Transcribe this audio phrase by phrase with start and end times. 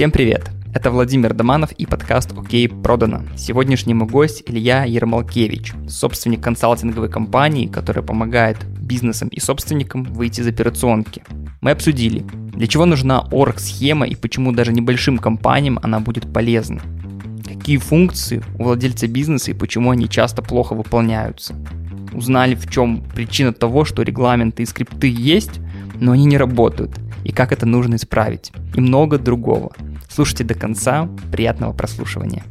[0.00, 0.50] Всем привет!
[0.72, 3.20] Это Владимир Доманов и подкаст «Окей, продано».
[3.36, 11.22] Сегодняшний гость Илья Ермолкевич, собственник консалтинговой компании, которая помогает бизнесам и собственникам выйти из операционки.
[11.60, 12.24] Мы обсудили,
[12.54, 16.80] для чего нужна орг-схема и почему даже небольшим компаниям она будет полезна.
[17.46, 21.54] Какие функции у владельца бизнеса и почему они часто плохо выполняются.
[22.14, 25.60] Узнали, в чем причина того, что регламенты и скрипты есть,
[26.00, 26.98] но они не работают,
[27.30, 29.70] и как это нужно исправить, и много другого.
[30.08, 32.42] Слушайте до конца, приятного прослушивания.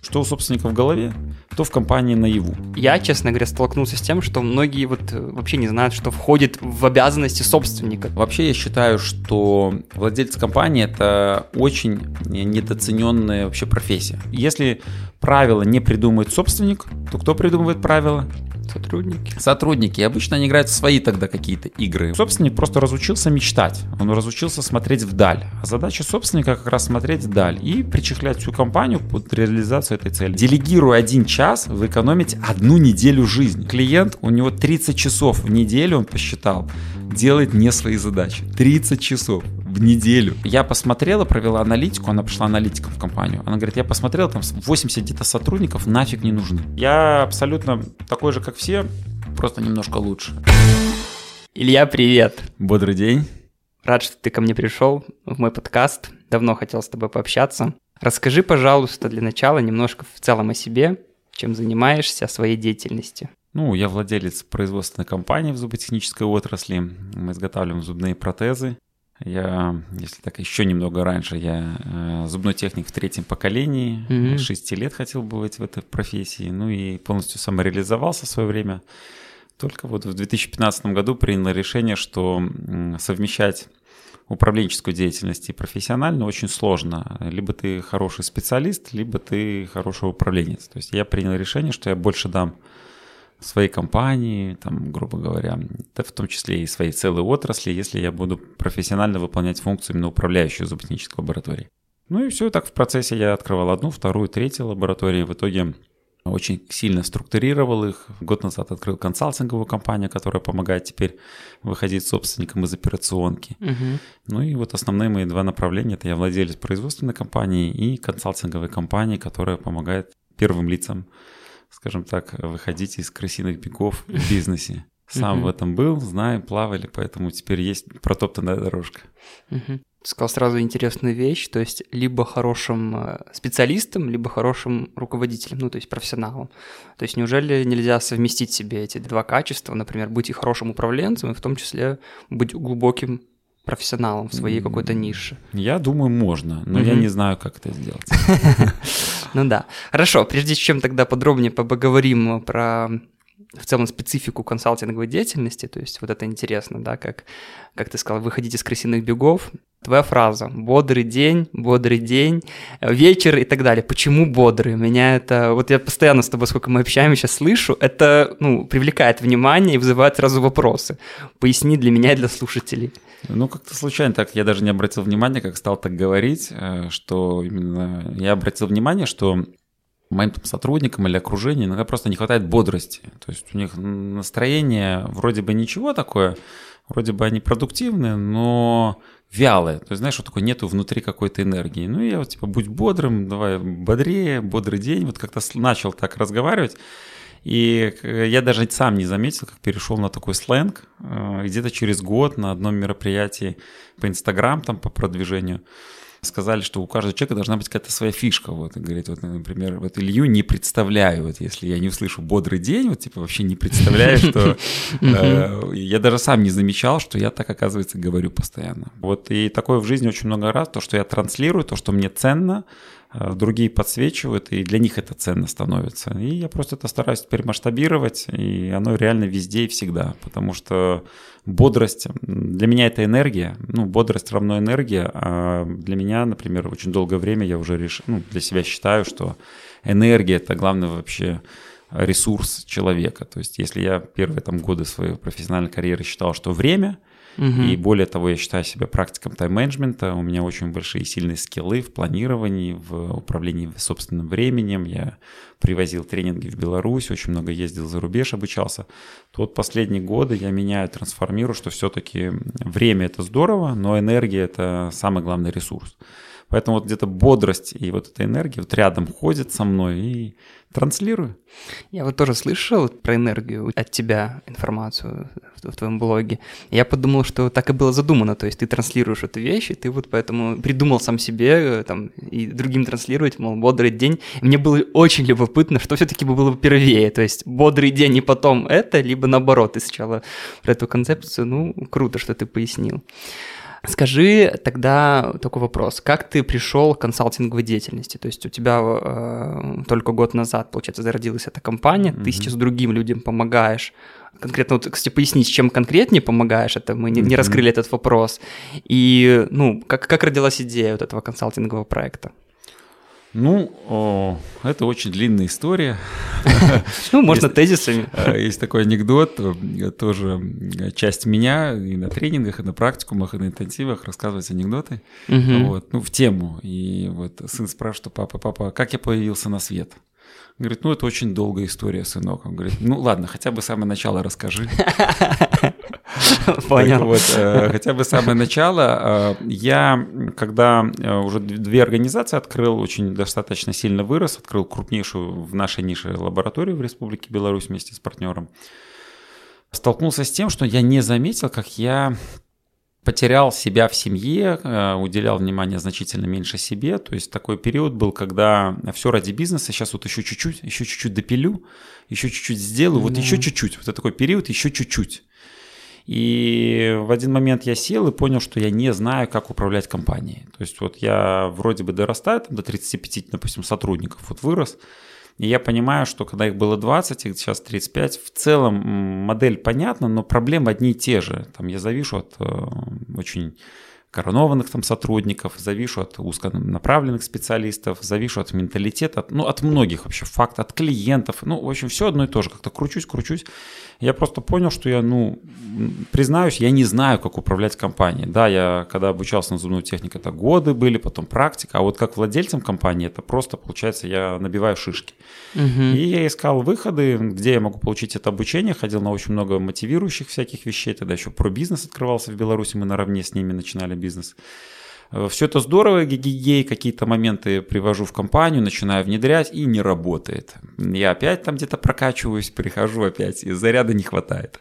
[0.00, 1.12] Что у собственника в голове,
[1.56, 2.54] то в компании наяву.
[2.76, 6.58] Я, честно говоря, столкнулся с тем, что многие вот э, вообще не знают, что входит
[6.60, 8.10] в обязанности собственника.
[8.14, 14.20] Вообще я считаю, что владелец компании это очень недооцененная вообще профессия.
[14.30, 14.80] Если
[15.20, 18.26] правила не придумывает собственник, то кто придумывает правила?
[18.72, 19.34] Сотрудники.
[19.38, 20.00] Сотрудники.
[20.00, 22.14] И обычно они играют в свои тогда какие-то игры.
[22.14, 23.82] Собственник просто разучился мечтать.
[23.98, 25.44] Он разучился смотреть вдаль.
[25.62, 30.34] А задача собственника как раз смотреть вдаль и причехлять всю компанию под реализацию этой цели.
[30.34, 33.64] Делегируя один час, вы экономите одну неделю жизни.
[33.64, 36.68] Клиент, у него 30 часов в неделю, он посчитал,
[37.10, 38.44] делает не свои задачи.
[38.56, 39.44] 30 часов
[39.76, 40.34] в неделю.
[40.42, 43.42] Я посмотрела, провела аналитику, она пришла аналитиком в компанию.
[43.44, 46.62] Она говорит, я посмотрела, там 80 где-то сотрудников нафиг не нужны.
[46.76, 48.86] Я абсолютно такой же, как все,
[49.36, 50.32] просто немножко лучше.
[51.54, 52.42] Илья, привет.
[52.58, 53.28] Бодрый день.
[53.84, 56.10] Рад, что ты ко мне пришел в мой подкаст.
[56.30, 57.74] Давно хотел с тобой пообщаться.
[58.00, 61.02] Расскажи, пожалуйста, для начала немножко в целом о себе,
[61.32, 63.28] чем занимаешься, о своей деятельности.
[63.52, 66.78] Ну, я владелец производственной компании в зуботехнической отрасли.
[67.14, 68.76] Мы изготавливаем зубные протезы.
[69.24, 74.38] Я, если так еще немного раньше, я э, зубной техник в третьем поколении, mm-hmm.
[74.38, 78.82] 6 лет хотел бы быть в этой профессии, ну и полностью самореализовался в свое время.
[79.56, 82.42] Только вот в 2015 году принял решение, что
[82.98, 83.68] совмещать
[84.28, 87.16] управленческую деятельность и профессиональную очень сложно.
[87.20, 90.68] Либо ты хороший специалист, либо ты хороший управленец.
[90.68, 92.56] То есть я принял решение, что я больше дам
[93.40, 95.58] своей компании, там, грубо говоря,
[95.94, 100.08] да, в том числе и своей целой отрасли, если я буду профессионально выполнять функцию именно
[100.08, 101.68] управляющую зуботехнической лабораторией.
[102.08, 105.24] Ну и все, так в процессе я открывал одну, вторую, третью лаборатории.
[105.24, 105.74] В итоге
[106.24, 108.06] очень сильно структурировал их.
[108.20, 111.18] Год назад открыл консалтинговую компанию, которая помогает теперь
[111.62, 113.56] выходить собственникам из операционки.
[113.60, 113.98] Угу.
[114.28, 115.94] Ну и вот основные мои два направления.
[115.94, 121.06] Это я владелец производственной компании и консалтинговой компании, которая помогает первым лицам
[121.70, 124.84] скажем так, выходить из крысиных бегов в бизнесе.
[125.08, 129.02] Сам в этом был, знаем, плавали, поэтому теперь есть протоптанная дорожка.
[130.06, 135.68] Ты сказал сразу интересную вещь, то есть либо хорошим э, специалистом, либо хорошим руководителем, ну
[135.68, 136.48] то есть профессионалом.
[136.96, 141.34] То есть неужели нельзя совместить себе эти два качества, например, быть и хорошим управленцем, и
[141.34, 141.98] в том числе
[142.30, 143.22] быть глубоким
[143.66, 145.36] профессионалом в своей какой-то нише?
[145.52, 148.06] Я думаю, можно, но я не знаю, как это сделать.
[149.34, 149.66] Ну да.
[149.90, 152.88] Хорошо, прежде чем тогда подробнее поговорим про
[153.52, 157.24] в целом специфику консалтинговой деятельности, то есть вот это интересно, да, как,
[157.74, 159.50] как ты сказал, выходить из крысиных бегов,
[159.82, 162.42] твоя фраза «бодрый день», «бодрый день»,
[162.80, 163.82] «вечер» и так далее.
[163.82, 164.74] Почему бодрый?
[164.74, 165.52] Меня это...
[165.52, 169.78] Вот я постоянно с тобой, сколько мы общаемся, сейчас слышу, это, ну, привлекает внимание и
[169.78, 170.98] вызывает сразу вопросы.
[171.38, 172.92] Поясни для меня и для слушателей.
[173.28, 177.42] Ну, как-то случайно так, я даже не обратил внимания, как стал так говорить, э, что
[177.42, 179.44] именно я обратил внимание, что
[180.10, 183.00] моим там, сотрудникам или окружению иногда просто не хватает бодрости.
[183.24, 186.36] То есть у них настроение вроде бы ничего такое,
[186.88, 189.00] вроде бы они продуктивные, но
[189.32, 189.78] вялые.
[189.78, 191.86] То есть, знаешь, вот такой нету внутри какой-то энергии.
[191.86, 195.04] Ну, я вот типа, будь бодрым, давай бодрее, бодрый день.
[195.04, 196.76] Вот как-то начал так разговаривать.
[197.42, 200.82] И я даже сам не заметил, как перешел на такой сленг.
[200.98, 203.56] Э, где-то через год на одном мероприятии
[204.00, 205.62] по Инстаграм, там по продвижению,
[206.26, 208.52] сказали, что у каждого человека должна быть какая-то своя фишка.
[208.52, 212.58] Вот, и говорит, вот, например, вот Илью не представляю, вот если я не услышу бодрый
[212.58, 214.56] день, вот типа вообще не представляю, что
[215.00, 218.92] э, я даже сам не замечал, что я так, оказывается, говорю постоянно.
[219.00, 222.08] Вот и такое в жизни очень много раз, то, что я транслирую, то, что мне
[222.08, 222.64] ценно,
[223.34, 226.16] другие подсвечивают, и для них это ценно становится.
[226.18, 231.04] И я просто это стараюсь теперь масштабировать, и оно реально везде и всегда, потому что
[231.44, 237.18] бодрость, для меня это энергия, ну, бодрость равно энергия, а для меня, например, очень долгое
[237.18, 239.36] время я уже решил, ну, для себя считаю, что
[239.84, 241.40] энергия– это главное вообще
[241.90, 243.24] ресурс человека.
[243.24, 246.98] То есть если я первые там годы своей профессиональной карьеры считал, что время–
[247.38, 247.62] Угу.
[247.62, 250.14] И более того, я считаю себя практиком тайм-менеджмента.
[250.14, 254.84] У меня очень большие сильные скиллы в планировании, в управлении собственным временем.
[254.84, 255.18] Я
[255.60, 258.86] привозил тренинги в Беларусь, очень много ездил за рубеж, обучался.
[259.32, 264.90] То вот последние годы я меняю, трансформирую, что все-таки время это здорово, но энергия это
[264.92, 265.96] самый главный ресурс.
[266.48, 270.36] Поэтому вот где-то бодрость и вот эта энергия вот рядом ходит со мной и
[270.76, 271.36] транслирую.
[271.90, 275.30] Я вот тоже слышал про энергию от тебя информацию
[275.62, 276.38] в, в твоем блоге.
[276.70, 279.90] Я подумал, что так и было задумано, то есть ты транслируешь эту вещь, и ты
[279.90, 284.20] вот поэтому придумал сам себе там и другим транслировать, мол, бодрый день.
[284.42, 288.20] И мне было очень любопытно, что все-таки было бы первее, то есть бодрый день и
[288.20, 290.22] потом это, либо наоборот, ты сначала
[290.62, 293.02] про эту концепцию, ну, круто, что ты пояснил.
[293.86, 296.00] Скажи тогда такой вопрос.
[296.00, 298.16] Как ты пришел к консалтинговой деятельности?
[298.16, 302.24] То есть у тебя э, только год назад, получается, зародилась эта компания, mm-hmm.
[302.24, 303.92] ты сейчас другим людям помогаешь.
[304.40, 308.40] Конкретно, вот, кстати, пояснить, чем конкретнее помогаешь, это мы не, не раскрыли этот вопрос.
[308.84, 312.32] И, ну, как, как родилась идея вот этого консалтингового проекта?
[313.38, 315.98] Ну, о, это очень длинная история.
[317.12, 318.06] Ну, можно тезисами.
[318.12, 320.40] Э, есть такой анекдот, э, тоже
[320.94, 325.02] часть меня и на тренингах, и на практикумах, и на интенсивах рассказывать анекдоты.
[325.68, 326.60] Вот, ну, в тему.
[326.62, 329.92] И вот сын спрашивает, папа, папа, как я появился на свет?
[330.58, 332.46] Говорит, ну это очень долгая история, сынок.
[332.46, 334.68] Он говорит, ну ладно, хотя бы самое начало расскажи.
[336.68, 337.04] Понял.
[337.04, 339.36] Вот, э, хотя бы самое начало.
[339.38, 345.54] Э, я, когда э, уже две организации открыл, очень достаточно сильно вырос, открыл крупнейшую в
[345.54, 348.48] нашей нише лабораторию в Республике Беларусь вместе с партнером,
[349.72, 352.16] столкнулся с тем, что я не заметил, как я
[353.06, 356.98] потерял себя в семье, э, уделял внимание значительно меньше себе.
[356.98, 361.14] То есть такой период был, когда все ради бизнеса, сейчас вот еще чуть-чуть, еще чуть-чуть
[361.14, 361.62] допилю,
[362.08, 363.20] еще чуть-чуть сделаю, вот да.
[363.20, 363.76] еще чуть-чуть.
[363.76, 365.22] Вот это такой период, еще чуть-чуть.
[366.06, 370.42] И в один момент я сел и понял, что я не знаю, как управлять компанией.
[370.58, 374.78] То есть вот я вроде бы дорастаю там, до 35, допустим, сотрудников, вот вырос,
[375.38, 380.08] и я понимаю, что когда их было 20, их сейчас 35, в целом модель понятна,
[380.08, 381.46] но проблемы одни и те же.
[381.56, 382.44] Там я завишу от э,
[383.16, 383.56] очень
[384.10, 390.60] коронованных там сотрудников, завишу от узконаправленных специалистов, завишу от менталитета, ну, от многих вообще фактов,
[390.60, 391.42] от клиентов.
[391.42, 392.48] Ну, в общем, все одно и то же.
[392.48, 393.44] Как-то кручусь, кручусь.
[394.00, 395.40] Я просто понял, что я, ну,
[396.10, 398.26] признаюсь, я не знаю, как управлять компанией.
[398.26, 402.16] Да, я когда обучался на зубную технику, это годы были, потом практика, а вот как
[402.16, 405.14] владельцем компании, это просто, получается, я набиваю шишки.
[405.54, 405.82] Угу.
[405.94, 410.28] И я искал выходы, где я могу получить это обучение, ходил на очень много мотивирующих
[410.28, 414.36] всяких вещей, тогда еще про бизнес открывался в Беларуси, мы наравне с ними начинали бизнес.
[415.16, 420.54] Э, Все это здорово, гигигей, какие-то моменты привожу в компанию, начинаю внедрять, и не работает.
[420.78, 424.60] Я опять там где-то прокачиваюсь, прихожу опять, и заряда не хватает.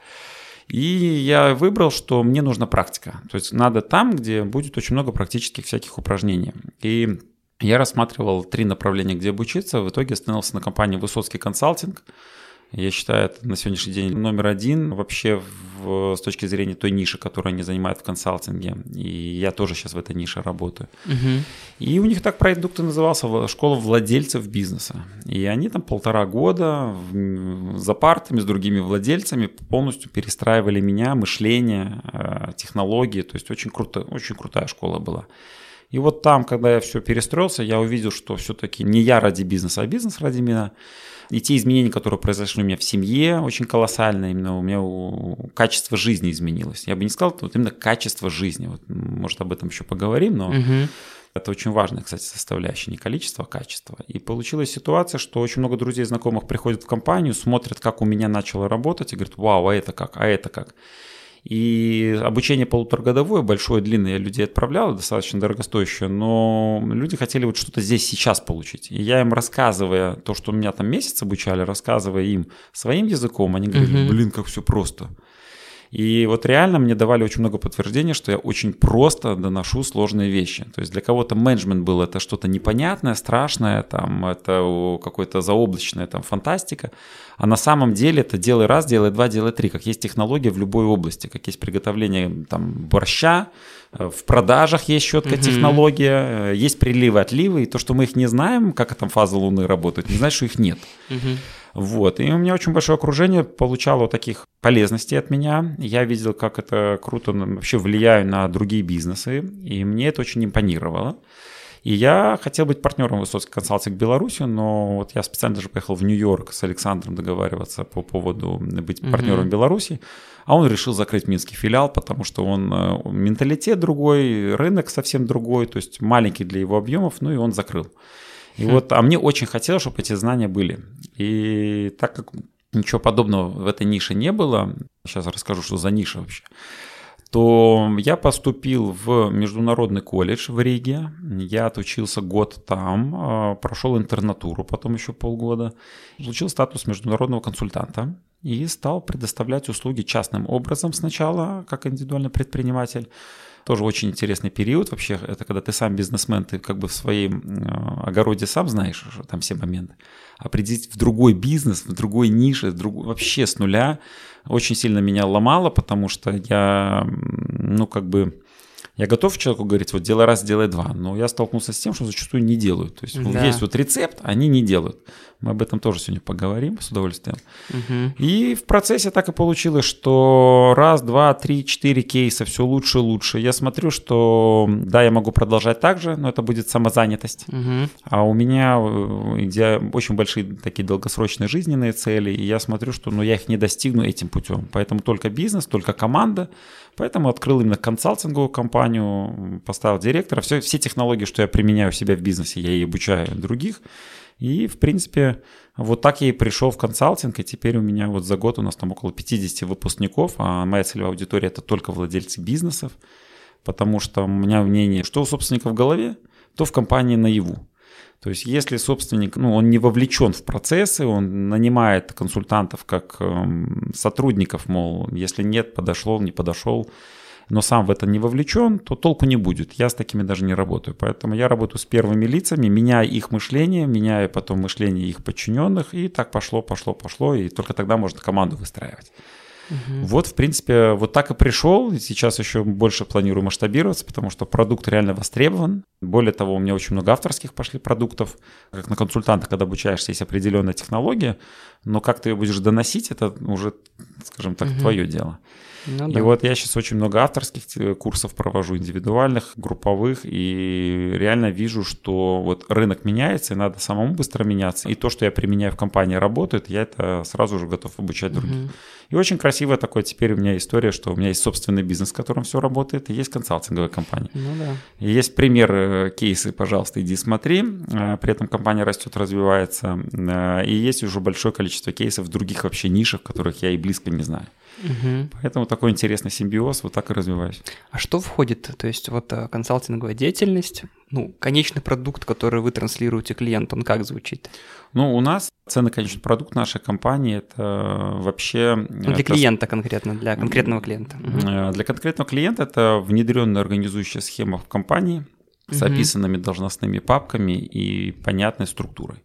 [0.68, 3.22] И я выбрал, что мне нужна практика.
[3.30, 6.54] То есть надо там, где будет очень много практических всяких упражнений.
[6.82, 7.20] И
[7.60, 9.82] я рассматривал три направления, где обучиться.
[9.82, 12.04] В итоге остановился на компании «Высоцкий консалтинг».
[12.76, 15.42] Я считаю, это на сегодняшний день номер один вообще
[15.80, 18.76] в, с точки зрения той ниши, которую они занимают в консалтинге.
[18.94, 20.90] И я тоже сейчас в этой нише работаю.
[21.06, 21.44] Угу.
[21.80, 25.06] И у них так продукт и назывался «Школа владельцев бизнеса».
[25.26, 26.94] И они там полтора года
[27.78, 33.22] за партами с другими владельцами полностью перестраивали меня, мышление, э, технологии.
[33.22, 35.28] То есть очень, круто, очень крутая школа была.
[35.96, 39.82] И вот там, когда я все перестроился, я увидел, что все-таки не я ради бизнеса,
[39.82, 40.74] а бизнес ради меня.
[41.30, 44.32] И те изменения, которые произошли у меня в семье, очень колоссальные.
[44.32, 46.84] Именно у меня качество жизни изменилось.
[46.86, 48.68] Я бы не сказал, вот именно качество жизни.
[48.68, 50.90] Вот, может, об этом еще поговорим, но угу.
[51.34, 52.92] это очень важная, кстати, составляющая.
[52.92, 53.98] Не количество, а качество.
[54.10, 58.06] И получилась ситуация, что очень много друзей и знакомых приходят в компанию, смотрят, как у
[58.06, 60.76] меня начало работать, и говорят, вау, а это как, а это как.
[61.46, 67.82] И обучение полуторагодовое, большое, длинное, я людей отправлял, достаточно дорогостоящее, но люди хотели вот что-то
[67.82, 68.92] здесь сейчас получить.
[68.92, 73.68] И я им рассказывая то, что меня там месяц обучали, рассказывая им своим языком, они
[73.68, 75.10] говорили, блин, как все просто.
[75.96, 80.66] И вот реально мне давали очень много подтверждений, что я очень просто доношу сложные вещи.
[80.76, 86.22] То есть для кого-то менеджмент был это что-то непонятное, страшное, там, это какое-то заоблачное, там,
[86.22, 86.92] фантастика.
[87.38, 90.58] А на самом деле это делай раз, делай два, делай три, как есть технология в
[90.58, 93.48] любой области, как есть приготовление там, борща,
[93.94, 95.44] э, в продажах есть четкая угу.
[95.44, 99.38] технология, э, есть приливы, отливы, и то, что мы их не знаем, как там фаза
[99.38, 100.78] Луны работает, не значит, что их нет.
[101.10, 101.38] Угу.
[101.76, 102.22] Вот.
[102.22, 105.76] И у меня очень большое окружение получало вот таких полезностей от меня.
[105.78, 111.18] Я видел, как это круто вообще влияю на другие бизнесы, и мне это очень импонировало.
[111.84, 116.04] И я хотел быть партнером Высоцкий консалтинг Беларуси, но вот я специально даже поехал в
[116.04, 119.12] Нью-Йорк с Александром договариваться по поводу быть mm-hmm.
[119.12, 120.00] партнером Беларуси,
[120.46, 125.68] а он решил закрыть минский филиал, потому что он э, менталитет другой, рынок совсем другой,
[125.68, 127.88] то есть маленький для его объемов, ну и он закрыл.
[128.58, 128.72] И хм.
[128.72, 130.80] вот, а мне очень хотелось, чтобы эти знания были.
[131.18, 132.32] И так как
[132.74, 136.44] ничего подобного в этой нише не было, сейчас расскажу, что за ниша вообще,
[137.32, 141.12] то я поступил в международный колледж в Риге.
[141.38, 145.74] Я отучился год там, а, прошел интернатуру потом еще полгода,
[146.18, 153.10] получил статус международного консультанта и стал предоставлять услуги частным образом сначала, как индивидуальный предприниматель,
[153.66, 155.20] тоже очень интересный период вообще.
[155.28, 159.40] Это когда ты сам бизнесмен, ты как бы в своем э, огороде сам знаешь там
[159.40, 159.96] все моменты.
[160.38, 163.06] Определить в другой бизнес, в другой нише, в друг...
[163.06, 164.00] вообще с нуля
[164.48, 168.40] очень сильно меня ломало, потому что я, ну как бы
[168.98, 172.06] я готов человеку говорить, вот делай раз, делай два, но я столкнулся с тем, что
[172.06, 172.96] зачастую не делают.
[172.96, 173.46] То есть да.
[173.46, 175.00] есть вот рецепт, они не делают.
[175.42, 177.38] Мы об этом тоже сегодня поговорим с удовольствием.
[177.70, 178.24] Угу.
[178.24, 183.02] И в процессе так и получилось, что раз, два, три, четыре кейса, все лучше и
[183.02, 183.40] лучше.
[183.40, 187.46] Я смотрю, что да, я могу продолжать так же, но это будет самозанятость.
[187.50, 187.90] Угу.
[188.06, 193.12] А у меня э, где очень большие такие долгосрочные жизненные цели, и я смотрю, что
[193.12, 194.68] ну, я их не достигну этим путем.
[194.72, 196.50] Поэтому только бизнес, только команда.
[196.98, 200.42] Поэтому открыл именно консалтинговую компанию, поставил директора.
[200.42, 203.82] Все, все технологии, что я применяю у себя в бизнесе, я и обучаю других.
[204.40, 205.42] И, в принципе,
[205.78, 208.62] вот так я и пришел в консалтинг, и теперь у меня вот за год у
[208.62, 212.94] нас там около 50 выпускников, а моя целевая аудитория– это только владельцы бизнесов,
[213.64, 216.18] потому что у меня мнение, что у собственника в голове,
[216.56, 217.66] то в компании наяву.
[218.26, 223.46] То есть если собственник, ну, он не вовлечен в процессы, он нанимает консультантов как э,
[223.94, 226.90] сотрудников, мол, если нет, подошел, не подошел,
[227.50, 229.74] но сам в это не вовлечен, то толку не будет.
[229.74, 230.96] Я с такими даже не работаю.
[231.00, 236.08] Поэтому я работаю с первыми лицами, меняя их мышление, меняя потом мышление их подчиненных, и
[236.08, 239.12] так пошло, пошло, пошло, и только тогда можно команду выстраивать.
[239.70, 240.06] Угу.
[240.08, 241.92] Вот, в принципе, вот так и пришел.
[241.98, 245.84] Сейчас еще больше планирую масштабироваться, потому что продукт реально востребован.
[246.02, 248.38] Более того, у меня очень много авторских пошли продуктов.
[248.72, 251.38] Как на консультанта, когда обучаешься, есть определенная технология,
[251.84, 253.74] но как ты ее будешь доносить, это уже,
[254.28, 254.80] скажем так, угу.
[254.80, 255.40] твое дело.
[255.88, 256.20] Ну, да.
[256.20, 261.84] И вот я сейчас очень много авторских э, курсов провожу, индивидуальных, групповых, и реально вижу,
[261.84, 264.90] что вот рынок меняется, и надо самому быстро меняться.
[264.90, 268.66] И то, что я применяю в компании, работает, я это сразу же готов обучать других.
[268.66, 268.70] Угу.
[269.12, 272.14] И очень красиво такое теперь у меня история, что у меня есть собственный бизнес, в
[272.14, 274.30] котором все работает, и есть консалтинговая компания.
[274.34, 274.76] Ну да.
[275.00, 277.64] И есть пример, э, кейсы, пожалуйста, иди смотри.
[277.92, 280.00] Э, при этом компания растет, развивается.
[280.66, 284.24] И есть уже большое количество кейсов в других вообще нишах, которых я и близко не
[284.24, 284.46] знаю.
[284.84, 285.30] Угу.
[285.42, 287.62] Поэтому такой интересный симбиоз, вот так и развиваюсь.
[287.92, 288.70] А что входит?
[288.78, 294.04] То есть вот э, консалтинговая деятельность, ну, конечный продукт, который вы транслируете клиенту, он как
[294.04, 294.50] звучит?
[294.94, 298.76] Ну, у нас ценный конечный продукт нашей компании это вообще...
[298.90, 299.24] Ну, для это...
[299.24, 301.18] клиента конкретно, для конкретного клиента.
[301.18, 301.74] Угу.
[301.74, 305.26] Для конкретного клиента это внедренная организующая схема в компании
[305.70, 305.94] с угу.
[305.94, 309.24] описанными должностными папками и понятной структурой.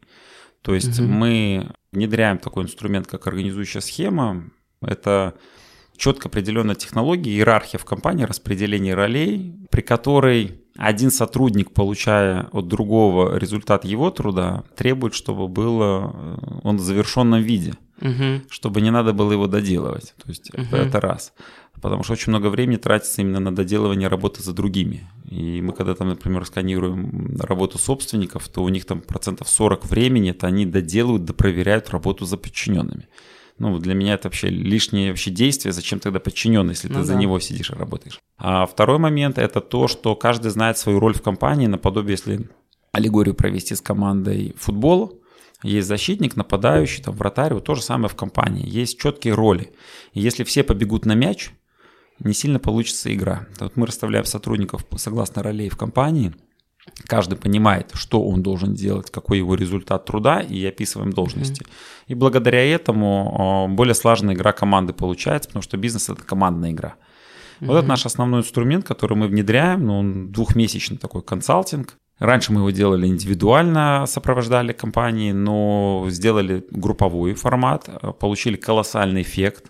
[0.62, 1.08] То есть угу.
[1.08, 4.44] мы внедряем такой инструмент, как организующая схема,
[4.82, 5.34] это
[5.96, 13.36] четко определенная технология, иерархия в компании, распределение ролей, при которой один сотрудник, получая от другого
[13.36, 18.42] результат его труда, требует, чтобы было э, он в завершенном виде, угу.
[18.48, 20.14] чтобы не надо было его доделывать.
[20.22, 20.74] То есть угу.
[20.74, 21.34] это раз.
[21.82, 25.06] Потому что очень много времени тратится именно на доделывание работы за другими.
[25.30, 30.30] И мы когда там, например, сканируем работу собственников, то у них там процентов 40 времени
[30.30, 33.06] это они доделывают, допроверяют работу за подчиненными.
[33.60, 35.74] Ну, для меня это вообще лишнее вообще действие.
[35.74, 37.06] Зачем тогда подчиненный, если ну, ты да.
[37.06, 38.18] за него сидишь и работаешь?
[38.38, 42.48] А второй момент– это то, что каждый знает свою роль в компании, наподобие, если
[42.92, 45.12] аллегорию провести с командой футбола,
[45.62, 48.66] есть защитник, нападающий, там, вратарь, вот то же самое в компании.
[48.66, 49.70] Есть четкие роли.
[50.14, 51.50] И если все побегут на мяч,
[52.18, 53.46] не сильно получится игра.
[53.58, 56.34] Вот мы расставляем сотрудников согласно ролей в компании–
[57.06, 61.62] Каждый понимает, что он должен делать, какой его результат труда, и описываем должности.
[61.62, 62.04] Mm-hmm.
[62.08, 66.94] И благодаря этому более слаженная игра команды получается, потому что бизнес это командная игра.
[67.60, 67.66] Mm-hmm.
[67.66, 69.86] Вот это наш основной инструмент, который мы внедряем.
[69.86, 71.96] Ну, он двухмесячный такой консалтинг.
[72.18, 79.69] Раньше мы его делали индивидуально, сопровождали компании, но сделали групповой формат, получили колоссальный эффект.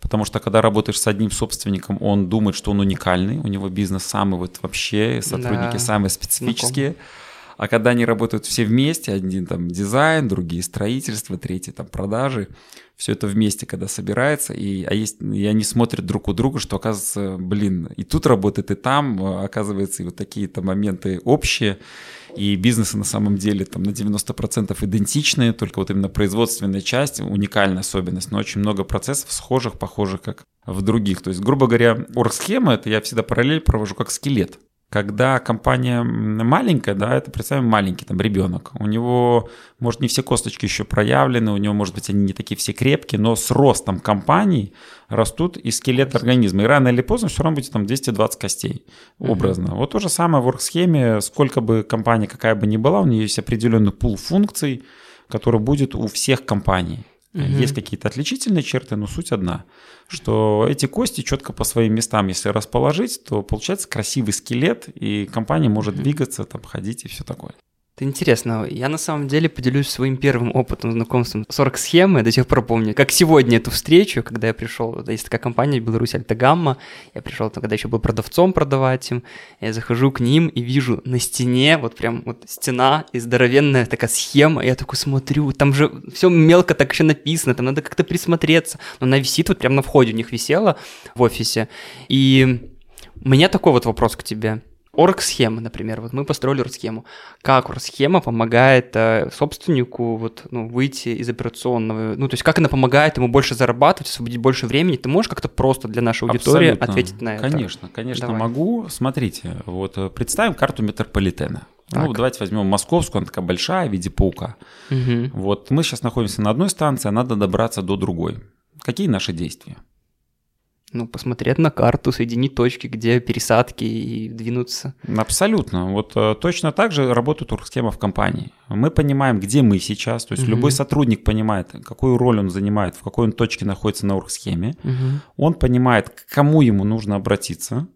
[0.00, 4.04] Потому что когда работаешь с одним собственником, он думает, что он уникальный, у него бизнес
[4.04, 5.78] самый вот вообще, сотрудники да.
[5.78, 6.96] самые специфические.
[7.60, 12.48] А когда они работают все вместе, один там дизайн, другие строительство, третий там продажи,
[12.96, 16.76] все это вместе, когда собирается, и, а есть, и они смотрят друг у друга, что
[16.76, 21.76] оказывается, блин, и тут работает, и там, оказывается, и вот такие-то моменты общие,
[22.34, 27.80] и бизнесы на самом деле там на 90% идентичные, только вот именно производственная часть, уникальная
[27.80, 31.20] особенность, но очень много процессов схожих, похожих как в других.
[31.20, 34.58] То есть, грубо говоря, оргсхема, это я всегда параллель провожу как скелет.
[34.90, 40.64] Когда компания маленькая, да, это представим маленький там ребенок, у него, может, не все косточки
[40.64, 44.72] еще проявлены, у него, может быть, они не такие все крепкие, но с ростом компании
[45.08, 46.64] растут и скелет организма.
[46.64, 48.84] И рано или поздно все равно будет там 220 костей
[49.20, 49.68] образно.
[49.68, 49.76] Mm-hmm.
[49.76, 53.22] Вот то же самое в оргсхеме, сколько бы компания какая бы ни была, у нее
[53.22, 54.82] есть определенный пул функций,
[55.28, 57.06] который будет у всех компаний.
[57.32, 57.42] Угу.
[57.42, 59.64] Есть какие-то отличительные черты, но суть одна,
[60.08, 65.68] что эти кости четко по своим местам, если расположить, то получается красивый скелет, и компания
[65.68, 67.54] может двигаться, там, ходить и все такое.
[68.00, 68.66] Это интересно.
[68.66, 72.22] Я на самом деле поделюсь своим первым опытом знакомством с орг-схемой.
[72.22, 75.84] До сих пор помню, как сегодня эту встречу, когда я пришел, есть такая компания в
[75.84, 76.78] Беларуси Альтагамма,
[77.12, 79.22] я пришел, когда еще был продавцом продавать им,
[79.60, 84.08] я захожу к ним и вижу на стене, вот прям вот стена и здоровенная такая
[84.08, 88.78] схема, я такой смотрю, там же все мелко так еще написано, там надо как-то присмотреться,
[89.00, 90.78] но она висит вот прямо на входе, у них висела
[91.14, 91.68] в офисе,
[92.08, 92.70] и
[93.22, 94.62] у меня такой вот вопрос к тебе.
[94.92, 97.04] Орг-схема, например, вот мы построили орг-схему.
[97.42, 102.68] Как орг-схема помогает э, собственнику вот, ну, выйти из операционного, ну, то есть как она
[102.68, 104.96] помогает ему больше зарабатывать, освободить больше времени?
[104.96, 106.86] Ты можешь как-то просто для нашей аудитории Абсолютно.
[106.86, 107.50] ответить на это?
[107.50, 108.40] Конечно, конечно Давай.
[108.42, 108.86] могу.
[108.88, 111.68] Смотрите, вот э, представим карту метрополитена.
[111.92, 112.06] Ну, так.
[112.06, 114.56] Ну, давайте возьмем московскую, она такая большая, в виде паука.
[114.90, 115.30] Угу.
[115.34, 118.38] Вот мы сейчас находимся на одной станции, а надо добраться до другой.
[118.80, 119.76] Какие наши действия?
[120.92, 124.94] Ну, посмотреть на карту, соединить точки, где пересадки и двинуться.
[125.16, 125.92] Абсолютно.
[125.92, 128.52] Вот э, точно так же работает оргсхема в компании.
[128.68, 130.52] Мы понимаем, где мы сейчас, то есть угу.
[130.52, 134.74] любой сотрудник понимает, какую роль он занимает, в какой он точке находится на оргсхеме.
[134.82, 135.20] Угу.
[135.36, 137.86] Он понимает, к кому ему нужно обратиться.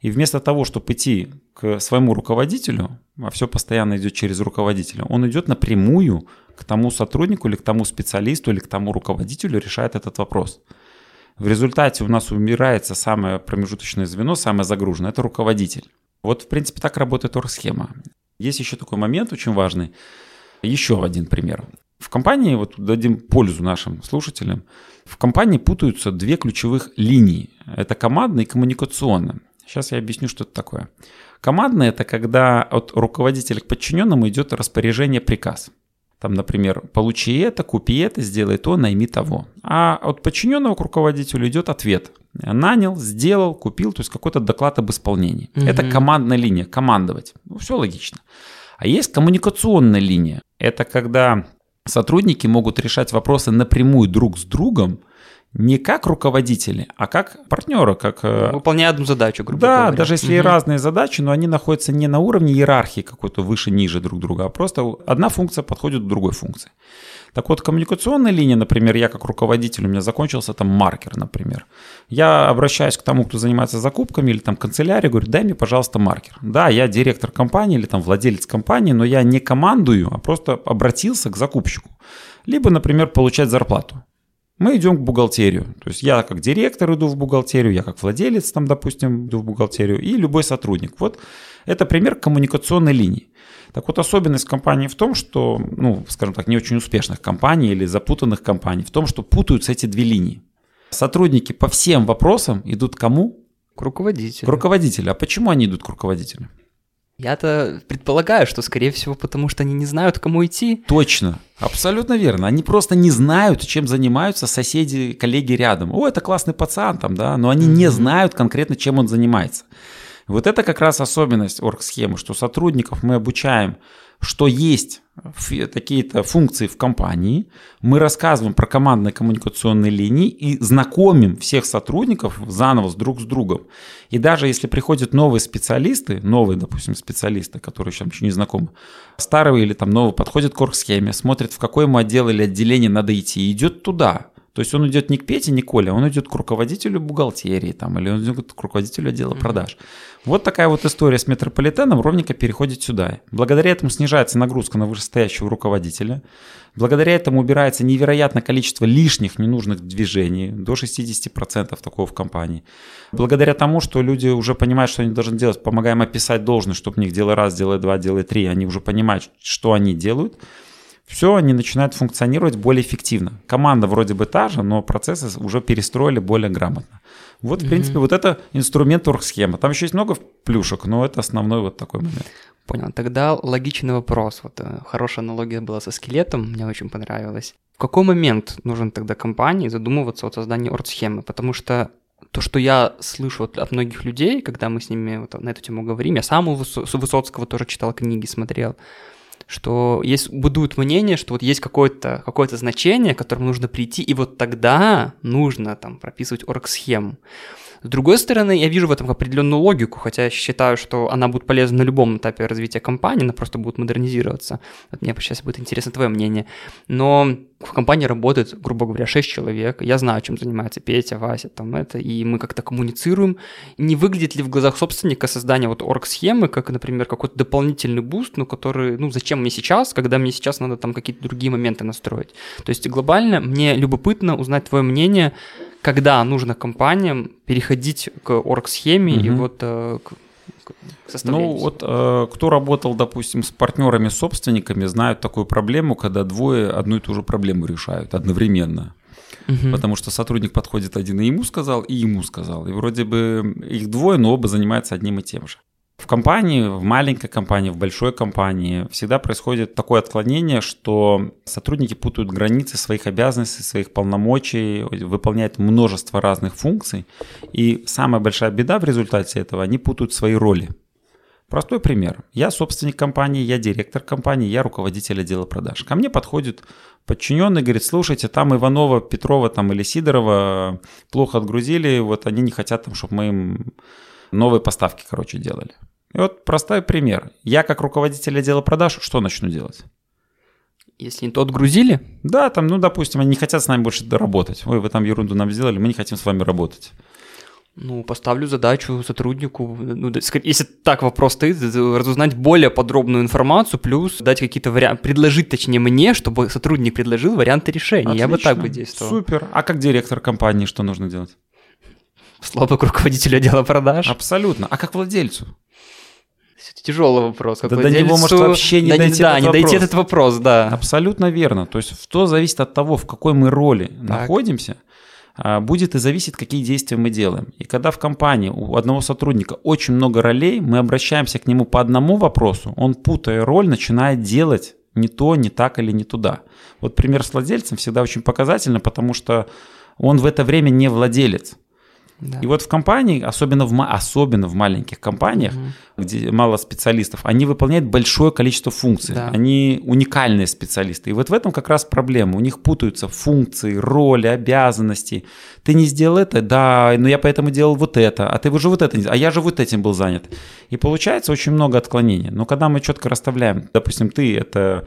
[0.00, 5.26] И вместо того, чтобы идти к своему руководителю, а все постоянно идет через руководителя, он
[5.28, 10.18] идет напрямую к тому сотруднику или к тому специалисту или к тому руководителю, решает этот
[10.18, 10.60] вопрос.
[11.38, 15.90] В результате у нас умирается самое промежуточное звено, самое загруженное, это руководитель.
[16.22, 17.90] Вот, в принципе, так работает оргсхема.
[18.38, 19.92] Есть еще такой момент очень важный.
[20.62, 21.64] Еще один пример.
[21.98, 24.64] В компании, вот дадим пользу нашим слушателям,
[25.04, 27.50] в компании путаются две ключевых линии.
[27.66, 29.40] Это командная и коммуникационная.
[29.66, 30.88] Сейчас я объясню, что это такое.
[31.40, 35.70] Командная– это когда от руководителя к подчиненному идет распоряжение, приказ–
[36.24, 39.46] там, например, получи это, купи это, сделай то, найми того.
[39.62, 42.12] А от подчиненного к руководителю идет ответ.
[42.32, 45.50] Нанял, сделал, купил, то есть какой-то доклад об исполнении.
[45.54, 45.66] Угу.
[45.66, 47.34] Это командная линия, командовать.
[47.44, 48.20] Ну, все логично.
[48.78, 50.40] А есть коммуникационная линия.
[50.58, 51.44] Это когда
[51.86, 55.00] сотрудники могут решать вопросы напрямую друг с другом,
[55.54, 58.20] не как руководители, а как партнеры, как...
[58.22, 59.90] Э, Выполняя одну задачу, грубо да, говоря.
[59.92, 60.34] Да, даже если угу.
[60.34, 64.48] и разные задачи, но они находятся не на уровне иерархии какой-то выше-ниже друг друга, а
[64.48, 66.70] просто одна функция подходит к другой функции.
[67.34, 71.66] Так вот, коммуникационная линия, например, я как руководитель, у меня закончился там маркер, например.
[72.08, 76.36] Я обращаюсь к тому, кто занимается закупками или там канцелярии, говорю, дай мне, пожалуйста, маркер.
[76.42, 81.30] Да, я директор компании или там владелец компании, но я не командую, а просто обратился
[81.30, 81.90] к закупщику.
[82.46, 84.04] Либо, например, получать зарплату
[84.58, 85.64] мы идем к бухгалтерию.
[85.82, 89.44] То есть я как директор иду в бухгалтерию, я как владелец там, допустим, иду в
[89.44, 90.94] бухгалтерию и любой сотрудник.
[90.98, 91.18] Вот
[91.66, 93.28] это пример коммуникационной линии.
[93.72, 97.86] Так вот, особенность компании в том, что, ну, скажем так, не очень успешных компаний или
[97.86, 100.42] запутанных компаний, в том, что путаются эти две линии.
[100.90, 103.44] Сотрудники по всем вопросам идут к кому?
[103.74, 104.46] К руководителю.
[104.46, 105.10] К руководителю.
[105.10, 106.48] А почему они идут к руководителю?
[107.16, 110.84] Я-то предполагаю, что, скорее всего, потому что они не знают, кому идти.
[110.88, 112.48] Точно, абсолютно верно.
[112.48, 115.94] Они просто не знают, чем занимаются соседи, коллеги рядом.
[115.94, 119.64] О, это классный пацан там, да, но они не знают конкретно, чем он занимается.
[120.26, 123.76] Вот это как раз особенность орг-схемы, что сотрудников мы обучаем
[124.24, 125.02] что есть
[125.72, 127.46] такие-то функции в компании,
[127.80, 133.62] мы рассказываем про командные коммуникационные линии и знакомим всех сотрудников заново с друг с другом.
[134.10, 138.70] И даже если приходят новые специалисты, новые, допустим, специалисты, которые еще, не знакомы,
[139.16, 143.16] старые или там новые, подходят к орг-схеме, смотрят, в какой ему отдел или отделение надо
[143.18, 144.26] идти, и идет туда.
[144.54, 147.72] То есть он идет не к Пете, не к Коле, он идет к руководителю бухгалтерии
[147.72, 149.76] там, или он идет к руководителю отдела продаж.
[150.24, 153.18] Вот такая вот история с метрополитеном ровненько переходит сюда.
[153.32, 156.22] Благодаря этому снижается нагрузка на вышестоящего руководителя.
[156.76, 162.62] Благодаря этому убирается невероятное количество лишних ненужных движений, до 60% такого в компании.
[163.10, 167.00] Благодаря тому, что люди уже понимают, что они должны делать, помогаем описать должность, чтобы у
[167.00, 170.38] них делай раз, делай два, делай три, они уже понимают, что они делают–
[171.06, 173.32] все, они начинают функционировать более эффективно.
[173.46, 177.00] Команда вроде бы та же, но процессы уже перестроили более грамотно.
[177.42, 177.68] Вот, в mm-hmm.
[177.68, 179.58] принципе, вот это инструмент оргсхема.
[179.58, 182.26] Там еще есть много плюшек, но это основной вот такой момент.
[182.66, 182.90] Понял.
[182.92, 184.40] Тогда логичный вопрос.
[184.42, 187.54] Вот э, хорошая аналогия была со скелетом, мне очень понравилось.
[187.74, 191.22] В какой момент нужен тогда компании задумываться о создании оргсхемы?
[191.22, 191.90] Потому что
[192.30, 195.60] то, что я слышу от, от многих людей, когда мы с ними вот на эту
[195.60, 198.76] тему говорим, я сам у Высоцкого тоже читал книги, смотрел,
[199.46, 204.14] что есть будут мнение, что вот есть какое-то какое значение, к которому нужно прийти, и
[204.14, 207.16] вот тогда нужно там прописывать орг-схему.
[207.84, 211.44] С другой стороны, я вижу в этом определенную логику, хотя я считаю, что она будет
[211.44, 214.58] полезна на любом этапе развития компании, она просто будет модернизироваться.
[214.90, 216.46] Вот мне сейчас будет интересно твое мнение.
[216.88, 219.82] Но в компании работает, грубо говоря, 6 человек.
[219.82, 223.36] Я знаю, чем занимается Петя, Вася, там это, и мы как-то коммуницируем.
[223.76, 228.46] Не выглядит ли в глазах собственника создание вот орг-схемы, как, например, какой-то дополнительный буст, ну,
[228.46, 232.30] который, ну, зачем мне сейчас, когда мне сейчас надо там какие-то другие моменты настроить.
[232.64, 235.34] То есть глобально мне любопытно узнать твое мнение,
[235.84, 239.24] когда нужно компаниям переходить к орг-схеме угу.
[239.24, 240.12] и вот э, к
[241.24, 246.96] ну вот э, кто работал, допустим, с партнерами, собственниками, знают такую проблему, когда двое одну
[246.96, 248.94] и ту же проблему решают одновременно.
[249.46, 249.72] Угу.
[249.72, 252.66] Потому что сотрудник подходит один и ему сказал, и ему сказал.
[252.66, 255.58] И вроде бы их двое, но оба занимаются одним и тем же.
[255.96, 262.30] В компании, в маленькой компании, в большой компании всегда происходит такое отклонение, что сотрудники путают
[262.30, 267.06] границы своих обязанностей, своих полномочий, выполняют множество разных функций.
[267.52, 270.68] И самая большая беда в результате этого, они путают свои роли.
[271.48, 272.24] Простой пример.
[272.32, 275.84] Я собственник компании, я директор компании, я руководитель отдела продаж.
[275.84, 276.64] Ко мне подходит
[277.06, 280.80] подчиненный, говорит, слушайте, там Иванова, Петрова там, или Сидорова
[281.12, 283.72] плохо отгрузили, вот они не хотят, там, чтобы мы им
[284.32, 285.72] новые поставки, короче, делали.
[286.14, 287.30] И вот простой пример.
[287.42, 289.84] Я как руководитель отдела продаж что начну делать?
[290.96, 292.00] Если не то отгрузили?
[292.22, 294.62] Да, там, ну, допустим, они не хотят с нами больше работать.
[294.64, 296.92] Ой, вы там ерунду нам сделали, мы не хотим с вами работать.
[297.74, 300.12] Ну, поставлю задачу сотруднику, ну,
[300.44, 306.14] если так вопрос стоит, разузнать более подробную информацию, плюс дать какие-то варианты, предложить, точнее, мне,
[306.14, 308.10] чтобы сотрудник предложил варианты решения.
[308.10, 308.22] Отлично.
[308.22, 309.10] Я бы так бы действовал.
[309.10, 309.48] Супер.
[309.52, 311.36] А как директор компании что нужно делать?
[312.40, 314.08] Слабо к руководителю отдела продаж.
[314.08, 314.68] Абсолютно.
[314.70, 315.56] А как владельцу?
[316.72, 317.60] Тяжелый вопрос.
[317.60, 319.62] Да до него может вообще не да, дойти Да, не вопрос.
[319.62, 320.68] дойти этот вопрос, да.
[320.68, 321.66] Абсолютно верно.
[321.66, 324.20] То есть то зависит от того, в какой мы роли так.
[324.20, 324.76] находимся,
[325.36, 327.48] а, будет и зависит, какие действия мы делаем.
[327.58, 331.80] И когда в компании у одного сотрудника очень много ролей, мы обращаемся к нему по
[331.80, 336.40] одному вопросу, он, путая роль, начинает делать не то, не так или не туда.
[336.80, 339.46] Вот пример с владельцем всегда очень показательно, потому что
[339.98, 341.56] он в это время не владелец.
[342.20, 342.38] Да.
[342.40, 346.04] И вот в компании, особенно в, особенно в маленьких компаниях, угу.
[346.04, 349.14] где мало специалистов, они выполняют большое количество функций.
[349.14, 349.28] Да.
[349.28, 351.10] Они уникальные специалисты.
[351.10, 352.36] И вот в этом как раз проблема.
[352.36, 355.24] У них путаются функции, роли, обязанности.
[355.64, 356.40] Ты не сделал это?
[356.40, 358.28] Да, но я поэтому делал вот это.
[358.28, 360.32] А ты уже вот это А я же вот этим был занят.
[360.70, 362.30] И получается очень много отклонений.
[362.30, 364.86] Но когда мы четко расставляем, допустим, ты это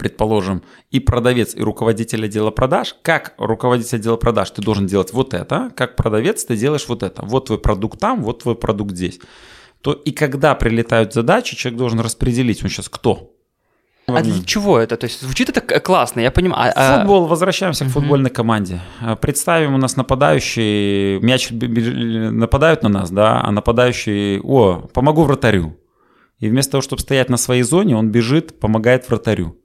[0.00, 5.34] предположим, и продавец, и руководитель отдела продаж, как руководитель отдела продаж ты должен делать вот
[5.34, 7.22] это, как продавец ты делаешь вот это.
[7.26, 9.20] Вот твой продукт там, вот твой продукт здесь.
[9.82, 13.30] То и когда прилетают задачи, человек должен распределить, он сейчас кто?
[14.06, 14.96] А для чего это?
[14.96, 16.72] То есть звучит это классно, я понимаю.
[16.74, 17.90] А, а Футбол, возвращаемся угу.
[17.90, 18.80] к футбольной команде.
[19.02, 25.76] А, представим, у нас нападающий, мяч нападают на нас, да, а нападающий, о, помогу вратарю.
[26.38, 29.59] И вместо того, чтобы стоять на своей зоне, он бежит, помогает вратарю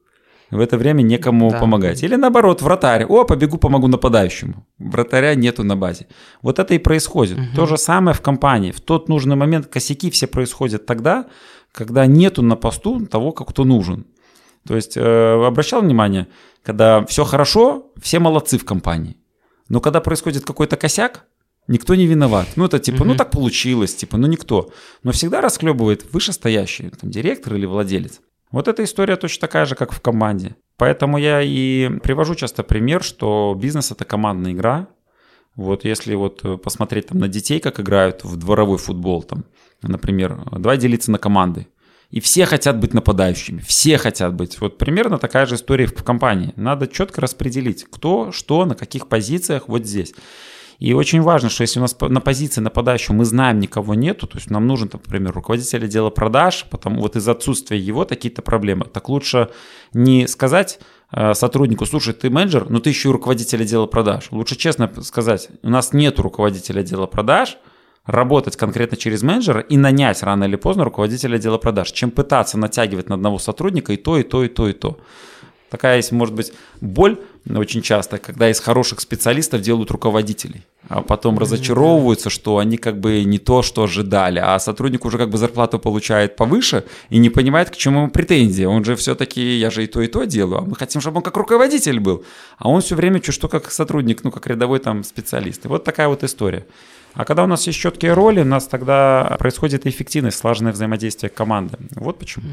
[0.51, 1.60] в это время некому да.
[1.60, 2.03] помогать.
[2.03, 4.65] Или наоборот, вратарь, о, побегу, помогу нападающему.
[4.77, 6.08] Вратаря нету на базе.
[6.41, 7.38] Вот это и происходит.
[7.38, 7.55] Угу.
[7.55, 8.71] То же самое в компании.
[8.71, 11.25] В тот нужный момент косяки все происходят тогда,
[11.71, 14.05] когда нету на посту того, кто нужен.
[14.67, 16.27] То есть, э, обращал внимание,
[16.63, 19.17] когда все хорошо, все молодцы в компании.
[19.69, 21.25] Но когда происходит какой-то косяк,
[21.67, 22.47] никто не виноват.
[22.55, 23.05] Ну, это типа, угу.
[23.05, 24.69] ну так получилось, типа, ну никто.
[25.03, 28.21] Но всегда расхлебывает вышестоящий, там, директор или владелец.
[28.51, 30.55] Вот эта история точно такая же, как в команде.
[30.77, 34.88] Поэтому я и привожу часто пример, что бизнес это командная игра.
[35.55, 39.45] Вот если вот посмотреть там на детей, как играют в дворовой футбол, там,
[39.81, 41.67] например, давай делиться на команды.
[42.12, 44.60] И все хотят быть нападающими, все хотят быть.
[44.62, 46.53] Вот примерно такая же история в компании.
[46.55, 50.13] Надо четко распределить, кто, что, на каких позициях вот здесь.
[50.79, 54.38] И очень важно, что если у нас на позиции нападающего мы знаем, никого нету, то
[54.38, 59.07] есть нам нужен, например, руководитель отдела продаж, потому вот из отсутствия его такие-то проблемы, так
[59.09, 59.49] лучше
[59.93, 60.79] не сказать
[61.11, 64.27] э, сотруднику, слушай, ты менеджер, но ты еще и руководитель отдела продаж.
[64.31, 67.57] Лучше честно сказать, у нас нет руководителя отдела продаж,
[68.05, 73.09] работать конкретно через менеджера и нанять рано или поздно руководителя отдела продаж, чем пытаться натягивать
[73.09, 74.99] на одного сотрудника и то, и то, и то, и то.
[75.69, 77.17] Такая есть, может быть, боль
[77.54, 83.23] очень часто, когда из хороших специалистов делают руководителей, а потом разочаровываются, что они как бы
[83.23, 87.69] не то, что ожидали, а сотрудник уже как бы зарплату получает повыше и не понимает,
[87.69, 88.63] к чему ему претензии.
[88.63, 91.23] Он же все-таки, я же и то, и то делаю, а мы хотим, чтобы он
[91.23, 92.23] как руководитель был.
[92.58, 95.65] А он все время что как сотрудник, ну, как рядовой там специалист.
[95.65, 96.65] И вот такая вот история.
[97.15, 101.78] А когда у нас есть четкие роли, у нас тогда происходит эффективность, слаженное взаимодействие команды.
[101.95, 102.45] Вот почему.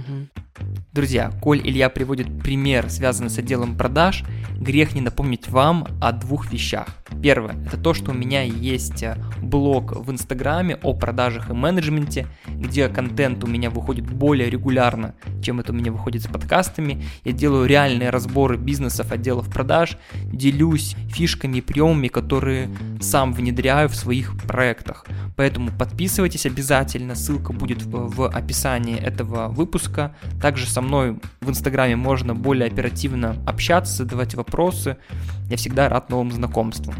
[0.92, 4.24] Друзья, коль Илья приводит пример, связанный с отделом продаж,
[4.56, 6.86] грех не напомнить вам о двух вещах.
[7.20, 12.26] Первое, это то, что у меня есть э, блог в Инстаграме о продажах и менеджменте,
[12.48, 17.04] где контент у меня выходит более регулярно, чем это у меня выходит с подкастами.
[17.24, 22.68] Я делаю реальные разборы бизнесов, отделов продаж, делюсь фишками и приемами, которые
[23.00, 25.06] сам внедряю в своих проектах.
[25.36, 30.14] Поэтому подписывайтесь обязательно, ссылка будет в, описании этого выпуска.
[30.40, 34.96] Также со мной в Инстаграме можно более оперативно общаться, задавать вопросы.
[35.50, 36.94] Я всегда рад новым знакомствам.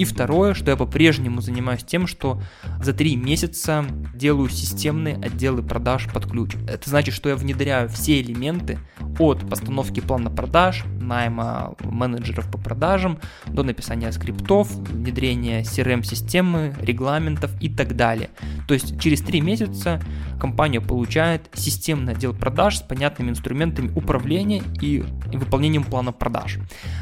[0.00, 2.40] И второе, что я по-прежнему занимаюсь тем, что
[2.82, 3.84] за три месяца
[4.14, 6.54] делаю системные отделы продаж под ключ.
[6.66, 8.78] Это значит, что я внедряю все элементы
[9.18, 17.68] от постановки плана продаж, найма менеджеров по продажам, до написания скриптов, внедрения CRM-системы, регламентов и
[17.68, 18.30] так далее.
[18.66, 20.00] То есть через три месяца
[20.40, 26.56] компания получает системный отдел продаж с понятными инструментами управления и выполнением плана продаж.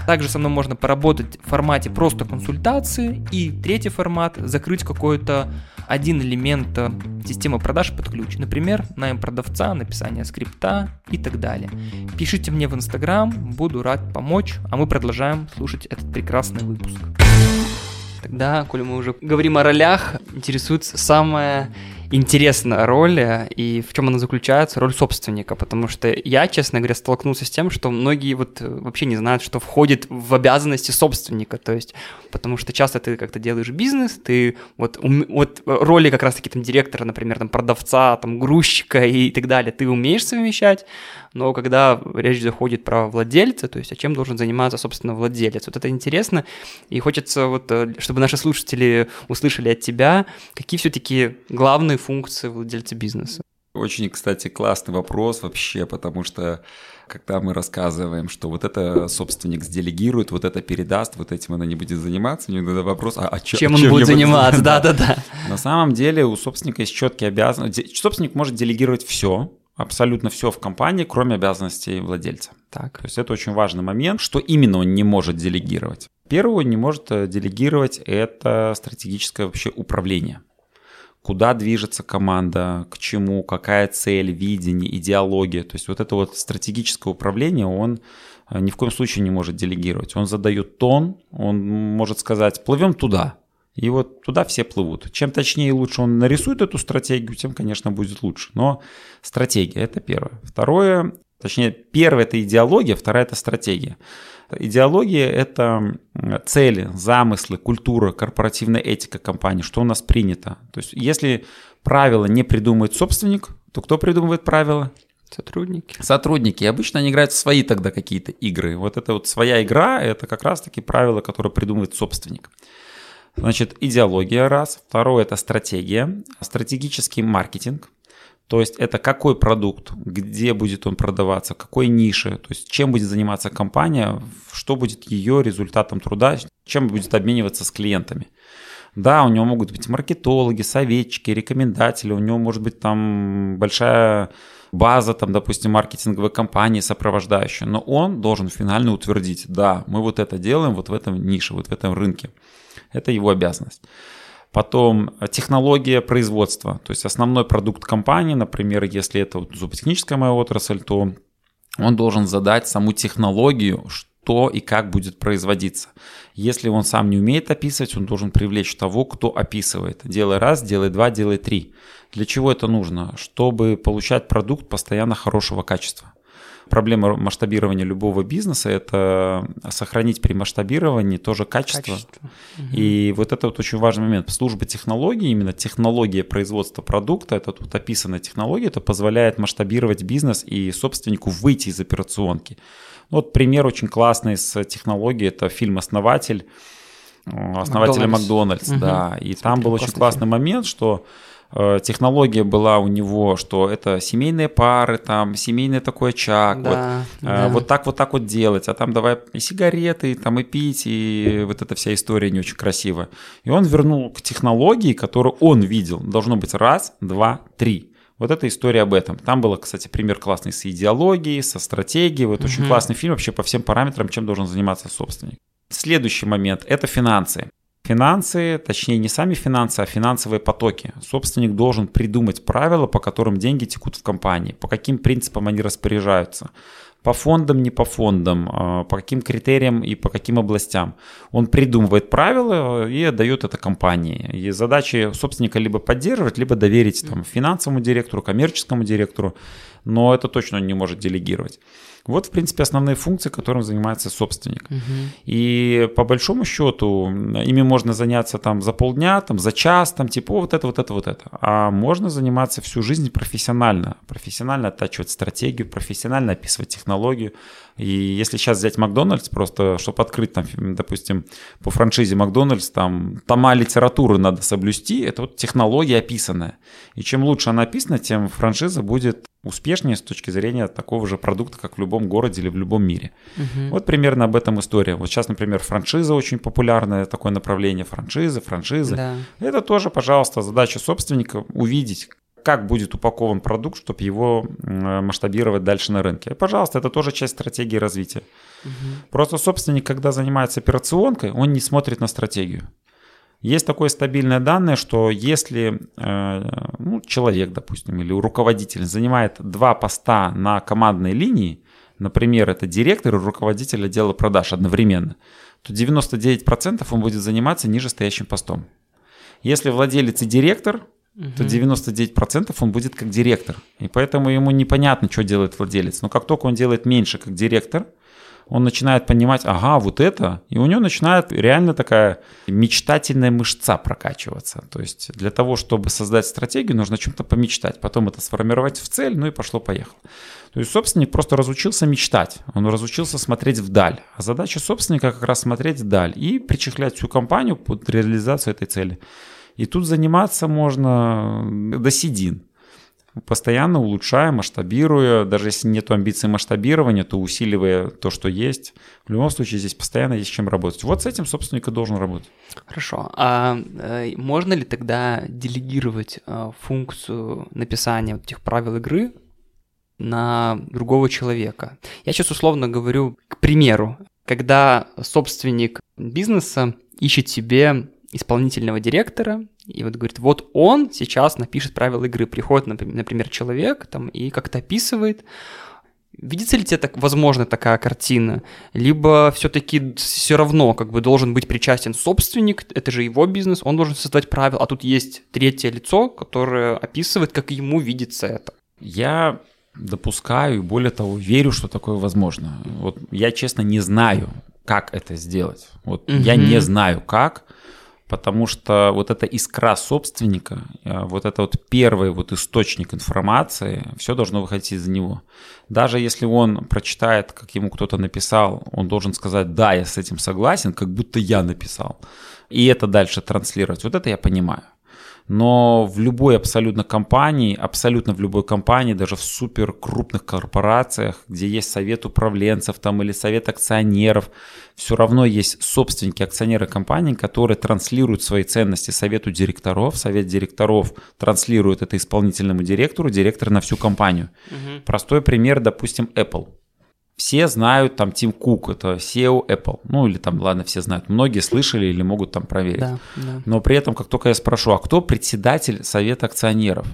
[0.06, 2.87] Также со мной можно поработать в формате просто консультации.
[2.96, 5.52] И третий формат– закрыть какой-то
[5.86, 6.90] один элемент э,
[7.26, 8.36] системы продаж под ключ.
[8.36, 11.70] Например, найм продавца, написание скрипта и так далее.
[12.16, 16.98] Пишите мне в Инстаграм, буду рад помочь, а мы продолжаем слушать этот прекрасный выпуск.
[18.22, 21.72] Тогда, коли мы уже говорим о ролях, интересует самая
[22.10, 23.20] интересная роль,
[23.54, 27.70] и в чем она заключается, роль собственника, потому что я, честно говоря, столкнулся с тем,
[27.70, 31.94] что многие вот вообще не знают, что входит в обязанности собственника, то есть,
[32.30, 37.04] потому что часто ты как-то делаешь бизнес, ты вот, вот роли как раз-таки там директора,
[37.04, 40.86] например, там продавца, там грузчика и так далее, ты умеешь совмещать,
[41.34, 45.76] но когда речь заходит про владельца, то есть, а чем должен заниматься, собственно, владелец, вот
[45.76, 46.44] это интересно,
[46.88, 52.94] и хочется вот, э, чтобы наши слушатели услышали от тебя, какие все-таки главные функции владельца
[52.94, 53.42] бизнеса?
[53.74, 56.62] Очень, кстати, классный вопрос вообще, потому что
[57.06, 61.74] когда мы рассказываем, что вот это собственник сделегирует, вот это передаст, вот этим она не
[61.74, 65.16] будет заниматься, мне надо вопрос, а, а чем, чем он будет заниматься, да-да-да.
[65.48, 67.88] На самом деле у собственника есть четкие обязанности.
[67.94, 72.50] Собственник может делегировать все, абсолютно все в компании, кроме обязанностей владельца.
[72.68, 72.98] Так.
[72.98, 76.08] То есть это очень важный момент, что именно он не может делегировать.
[76.28, 80.42] Первое, он не может э, делегировать это стратегическое вообще управление
[81.20, 85.62] куда движется команда, к чему, какая цель, видение, идеология.
[85.62, 88.00] То есть вот это вот стратегическое управление он
[88.48, 90.16] э, ни в коем случае не может делегировать.
[90.16, 93.36] Он задает тон, он может сказать, плывем туда.
[93.78, 95.12] И вот туда все плывут.
[95.12, 98.50] Чем точнее и лучше он нарисует эту стратегию, тем, конечно, будет лучше.
[98.54, 98.82] Но
[99.22, 100.40] стратегия– это первое.
[100.42, 103.96] Второе, точнее, первое– это идеология, вторая– это стратегия.
[104.50, 105.96] Идеология– это
[106.44, 110.58] цели, замыслы, культура, корпоративная этика компании, что у нас принято.
[110.72, 111.44] То есть если
[111.84, 114.90] правила не придумывает собственник, то кто придумывает правила?
[115.30, 115.94] Сотрудники.
[116.00, 116.64] Сотрудники.
[116.64, 118.76] И обычно они играют в свои тогда какие-то игры.
[118.76, 122.50] Вот это вот своя игра– это как раз-таки правила, которые придумывает собственник.
[123.38, 124.82] Значит, идеология раз.
[124.88, 127.88] Второе– это стратегия, стратегический маркетинг.
[128.48, 133.06] То есть это какой продукт, где будет он продаваться, какой нише, то есть чем будет
[133.06, 134.20] заниматься компания,
[134.52, 138.28] что будет ее результатом труда, чем будет обмениваться с клиентами.
[138.96, 144.30] Да, у него могут быть маркетологи, советчики, рекомендатели, у него может быть там большая
[144.72, 150.38] база, там, допустим, маркетинговой компании сопровождающая, но он должен финально утвердить, да, мы вот это
[150.38, 152.30] делаем вот в этом нише, вот в этом рынке.
[152.92, 153.82] Это его обязанность.
[154.52, 160.32] Потом э, технология производства, то есть основной продукт компании, например, если это вот зуботехническая моя
[160.32, 161.12] отрасль, то
[161.78, 165.88] он должен задать саму технологию, что и как будет производиться.
[166.34, 170.00] Если он сам не умеет описывать, он должен привлечь того, кто описывает.
[170.04, 171.74] Делай раз, делай два, делай три.
[172.12, 173.14] Для чего это нужно?
[173.16, 176.14] Чтобы получать продукт постоянно хорошего качества
[176.68, 181.92] проблема масштабирования любого бизнеса– это сохранить при масштабировании тоже качество.
[181.92, 182.30] качество.
[182.72, 184.30] И вот это вот очень важный момент.
[184.30, 190.70] Служба технологий, именно технология производства продукта, это тут описанная технология, это позволяет масштабировать бизнес и
[190.72, 192.58] собственнику выйти из операционки.
[193.10, 196.46] Вот пример очень классный с технологией– это фильм «Основатель»,
[197.26, 198.80] основателя Макдональдс, угу.
[198.80, 199.18] да.
[199.20, 200.30] И Смотрю, там был очень классный фильм.
[200.30, 206.62] момент, что Э, технология была у него, что это семейные пары, там семейный такой очаг,
[206.62, 207.48] да, вот, э, да.
[207.48, 211.44] вот так вот так вот делать, а там давай и сигареты, там и пить, и
[211.46, 213.08] вот эта вся история не очень красивая.
[213.44, 217.92] И он вернул к технологии, которую он видел, должно быть раз, два, три.
[218.18, 219.16] Вот эта история об этом.
[219.16, 222.26] Там был, кстати, пример классный с идеологией, со стратегией.
[222.26, 222.48] Вот угу.
[222.48, 225.38] очень классный фильм вообще по всем параметрам, чем должен заниматься собственник.
[225.70, 227.48] Следующий момент– это финансы.
[227.88, 230.92] Финансы, точнее не сами финансы, а финансовые потоки.
[231.00, 236.50] Собственник должен придумать правила, по которым деньги текут в компании, по каким принципам они распоряжаются.
[237.02, 240.96] По фондам, не по фондам, а, по каким критериям и по каким областям.
[241.32, 244.32] Он придумывает правила и отдает это компании.
[244.34, 249.34] И задачи собственника либо поддерживать, либо доверить там, финансовому директору, коммерческому директору,
[249.86, 251.58] но это точно он не может делегировать.
[252.08, 254.64] Вот, в принципе, основные функции, которым занимается собственник.
[254.70, 254.78] Угу.
[255.26, 260.32] И по большому счету ими можно заняться там за полдня, там за час, там типа
[260.40, 261.24] вот это, вот это, вот это.
[261.42, 263.98] А можно заниматься всю жизнь профессионально.
[264.06, 267.34] Профессионально оттачивать стратегию, профессионально описывать технологию.
[267.76, 271.26] И если сейчас взять Макдональдс, просто чтобы открыть там, допустим,
[271.62, 276.56] по франшизе Макдональдс, там тома литературы надо соблюсти, это вот технология описанная.
[276.94, 281.58] И чем лучше она описана, тем франшиза будет успешнее с точки зрения такого же продукта,
[281.58, 283.10] как в любом городе или в любом мире.
[283.36, 283.70] Угу.
[283.70, 284.94] Вот примерно об этом история.
[284.94, 287.84] Вот сейчас, например, франшиза очень популярное такое направление.
[287.84, 288.96] Франшизы, франшизы.
[288.96, 289.16] Да.
[289.40, 292.10] Это тоже, пожалуйста, задача собственника увидеть,
[292.44, 296.30] как будет упакован продукт, чтобы его масштабировать дальше на рынке.
[296.30, 298.22] И, пожалуйста, это тоже часть стратегии развития.
[298.64, 299.10] Угу.
[299.10, 302.62] Просто собственник, когда занимается операционкой, он не смотрит на стратегию.
[303.40, 310.32] Есть такое стабильное данное, что если э, ну, человек, допустим, или руководитель занимает два поста
[310.32, 311.62] на командной линии,
[312.00, 315.14] например, это директор и руководитель отдела продаж одновременно,
[315.62, 318.66] то 99% он будет заниматься нижестоящим постом.
[319.44, 321.30] Если владелец и директор, угу.
[321.36, 323.54] то 99% он будет как директор.
[323.78, 326.02] И поэтому ему непонятно, что делает владелец.
[326.02, 327.86] Но как только он делает меньше как директор–
[328.48, 334.64] он начинает понимать, ага, вот это, и у него начинает реально такая мечтательная мышца прокачиваться.
[334.70, 338.88] То есть для того, чтобы создать стратегию, нужно о чем-то помечтать, потом это сформировать в
[338.88, 339.98] цель, ну и пошло-поехало.
[340.52, 344.00] То есть собственник просто разучился мечтать, он разучился смотреть вдаль.
[344.16, 348.98] А задача собственника как раз смотреть вдаль и причехлять всю компанию под реализацию этой цели.
[349.56, 351.44] И тут заниматься можно
[351.78, 352.47] до седин
[353.26, 358.74] постоянно улучшая, масштабируя, даже если нет амбиций масштабирования, то усиливая то, что есть.
[359.06, 360.84] В любом случае здесь постоянно есть чем работать.
[360.84, 362.28] Вот с этим собственник и должен работать.
[362.66, 363.10] Хорошо.
[363.14, 369.12] А э, можно ли тогда делегировать э, функцию написания вот этих правил игры
[369.98, 371.78] на другого человека?
[372.04, 379.96] Я сейчас условно говорю, к примеру, когда собственник бизнеса ищет себе исполнительного директора, и вот
[379.96, 382.26] говорит, вот он сейчас напишет правила игры.
[382.26, 385.24] Приходит, например, человек там и как-то описывает,
[386.20, 388.42] Видится ли тебе так, возможно такая картина?
[388.72, 393.76] Либо все-таки все равно как бы должен быть причастен собственник, это же его бизнес, он
[393.76, 398.52] должен создавать правила, а тут есть третье лицо, которое описывает, как ему видится это.
[398.80, 399.40] Я
[399.76, 402.58] допускаю и более того верю, что такое возможно.
[402.64, 404.28] Вот я честно не знаю,
[404.64, 405.68] как это сделать.
[405.84, 406.18] Вот угу.
[406.18, 407.44] я не знаю как,
[408.08, 414.14] потому что вот эта искра собственника, э, вот это вот первый вот источник информации, все
[414.14, 415.22] должно выходить из него.
[415.68, 420.18] Даже если он прочитает, как ему кто-то написал, он должен сказать, да, я с этим
[420.18, 422.00] согласен, как будто я написал.
[422.50, 423.84] И это дальше транслировать.
[423.84, 424.62] Вот это я понимаю
[425.28, 431.46] но в любой абсолютно компании, абсолютно в любой компании, даже в супер крупных корпорациях, где
[431.46, 434.30] есть совет управленцев там или совет акционеров,
[434.74, 441.82] все равно есть собственники, акционеры компании, которые транслируют свои ценности совету директоров, совет директоров транслирует
[441.82, 444.30] это исполнительному директору, директор на всю компанию.
[444.50, 444.82] Угу.
[444.86, 446.48] Простой пример, допустим, Apple
[447.18, 449.80] все знают там Тим Кук, это SEO Apple.
[449.82, 451.08] Ну или там, ладно, все знают.
[451.08, 452.78] Многие слышали или могут там проверить.
[452.78, 453.42] Да, да.
[453.44, 456.86] Но при этом, как только я спрошу, а кто председатель совета акционеров?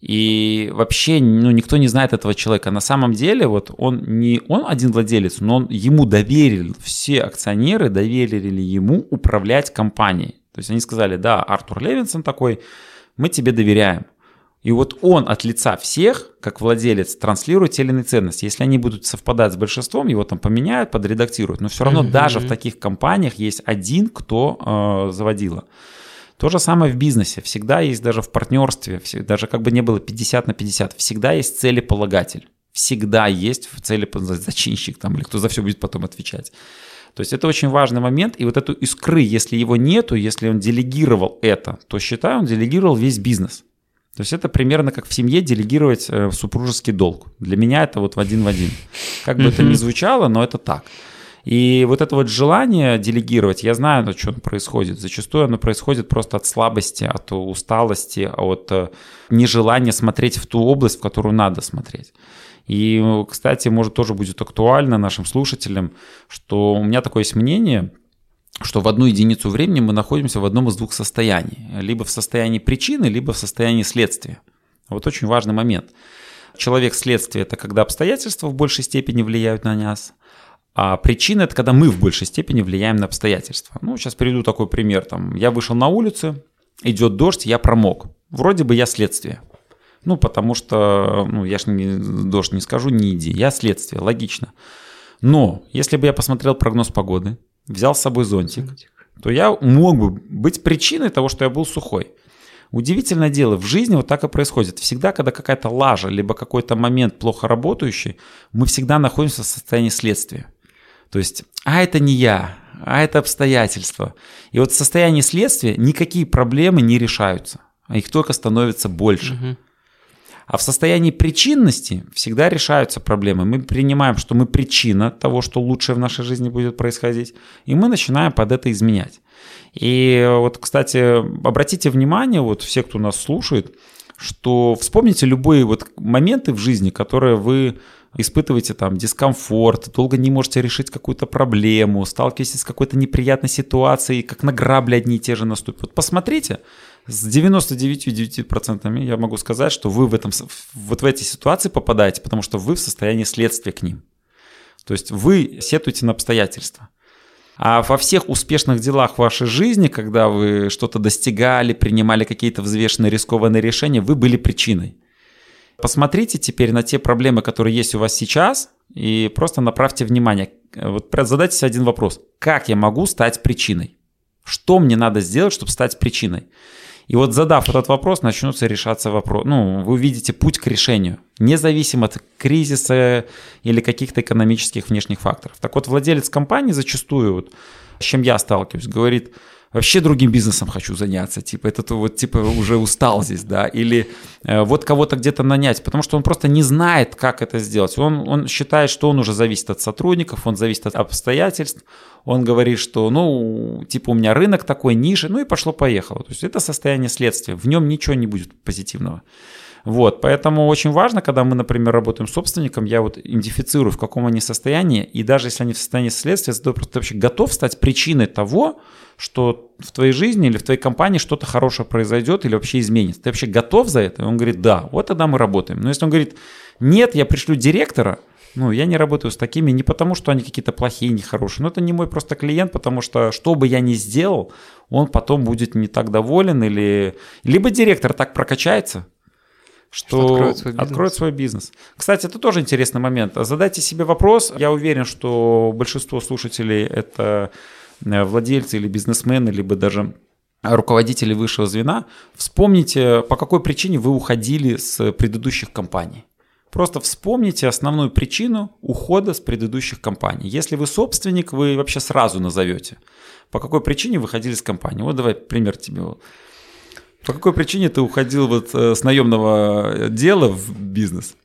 [0.00, 2.72] И вообще, ну, никто не знает этого человека.
[2.72, 7.88] На самом деле, вот он не он один владелец, но он, ему доверили, все акционеры
[7.88, 10.40] доверили ему управлять компанией.
[10.52, 12.58] То есть они сказали, да, Артур Левинсон такой,
[13.16, 14.06] мы тебе доверяем.
[14.62, 18.44] И вот он от лица всех, как владелец, транслирует те или иные ценности.
[18.44, 21.62] Если они будут совпадать с большинством, его там поменяют, подредактируют.
[21.62, 22.10] Но все равно mm-hmm.
[22.10, 25.64] даже в таких компаниях есть один, кто э, заводила.
[26.36, 27.40] То же самое в бизнесе.
[27.40, 31.58] Всегда есть даже в партнерстве, даже как бы не было 50 на 50, всегда есть
[31.58, 32.48] целеполагатель.
[32.72, 36.52] Всегда есть в цели зачинщик там, или кто за все будет потом отвечать.
[37.14, 38.34] То есть это очень важный момент.
[38.38, 42.94] И вот эту искры, если его нету, если он делегировал это, то считаю, он делегировал
[42.94, 43.64] весь бизнес.
[44.20, 47.28] То есть это примерно как в семье делегировать э, супружеский долг.
[47.38, 48.68] Для меня это вот в один в один.
[49.24, 50.84] Как бы это ни звучало, но это так.
[51.46, 55.00] И вот это вот желание делегировать, я знаю, о чем происходит.
[55.00, 58.88] Зачастую оно происходит просто от слабости, от усталости, от э,
[59.30, 62.12] нежелания смотреть в ту область, в которую надо смотреть.
[62.66, 65.92] И, кстати, может тоже будет актуально нашим слушателям,
[66.28, 67.90] что у меня такое есть мнение,
[68.62, 71.58] что в одну единицу времени мы находимся в одном из двух состояний.
[71.80, 74.40] Либо в состоянии причины, либо в состоянии следствия.
[74.88, 75.90] Вот очень важный момент.
[76.56, 80.12] Человек следствие– это когда обстоятельства в большей степени влияют на нас,
[80.74, 83.78] а причина– это когда мы в большей степени влияем на обстоятельства.
[83.82, 85.04] Ну, сейчас приведу такой пример.
[85.04, 86.42] Там, я вышел на улицу,
[86.82, 88.06] идет дождь, я промок.
[88.30, 89.40] Вроде бы я следствие.
[90.04, 93.30] Ну, потому что, ну, я же дождь не скажу, не иди.
[93.30, 94.52] Я следствие, логично.
[95.20, 97.38] Но, если бы я посмотрел прогноз погоды,
[97.70, 98.66] взял с собой зонтик,
[99.22, 102.12] то я мог бы быть причиной того, что я был сухой.
[102.70, 104.78] Удивительное дело, в жизни вот так и происходит.
[104.78, 108.16] Всегда, когда какая-то лажа, либо какой-то момент плохо работающий,
[108.52, 110.46] мы всегда находимся в состоянии следствия.
[111.10, 114.14] То есть, а это не я, а это обстоятельства.
[114.52, 119.34] И вот в состоянии следствия никакие проблемы не решаются, а их только становится больше.
[119.34, 119.56] Угу.
[120.50, 123.44] А в состоянии причинности всегда решаются проблемы.
[123.44, 127.34] Мы принимаем, что мы причина того, что лучшее в нашей жизни будет происходить,
[127.66, 129.20] и мы начинаем под это изменять.
[129.74, 133.76] И вот, кстати, обратите внимание, вот все, кто нас слушает,
[134.16, 137.78] что вспомните любые вот моменты в жизни, которые вы
[138.18, 144.42] испытываете там дискомфорт, долго не можете решить какую-то проблему, сталкиваетесь с какой-то неприятной ситуацией, как
[144.42, 145.82] на грабли одни и те же наступят.
[145.82, 146.58] Вот посмотрите,
[147.06, 150.30] с 99,9% я могу сказать, что вы в этом,
[150.74, 154.04] вот в эти ситуации попадаете, потому что вы в состоянии следствия к ним.
[154.84, 156.88] То есть вы сетуете на обстоятельства.
[157.56, 163.60] А во всех успешных делах вашей жизни, когда вы что-то достигали, принимали какие-то взвешенные рискованные
[163.60, 164.96] решения, вы были причиной.
[165.76, 170.50] Посмотрите теперь на те проблемы, которые есть у вас сейчас, и просто направьте внимание.
[170.74, 172.20] Вот задайте себе один вопрос.
[172.38, 173.98] Как я могу стать причиной?
[174.44, 176.48] Что мне надо сделать, чтобы стать причиной?
[177.08, 179.48] И вот задав этот вопрос, начнутся решаться вопросы.
[179.48, 183.26] Ну, вы увидите путь к решению, независимо от кризиса
[183.62, 185.56] или каких-то экономических внешних факторов.
[185.60, 187.52] Так вот, владелец компании зачастую, вот,
[187.98, 189.34] с чем я сталкиваюсь, говорит–
[189.72, 194.08] вообще другим бизнесом хочу заняться, типа, это вот, типа, уже устал здесь, да, или
[194.44, 197.96] э, вот кого-то где-то нанять, потому что он просто не знает, как это сделать.
[197.98, 201.84] Он, он считает, что он уже зависит от сотрудников, он зависит от обстоятельств,
[202.24, 206.24] он говорит, что, ну, типа, у меня рынок такой, ниша, ну и пошло-поехало.
[206.24, 209.22] То есть это состояние следствия, в нем ничего не будет позитивного.
[209.84, 214.26] Вот, поэтому очень важно, когда мы, например, работаем с собственником, я вот идентифицирую, в каком
[214.26, 218.26] они состоянии, и даже если они в состоянии следствия, ты просто вообще готов стать причиной
[218.26, 218.80] того,
[219.16, 223.22] что в твоей жизни или в твоей компании что-то хорошее произойдет или вообще изменится.
[223.22, 224.22] Ты вообще готов за это?
[224.22, 225.80] И он говорит, да, вот тогда мы работаем.
[225.80, 226.36] Но если он говорит,
[226.78, 228.18] нет, я пришлю директора,
[228.54, 231.80] ну, я не работаю с такими не потому, что они какие-то плохие, нехорошие, но это
[231.80, 234.52] не мой просто клиент, потому что что бы я ни сделал,
[234.88, 237.14] он потом будет не так доволен или...
[237.44, 239.06] Либо директор так прокачается,
[239.90, 241.72] что, откроет, свой откроет свой бизнес.
[241.96, 243.32] Кстати, это тоже интересный момент.
[243.34, 244.52] Задайте себе вопрос.
[244.56, 247.50] Я уверен, что большинство слушателей это
[248.04, 250.14] э, владельцы или бизнесмены, либо даже
[250.62, 252.06] руководители высшего звена.
[252.34, 256.24] Вспомните, по какой причине вы уходили с предыдущих компаний.
[256.70, 260.48] Просто вспомните основную причину ухода с предыдущих компаний.
[260.48, 262.98] Если вы собственник, вы вообще сразу назовете,
[263.50, 265.02] по какой причине выходили с компании.
[265.02, 266.02] Вот давай пример тебе.
[267.24, 271.36] По какой причине ты уходил вот э, с наемного дела в бизнес?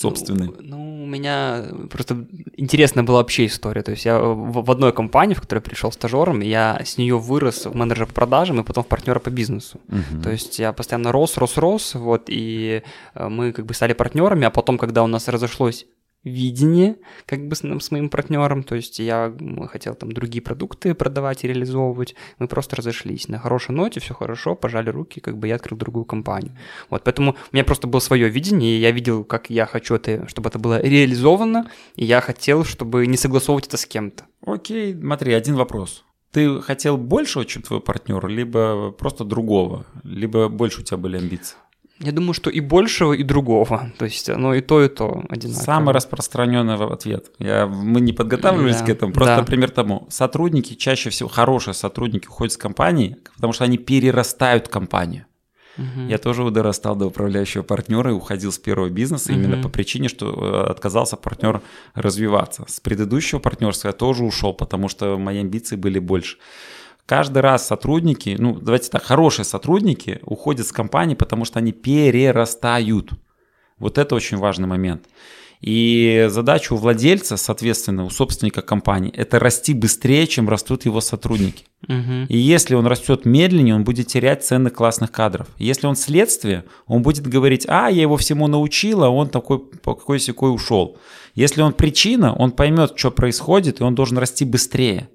[0.00, 0.46] собственный?
[0.46, 2.26] Ну, ну, у меня просто
[2.56, 3.82] интересная была вообще история.
[3.82, 7.66] То есть я в, в одной компании, в которой пришел стажером, я с нее вырос
[7.66, 9.80] в менеджера по продажам и потом в партнера по бизнесу.
[9.88, 10.22] Угу.
[10.22, 12.82] То есть я постоянно рос, рос, рос, вот, и
[13.14, 15.86] э, мы как бы стали партнерами, а потом, когда у нас разошлось
[16.24, 16.96] видение
[17.26, 19.34] как бы с, с моим партнером, то есть я
[19.70, 24.54] хотел там другие продукты продавать и реализовывать, мы просто разошлись на хорошей ноте, все хорошо,
[24.54, 26.56] пожали руки, как бы я открыл другую компанию.
[26.90, 30.28] Вот, поэтому у меня просто было свое видение, и я видел, как я хочу это,
[30.28, 34.24] чтобы это было реализовано, и я хотел, чтобы не согласовывать это с кем-то.
[34.44, 36.04] Окей, смотри, один вопрос.
[36.32, 41.56] Ты хотел большего, чем твой партнер, либо просто другого, либо больше у тебя были амбиции?
[42.00, 43.92] Я думаю, что и большего, и другого.
[43.98, 45.62] То есть оно и то, и то одинаково.
[45.62, 47.30] Самый распространенный ответ.
[47.38, 49.12] Я, мы не подготавливались да, к этому.
[49.12, 49.42] Просто да.
[49.42, 50.06] пример тому.
[50.08, 55.26] Сотрудники, чаще всего хорошие сотрудники уходят с компании, потому что они перерастают компанию.
[55.76, 56.08] Угу.
[56.08, 59.38] Я тоже дорастал до управляющего партнера и уходил с первого бизнеса угу.
[59.38, 60.32] именно по причине, что
[60.66, 61.60] э, отказался партнер
[61.94, 62.64] развиваться.
[62.66, 66.38] С предыдущего партнерства я тоже ушел, потому что мои амбиции были больше
[67.10, 73.10] каждый раз сотрудники, ну давайте так, хорошие сотрудники уходят с компании, потому что они перерастают.
[73.80, 75.06] Вот это очень важный момент.
[75.60, 81.64] И задача у владельца, соответственно, у собственника компании, это расти быстрее, чем растут его сотрудники.
[81.88, 82.26] Угу.
[82.28, 85.48] И если он растет медленнее, он будет терять ценных классных кадров.
[85.58, 89.96] Если он следствие, он будет говорить, а, я его всему научил, а он такой, по
[89.96, 90.96] какой секой ушел.
[91.34, 95.08] Если он причина, он поймет, что происходит, и он должен расти быстрее.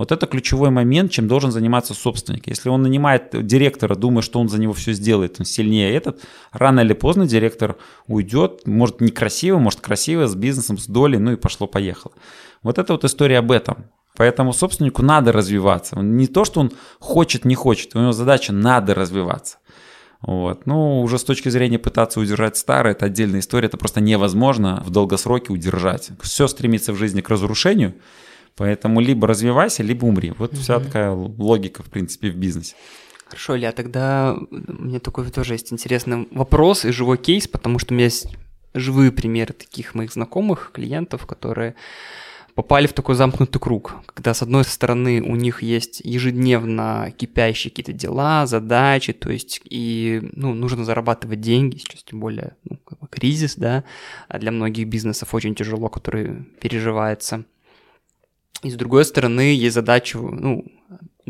[0.00, 2.46] Вот это ключевой момент, чем должен заниматься собственник.
[2.46, 6.22] Если он нанимает директора, думая, что он за него все сделает, он сильнее этот,
[6.52, 7.76] рано или поздно директор
[8.06, 12.14] уйдет, может некрасиво, может красиво, с бизнесом, с долей, ну и пошло-поехало.
[12.62, 13.90] Вот это вот история об этом.
[14.16, 15.96] Поэтому собственнику надо развиваться.
[16.00, 19.58] Не то, что он хочет, не хочет, у него задача надо развиваться.
[20.22, 20.64] Вот.
[20.64, 24.88] Ну, уже с точки зрения пытаться удержать старое, это отдельная история, это просто невозможно в
[24.88, 26.08] долгосроке удержать.
[26.22, 27.96] Все стремится в жизни к разрушению,
[28.60, 30.34] Поэтому либо развивайся, либо умри.
[30.36, 30.60] Вот угу.
[30.60, 32.74] вся такая логика, в принципе, в бизнесе.
[33.24, 37.94] Хорошо, Илья, тогда у меня такой тоже есть интересный вопрос и живой кейс, потому что
[37.94, 38.26] у меня есть
[38.74, 41.74] живые примеры таких моих знакомых, клиентов, которые
[42.54, 47.94] попали в такой замкнутый круг, когда с одной стороны у них есть ежедневно кипящие какие-то
[47.94, 53.08] дела, задачи, то есть и ну, нужно зарабатывать деньги, сейчас тем более ну, как бы
[53.08, 53.84] кризис, да,
[54.28, 57.46] а для многих бизнесов очень тяжело, который переживается.
[58.62, 60.64] И с другой стороны, есть задача, ну,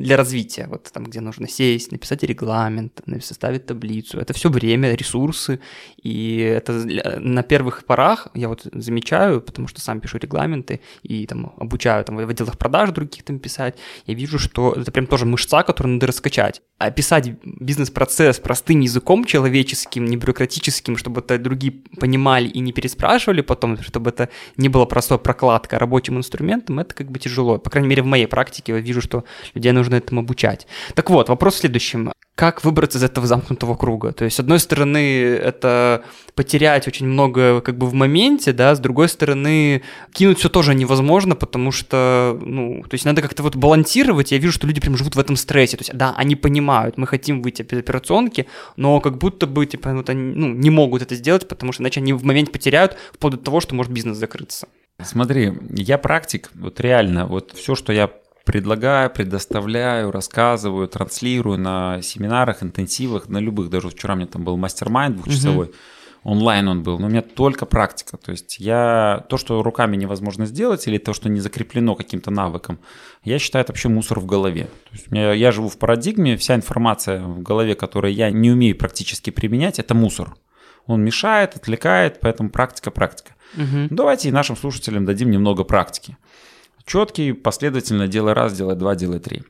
[0.00, 4.18] для развития, вот там, где нужно сесть, написать регламент, составить таблицу.
[4.18, 5.60] Это все время, ресурсы,
[6.02, 6.72] и это
[7.20, 12.16] на первых порах я вот замечаю, потому что сам пишу регламенты и там обучаю там
[12.16, 13.76] в отделах продаж других там писать,
[14.06, 16.62] я вижу, что это прям тоже мышца, которую надо раскачать.
[16.78, 23.80] Описать бизнес-процесс простым языком человеческим, не бюрократическим, чтобы это другие понимали и не переспрашивали потом,
[23.82, 27.58] чтобы это не было простой прокладка рабочим инструментом, это как бы тяжело.
[27.58, 29.24] По крайней мере, в моей практике я вижу, что
[29.54, 30.66] людей нужно этому обучать.
[30.94, 32.12] Так вот, вопрос в следующем.
[32.34, 34.12] Как выбраться из этого замкнутого круга?
[34.12, 38.78] То есть, с одной стороны, это потерять очень много как бы в моменте, да, с
[38.78, 39.82] другой стороны,
[40.12, 44.54] кинуть все тоже невозможно, потому что, ну, то есть надо как-то вот балансировать, я вижу,
[44.54, 47.60] что люди прям живут в этом стрессе, то есть, да, они понимают, мы хотим выйти
[47.60, 51.72] из операционки, но как будто бы, типа, вот они, ну, не могут это сделать, потому
[51.72, 54.66] что иначе они в моменте потеряют, вплоть до того, что может бизнес закрыться.
[55.02, 58.10] Смотри, я практик, вот реально, вот все, что я
[58.50, 63.70] предлагаю, предоставляю, рассказываю, транслирую на семинарах, интенсивах, на любых.
[63.70, 65.66] Даже вчера у меня там был мастер-майнд двухчасовой.
[65.66, 65.74] Угу.
[66.24, 68.16] Онлайн он был, но у меня только практика.
[68.16, 72.80] То есть я то, что руками невозможно сделать, или то, что не закреплено каким-то навыком,
[73.22, 74.64] я считаю, это вообще мусор в голове.
[74.64, 78.76] То есть меня, я живу в парадигме, вся информация в голове, которую я не умею
[78.76, 80.34] практически применять, это мусор.
[80.86, 83.30] Он мешает, отвлекает, поэтому практика, практика.
[83.54, 83.88] Угу.
[83.90, 86.16] Давайте и нашим слушателям дадим немного практики
[86.84, 89.42] четкий, последовательно делай раз, делай два, делай три.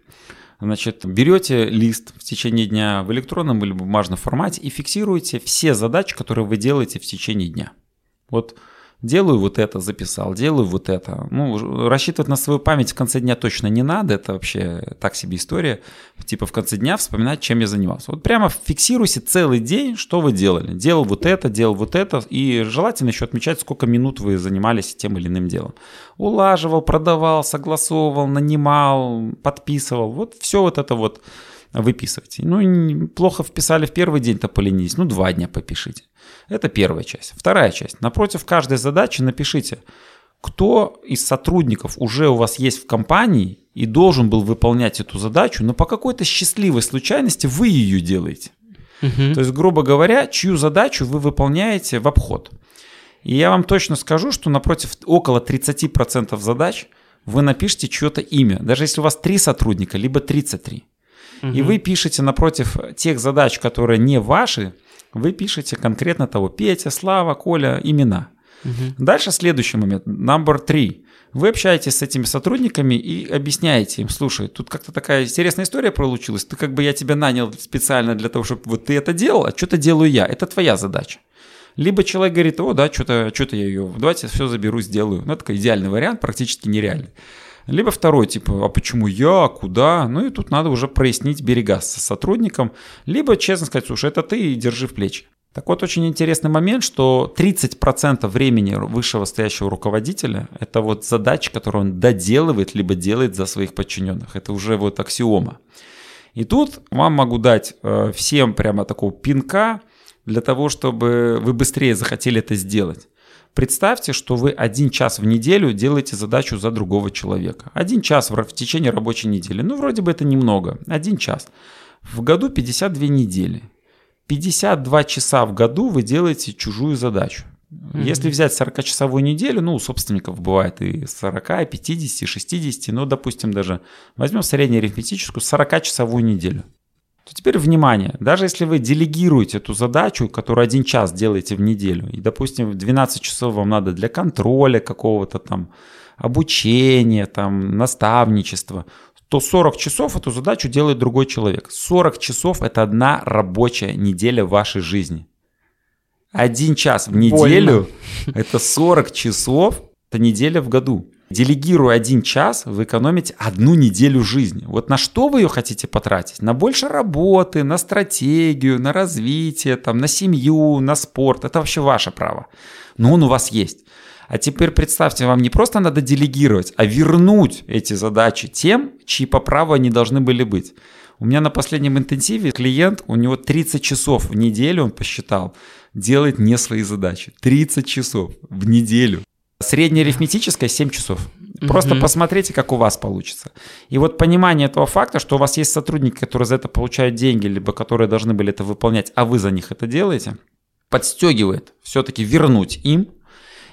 [0.60, 6.14] Значит, берете лист в течение дня в электронном или бумажном формате и фиксируете все задачи,
[6.14, 7.72] которые вы делаете в течение дня.
[8.28, 8.58] Вот
[9.02, 11.26] делаю вот это, записал, делаю вот это.
[11.30, 15.36] Ну, рассчитывать на свою память в конце дня точно не надо, это вообще так себе
[15.36, 15.80] история.
[16.24, 18.12] Типа в конце дня вспоминать, чем я занимался.
[18.12, 20.74] Вот прямо фиксируйте целый день, что вы делали.
[20.74, 25.16] Делал вот это, делал вот это, и желательно еще отмечать, сколько минут вы занимались тем
[25.16, 25.74] или иным делом.
[26.18, 30.12] Улаживал, продавал, согласовывал, нанимал, подписывал.
[30.12, 31.20] Вот все вот это вот
[31.72, 32.42] выписывайте.
[32.44, 34.96] Ну, плохо вписали в первый день, то поленись.
[34.96, 36.04] Ну, два дня попишите.
[36.48, 37.32] Это первая часть.
[37.36, 38.00] Вторая часть.
[38.00, 39.78] Напротив каждой задачи напишите,
[40.40, 45.64] кто из сотрудников уже у вас есть в компании и должен был выполнять эту задачу,
[45.64, 48.50] но по какой-то счастливой случайности вы ее делаете.
[49.02, 49.34] Угу.
[49.34, 52.50] То есть, грубо говоря, чью задачу вы выполняете в обход.
[53.22, 56.86] И я вам точно скажу, что напротив около 30% задач
[57.26, 58.58] вы напишите чье-то имя.
[58.60, 60.84] Даже если у вас 3 сотрудника, либо 33.
[61.42, 61.52] Угу.
[61.52, 64.74] И вы пишете напротив тех задач, которые не ваши,
[65.12, 68.30] вы пишете конкретно того Петя, Слава, Коля, имена.
[68.64, 69.04] Угу.
[69.04, 71.04] Дальше следующий момент, number three.
[71.32, 76.44] Вы общаетесь с этими сотрудниками и объясняете им, слушай, тут как-то такая интересная история получилась,
[76.44, 79.56] ты как бы я тебя нанял специально для того, чтобы вот ты это делал, а
[79.56, 81.20] что-то делаю я, это твоя задача.
[81.76, 85.22] Либо человек говорит, о, да, что-то что я ее, давайте все заберу, сделаю.
[85.24, 87.10] Ну, это такой идеальный вариант, практически нереальный.
[87.66, 90.08] Либо второй, типа, а почему я, куда?
[90.08, 92.72] Ну и тут надо уже прояснить берега с сотрудником.
[93.06, 95.26] Либо честно сказать, слушай, это ты и держи в плечи.
[95.52, 101.82] Так вот, очень интересный момент, что 30% времени высшего стоящего руководителя– это вот задача, которую
[101.82, 104.36] он доделывает, либо делает за своих подчиненных.
[104.36, 105.58] Это уже вот аксиома.
[106.34, 109.80] И тут вам могу дать э, всем прямо такого пинка
[110.24, 113.08] для того, чтобы вы быстрее захотели это сделать.
[113.54, 117.70] Представьте, что вы один час в неделю делаете задачу за другого человека.
[117.74, 119.62] Один час в течение рабочей недели.
[119.62, 120.78] Ну, вроде бы это немного.
[120.86, 121.48] Один час.
[122.02, 123.62] В году 52 недели.
[124.26, 127.44] 52 часа в году вы делаете чужую задачу.
[127.72, 128.02] Mm-hmm.
[128.02, 133.06] Если взять 40-часовую неделю, ну, у собственников бывает и 40, и 50, и 60, ну,
[133.06, 133.80] допустим, даже
[134.16, 136.64] возьмем среднеарифметическую 40-часовую неделю.
[137.24, 142.08] То теперь внимание, даже если вы делегируете эту задачу, которую один час делаете в неделю,
[142.10, 145.70] и, допустим, 12 часов вам надо для контроля какого-то там,
[146.16, 148.84] обучения, там, наставничества,
[149.28, 151.70] то 40 часов эту задачу делает другой человек.
[151.70, 155.28] 40 часов– это одна рабочая неделя вашей жизни.
[156.32, 157.88] Один час в неделю–
[158.34, 161.12] это 40 часов, это неделя в году.
[161.30, 164.64] Делегируя один час, вы экономите одну неделю жизни.
[164.66, 166.42] Вот на что вы ее хотите потратить?
[166.42, 171.44] На больше работы, на стратегию, на развитие, там, на семью, на спорт.
[171.44, 172.48] Это вообще ваше право.
[172.96, 173.84] Но он у вас есть.
[174.26, 179.38] А теперь представьте, вам не просто надо делегировать, а вернуть эти задачи тем, чьи по
[179.38, 180.74] праву они должны были быть.
[181.20, 185.54] У меня на последнем интенсиве клиент, у него 30 часов в неделю, он посчитал,
[185.94, 187.32] делает не свои задачи.
[187.40, 189.22] 30 часов в неделю.
[189.62, 191.20] Среднеарифметическая 7 часов.
[191.60, 192.00] Просто угу.
[192.00, 193.52] посмотрите, как у вас получится.
[193.90, 197.46] И вот понимание этого факта, что у вас есть сотрудники, которые за это получают деньги,
[197.46, 200.36] либо которые должны были это выполнять, а вы за них это делаете,
[200.88, 203.10] подстегивает все-таки вернуть им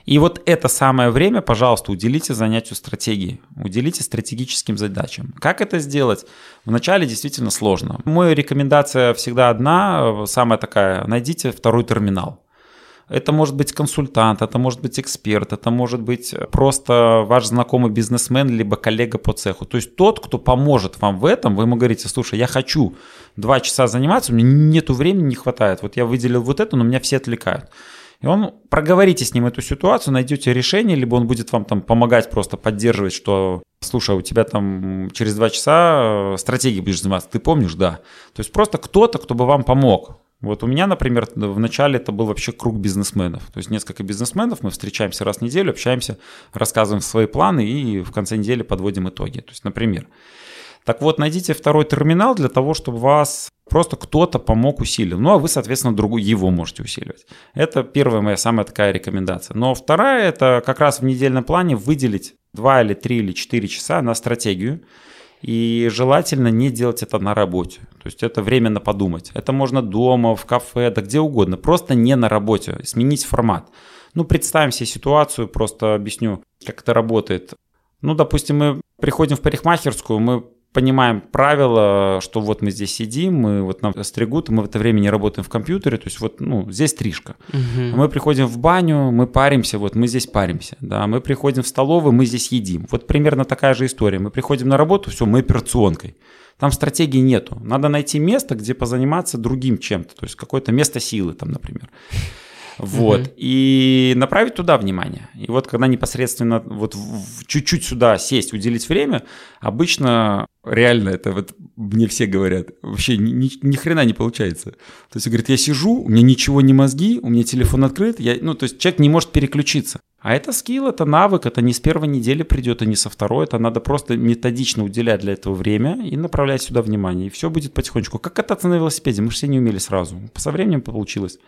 [0.07, 5.35] и вот это самое время, пожалуйста, уделите занятию стратегии, уделите стратегическим задачам.
[5.37, 6.25] Как это сделать?
[6.63, 7.99] Вначале действительно сложно.
[8.05, 12.41] Моя рекомендация всегда одна, самая такая, найдите второй терминал.
[13.09, 18.49] Это может быть консультант, это может быть эксперт, это может быть просто ваш знакомый бизнесмен,
[18.49, 19.65] либо коллега по цеху.
[19.65, 22.95] То есть тот, кто поможет вам в этом, вы ему говорите, слушай, я хочу
[23.37, 25.81] два часа заниматься, у меня нету времени, не хватает.
[25.83, 27.69] Вот я выделил вот это, но меня все отвлекают.
[28.19, 32.29] И он, проговорите с ним эту ситуацию, найдете решение, либо он будет вам там помогать
[32.31, 37.39] просто поддерживать, что, слушай, у тебя там через два часа э, стратегией будешь заниматься, ты
[37.39, 37.99] помнишь, да.
[38.33, 40.19] То есть просто кто-то, кто бы вам помог.
[40.41, 43.49] Вот у меня, например, в начале это был вообще круг бизнесменов.
[43.51, 46.19] То есть несколько бизнесменов, мы встречаемся раз в неделю, общаемся,
[46.53, 49.39] рассказываем свои планы и в конце недели подводим итоги.
[49.39, 50.07] То есть, например,
[50.87, 55.19] так вот, найдите второй терминал для того, чтобы вас просто кто-то помог усилил.
[55.19, 57.25] Ну, а вы, соответственно, другу, его можете усиливать.
[57.53, 59.55] Это первая моя самая такая рекомендация.
[59.55, 64.01] Но вторая, это как раз в недельном плане выделить 2 или 3 или 4 часа
[64.01, 64.81] на стратегию.
[65.47, 67.79] И желательно не делать это на работе.
[68.03, 69.31] То есть это временно подумать.
[69.33, 71.55] Это можно дома, в кафе, да где угодно.
[71.55, 72.81] Просто не на работе.
[72.83, 73.69] Сменить формат.
[74.13, 77.53] Ну, представим себе ситуацию, просто объясню, как это работает.
[78.01, 80.43] Ну, допустим, мы приходим в парикмахерскую, мы
[80.73, 84.99] понимаем правила, что вот мы здесь сидим, мы вот нам стригут, мы в это время
[84.99, 87.35] не работаем в компьютере, то есть вот, ну, здесь стрижка.
[87.49, 87.97] Угу.
[87.97, 92.13] Мы приходим в баню, мы паримся, вот мы здесь паримся, да, мы приходим в столовую,
[92.13, 92.85] мы здесь едим.
[92.91, 94.19] Вот примерно такая же история.
[94.19, 96.15] Мы приходим на работу, все, мы операционкой.
[96.59, 97.59] Там стратегии нету.
[97.63, 101.89] Надо найти место, где позаниматься другим чем-то, то есть какое-то место силы там, например.
[102.77, 103.21] Вот.
[103.21, 103.29] Угу.
[103.37, 105.29] И направить туда внимание.
[105.35, 106.95] И вот когда непосредственно вот
[107.47, 109.23] чуть-чуть сюда сесть, уделить время,
[109.59, 114.71] обычно реально это вот мне все говорят, вообще ни, ни хрена не получается.
[114.71, 118.37] То есть, говорит, я сижу, у меня ничего не мозги, у меня телефон открыт, я,
[118.41, 119.99] ну, то есть человек не может переключиться.
[120.19, 123.45] А это скилл, это навык, это не с первой недели придет, и не со второй,
[123.45, 127.73] это надо просто методично уделять для этого время и направлять сюда внимание, и все будет
[127.73, 128.19] потихонечку.
[128.19, 131.39] Как кататься на велосипеде, мы же все не умели сразу, со временем получилось.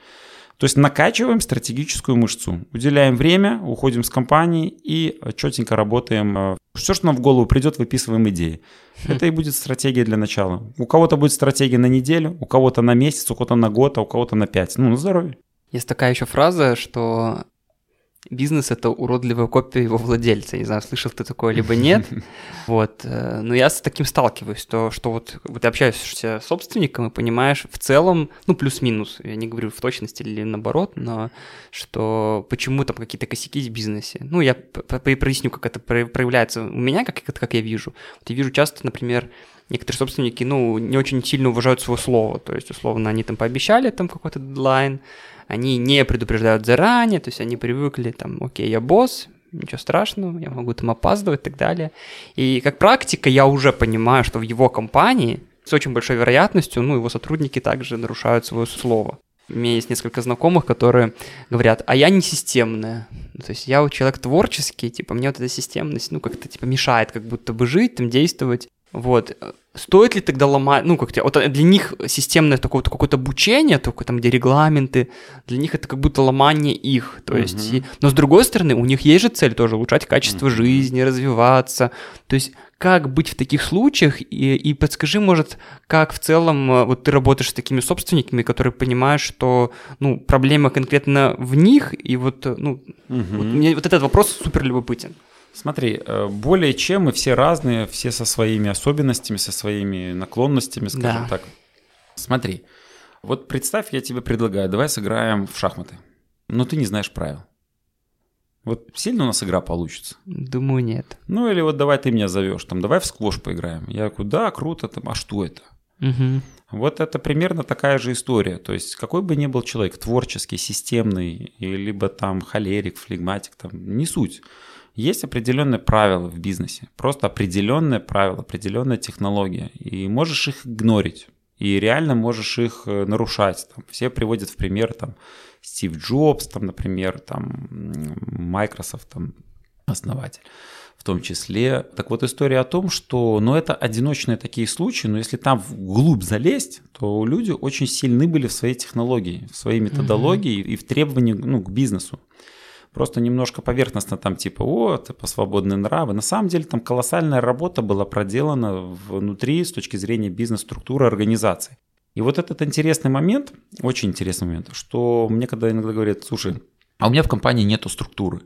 [0.60, 6.38] То есть накачиваем стратегическую мышцу, уделяем время, уходим с компании и четенько работаем.
[6.38, 8.62] Э, Все, что нам в голову придет, выписываем идеи.
[9.06, 9.14] Хм.
[9.14, 10.70] Это и будет стратегия для начала.
[10.78, 14.02] У кого-то будет стратегия на неделю, у кого-то на месяц, у кого-то на год, а
[14.02, 14.78] у кого-то на пять.
[14.78, 15.38] Ну, на здоровье.
[15.72, 17.46] Есть такая еще фраза, что
[18.30, 20.58] бизнес— это уродливая копия его владельца.
[20.58, 22.08] Не знаю, слышал ты такое, либо нет.
[22.68, 23.02] Вот.
[23.04, 27.10] Э, но я с таким сталкиваюсь, то, что вот, вот ты общаешься с собственником и
[27.10, 31.32] понимаешь в целом, ну, плюс-минус, я не говорю в точности или наоборот, но
[31.72, 34.20] что почему там какие-то косяки в бизнесе.
[34.22, 37.94] Ну, я проясню, как это проявляется у меня, как, как я вижу.
[38.20, 39.30] Вот я вижу часто, например,
[39.70, 43.90] некоторые собственники, ну, не очень сильно уважают свое слово, то есть, условно, они там пообещали
[43.90, 45.00] там какой-то дедлайн,
[45.50, 50.52] они не предупреждают заранее, то есть они привыкли там, окей, я босс, ничего страшного, я
[50.52, 51.92] могу там опаздывать и так далее.
[52.36, 56.96] И как практика я уже понимаю, что в его компании с очень большой вероятностью, ну,
[56.96, 59.18] его сотрудники также нарушают свое слово.
[59.50, 61.14] У меня есть несколько знакомых, которые
[61.50, 63.08] говорят, а я не системная.
[63.44, 67.12] То есть я вот человек творческий, типа, мне вот эта системность, ну, как-то, типа, мешает
[67.12, 68.68] как будто бы жить, там, действовать.
[68.92, 69.36] Вот.
[69.80, 74.18] Стоит ли тогда ломать, ну, как вот для них системное такое какое-то обучение, только там,
[74.18, 75.10] где регламенты,
[75.48, 78.84] для них это как будто ломание их, то есть, и, но с другой стороны, у
[78.84, 80.50] них есть же цель тоже улучшать качество uh-huh.
[80.50, 81.92] жизни, развиваться,
[82.28, 85.58] то есть, как быть в таких случаях, и, и подскажи, может,
[85.88, 90.72] как в целом, э, вот ты работаешь с такими собственниками, которые понимают, что, ну, проблема
[90.72, 93.38] конкретно в них, и вот, э, ну, uh-huh.
[93.38, 95.16] вот мне вот этот вопрос супер любопытен.
[95.54, 101.24] Смотри, э, более чем мы все разные, все со своими особенностями, со своими наклонностями, скажем
[101.24, 101.30] да.
[101.30, 101.42] так.
[102.16, 102.64] Смотри,
[103.24, 105.98] вот представь, я тебе предлагаю, давай сыграем в шахматы.
[106.48, 107.44] Но ты не знаешь правил.
[108.64, 110.16] Вот сильно у нас игра получится?
[110.26, 111.18] Думаю, нет.
[111.28, 113.86] Ну или вот давай ты меня зовешь, там, давай в сквош поиграем.
[113.88, 115.62] Я куда круто, там, а что это?
[116.02, 116.42] Угу.
[116.72, 118.58] Вот это примерно такая же история.
[118.58, 124.06] То есть какой бы ни был человек, творческий, системный, либо там холерик, флегматик, там, не
[124.06, 124.42] суть.
[125.00, 131.80] Есть определенные правила в бизнесе, просто определенные правила, определенная технология, и можешь их игнорить, и
[131.80, 133.66] реально можешь их э, нарушать.
[133.74, 135.16] Там, все приводят в пример там,
[135.62, 139.36] Стив Джобс, там, например, там, Microsoft, там,
[139.86, 140.42] основатель
[140.98, 141.84] в том числе.
[141.96, 146.24] Так вот, история о том, что, ну, это одиночные такие случаи, но если там вглубь
[146.24, 150.74] залезть, то люди очень сильны были в своей технологии, в своей методологии mm-hmm.
[150.74, 152.20] и в требовании ну, к бизнесу
[152.94, 156.14] просто немножко поверхностно там типа, о, типа свободные нравы.
[156.14, 161.78] На самом деле там колоссальная работа была проделана внутри с точки зрения бизнес-структуры организации.
[162.16, 166.62] И вот этот интересный момент, очень интересный момент, что мне когда иногда говорят, слушай,
[166.98, 168.42] а у меня в компании нету структуры.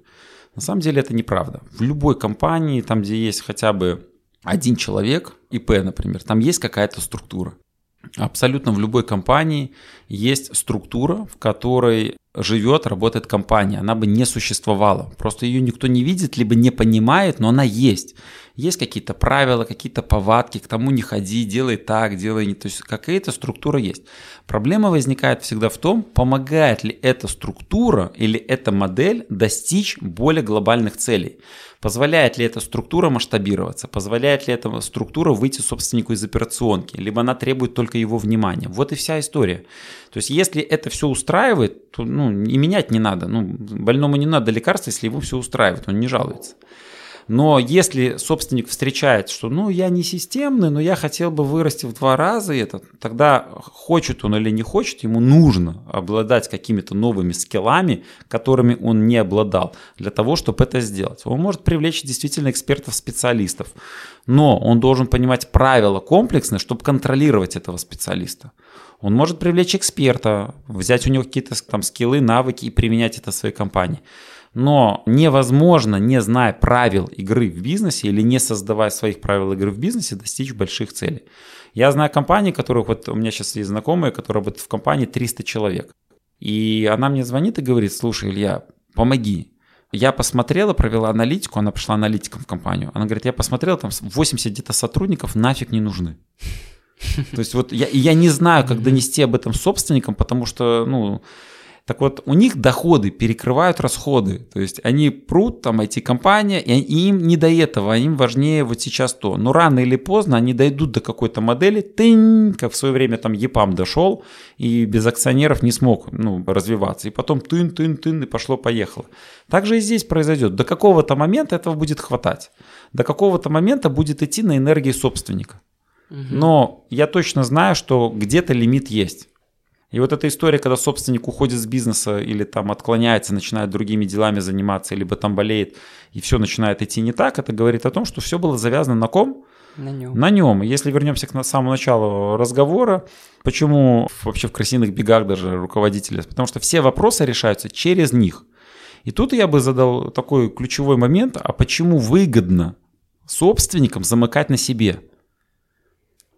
[0.56, 1.62] На самом деле это неправда.
[1.72, 4.08] В любой компании, там где есть хотя бы
[4.44, 7.56] один человек, ИП, например, там есть какая-то структура.
[8.18, 9.74] Абсолютно в любой компании
[10.08, 13.80] есть структура, в которой живет, работает компания.
[13.80, 15.12] Она бы не существовала.
[15.18, 18.16] Просто ее никто не видит, либо не понимает, но она есть.
[18.56, 22.54] Есть какие-то правила, какие-то повадки, к тому не ходи, делай так, делай не...
[22.54, 24.04] То есть какая-то структура есть.
[24.46, 30.98] Проблема возникает всегда в том, помогает ли эта структура или эта модель достичь более глобальных
[30.98, 31.40] целей.
[31.82, 33.88] Позволяет ли эта структура масштабироваться?
[33.88, 36.96] Позволяет ли эта структура выйти собственнику из операционки?
[36.96, 38.70] Либо она требует только его внимания?
[38.70, 39.66] Вот и вся история.
[40.12, 43.28] То есть, если это все устраивает, то ну, и менять не надо.
[43.28, 46.56] Ну, больному не надо лекарства, если его все устраивает, он не жалуется.
[47.28, 51.94] Но если собственник встречает, что ну я не системный, но я хотел бы вырасти в
[51.94, 58.04] два раза это, тогда хочет он или не хочет, ему нужно обладать какими-то новыми скиллами,
[58.28, 61.22] которыми он не обладал, для того, чтобы это сделать.
[61.26, 63.70] Он может привлечь действительно экспертов-специалистов,
[64.26, 68.52] но он должен понимать правила комплексные, чтобы контролировать этого специалиста.
[69.04, 73.36] Он может привлечь эксперта, взять у него какие-то там скиллы, навыки и применять это в
[73.36, 74.02] своей компании.
[74.54, 79.80] Но невозможно, не зная правил игры в бизнесе или не создавая своих правил игры в
[79.80, 81.24] бизнесе, достичь больших целей.
[81.74, 85.44] Я знаю компании, которых вот у меня сейчас есть знакомые, которые работают в компании 300
[85.44, 85.92] человек.
[86.40, 89.54] И она мне звонит и говорит, слушай, Илья, помоги.
[89.92, 92.92] Я посмотрела, провела аналитику, она пришла аналитиком в компанию.
[92.94, 96.18] Она говорит, я посмотрела, там 80 где-то сотрудников нафиг не нужны.
[97.32, 101.24] То есть вот я, я не знаю, как донести об этом собственникам, потому что, ну,
[101.86, 104.40] так вот, у них доходы перекрывают расходы.
[104.54, 109.14] То есть они прут, там, IT-компания, и им не до этого, им важнее вот сейчас
[109.14, 109.36] то.
[109.36, 113.34] Но рано или поздно они дойдут до какой-то модели, тынь, как в свое время там
[113.34, 114.24] ЕПАМ дошел,
[114.58, 117.10] и без акционеров не смог ну, развиваться.
[117.10, 119.08] И потом тын, тын, тын, и пошло-поехало.
[119.50, 120.56] Также и здесь произойдет.
[120.56, 122.52] До какого-то момента этого будет хватать.
[122.94, 125.60] До какого-то момента будет идти на энергии собственника.
[126.10, 129.30] Но я точно знаю, что где-то лимит есть.
[129.94, 134.40] И вот эта история, когда собственник уходит с бизнеса или там отклоняется, начинает другими делами
[134.40, 135.78] заниматься, либо там болеет,
[136.14, 139.08] и все начинает идти не так, это говорит о том, что все было завязано на
[139.08, 139.46] ком?
[139.78, 140.20] На нем.
[140.20, 140.64] На нем.
[140.64, 143.06] Если вернемся к самому началу разговора,
[143.44, 146.22] почему вообще в крысиных бегах даже руководители?
[146.22, 148.46] Потому что все вопросы решаются через них.
[149.04, 152.76] И тут я бы задал такой ключевой момент, а почему выгодно
[153.28, 155.02] собственникам замыкать на себе?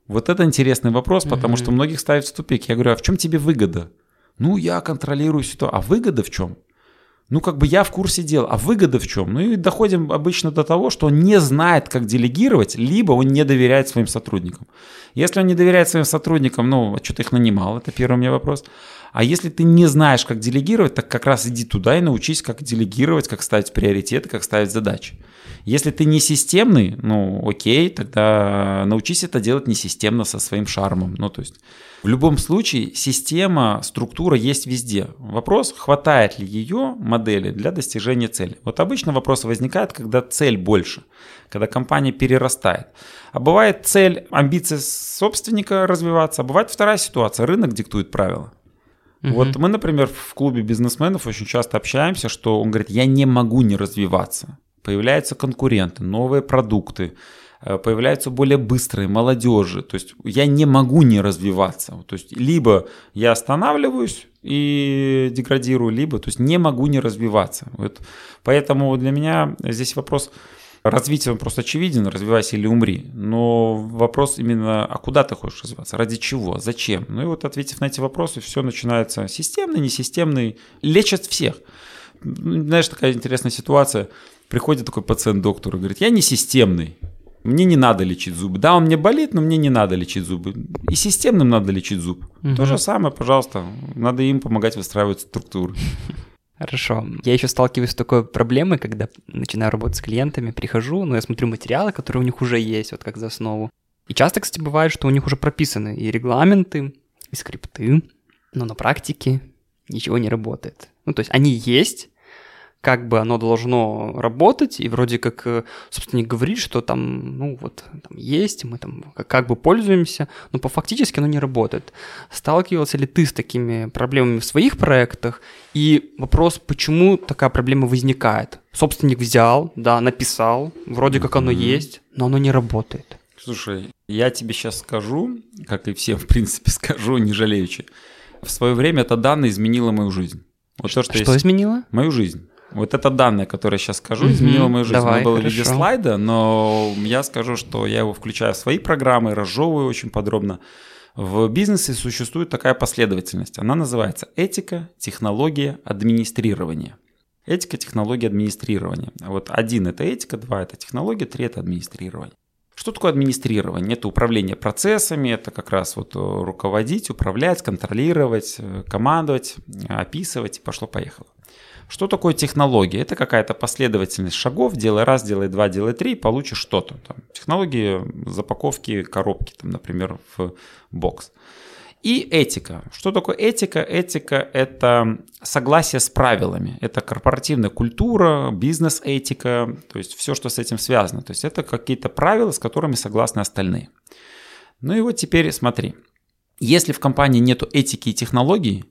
[0.08, 2.70] Вот это интересный вопрос, потому что многих ставит в тупик.
[2.70, 3.92] Я говорю, а в чем тебе выгода?
[4.38, 5.78] Ну, я контролирую ситуацию.
[5.78, 6.58] А выгода в чем?
[7.30, 9.34] Ну, как бы я в курсе дел, а выгода в чем?
[9.34, 13.44] Ну и доходим обычно до того, что он не знает, как делегировать, либо он не
[13.44, 14.68] доверяет своим сотрудникам.
[15.16, 18.18] Если он не доверяет своим сотрудникам, ну, а что ты их нанимал, это первый у
[18.18, 18.64] меня вопрос.
[19.16, 22.62] А если ты не знаешь, как делегировать, так как раз иди туда и научись, как
[22.62, 25.18] делегировать, как ставить приоритеты, как ставить задачи.
[25.64, 31.16] Если ты не системный, ну окей, тогда научись это делать не системно со своим шармом.
[31.18, 31.56] Ну то есть
[32.04, 35.08] в любом случае система, структура есть везде.
[35.18, 38.58] Вопрос, хватает ли ее модели для достижения цели.
[38.66, 41.04] Вот обычно вопрос возникает, когда цель больше,
[41.48, 42.88] когда компания перерастает.
[43.32, 48.52] А бывает цель, амбиция собственника развиваться, а бывает вторая ситуация, рынок диктует правила.
[49.26, 49.34] Угу.
[49.34, 53.62] Вот мы, например, в клубе бизнесменов очень часто общаемся, что он говорит, я не могу
[53.62, 54.58] не развиваться.
[54.84, 57.14] Появляются конкуренты, новые продукты,
[57.62, 59.82] э, появляются более быстрые, молодежи.
[59.82, 62.04] То есть я не могу не развиваться.
[62.08, 67.68] То есть либо я останавливаюсь и деградирую, либо то есть не могу не развиваться.
[67.74, 68.00] Вот.
[68.44, 70.32] Поэтому для меня здесь вопрос
[70.86, 73.08] Развитие он просто очевиден, развивайся или умри.
[73.12, 77.06] Но вопрос именно, а куда ты хочешь развиваться, ради чего, зачем?
[77.10, 81.56] Ну и вот ответив на эти вопросы, все начинается системный, несистемный, лечат всех.
[82.22, 84.10] Знаешь, такая интересная ситуация.
[84.48, 86.96] Приходит такой пациент к доктору и говорит, я не системный,
[87.44, 88.60] мне не надо лечить зубы.
[88.60, 90.54] Да, он мне болит, но мне не надо лечить зубы.
[90.88, 92.24] И системным надо лечить зуб.
[92.44, 92.58] Угу.
[92.58, 93.64] То же самое, пожалуйста.
[93.96, 95.74] Надо им помогать выстраивать структуры.
[96.58, 97.06] Хорошо.
[97.24, 101.48] Я еще сталкиваюсь с такой проблемой, когда начинаю работать с клиентами, прихожу, но я смотрю
[101.48, 103.70] материалы, которые у них уже есть, вот как за основу.
[104.08, 106.94] И часто, кстати, бывает, что у них уже прописаны и регламенты,
[107.32, 108.04] и скрипты,
[108.54, 109.42] но на практике
[109.90, 110.90] ничего не работает.
[111.06, 112.10] Ну, то есть они есть,
[112.86, 117.84] как бы оно должно работать, и вроде как э, собственник говорит, что там, ну вот,
[117.92, 121.94] там есть, мы там как бы пользуемся, но по фактически оно не работает.
[122.30, 125.42] Сталкивался ли ты с такими проблемами в своих проектах?
[125.74, 128.60] И вопрос, почему такая проблема возникает?
[128.72, 131.76] Собственник взял, да, написал, вроде как оно mm-hmm.
[131.76, 133.18] есть, но оно не работает.
[133.36, 137.88] Слушай, я тебе сейчас скажу, как и всем, в принципе, скажу, не жалеючи.
[138.44, 140.44] В свое время это данные изменило мою жизнь.
[140.78, 141.84] Вот то, что, что изменило?
[141.90, 142.48] Мою жизнь.
[142.76, 145.00] Вот это данное, которое я сейчас скажу, изменило мою жизнь.
[145.00, 148.80] Давай, Оно было в виде слайда, но я скажу, что я его включаю в свои
[148.80, 150.60] программы, разжевываю очень подробно.
[151.16, 153.58] В бизнесе существует такая последовательность.
[153.58, 156.98] Она называется этика, технология, администрирование.
[157.46, 159.14] Этика, технология, администрирование.
[159.22, 162.34] Вот один– это этика, два– это технология, три– это администрирование.
[162.76, 163.94] Что такое администрирование?
[163.94, 169.56] Это управление процессами, это как раз вот руководить, управлять, контролировать, э, командовать,
[169.88, 171.28] описывать и пошло-поехало.
[171.88, 173.02] Что такое технология?
[173.02, 176.96] Это какая-то последовательность шагов, делай раз, делай два, делай три, получишь что-то.
[177.08, 180.54] Там, технологии запаковки коробки, там, например, в
[180.92, 181.32] бокс.
[182.02, 182.84] И этика.
[182.92, 183.82] Что такое этика?
[183.82, 186.78] Этика– это согласие с правилами.
[186.82, 191.24] Это корпоративная культура, бизнес-этика, то есть все, что с этим связано.
[191.24, 193.90] То есть это какие-то правила, с которыми согласны остальные.
[194.82, 195.96] Ну и вот теперь смотри.
[196.60, 198.86] Если в компании нет этики и технологий,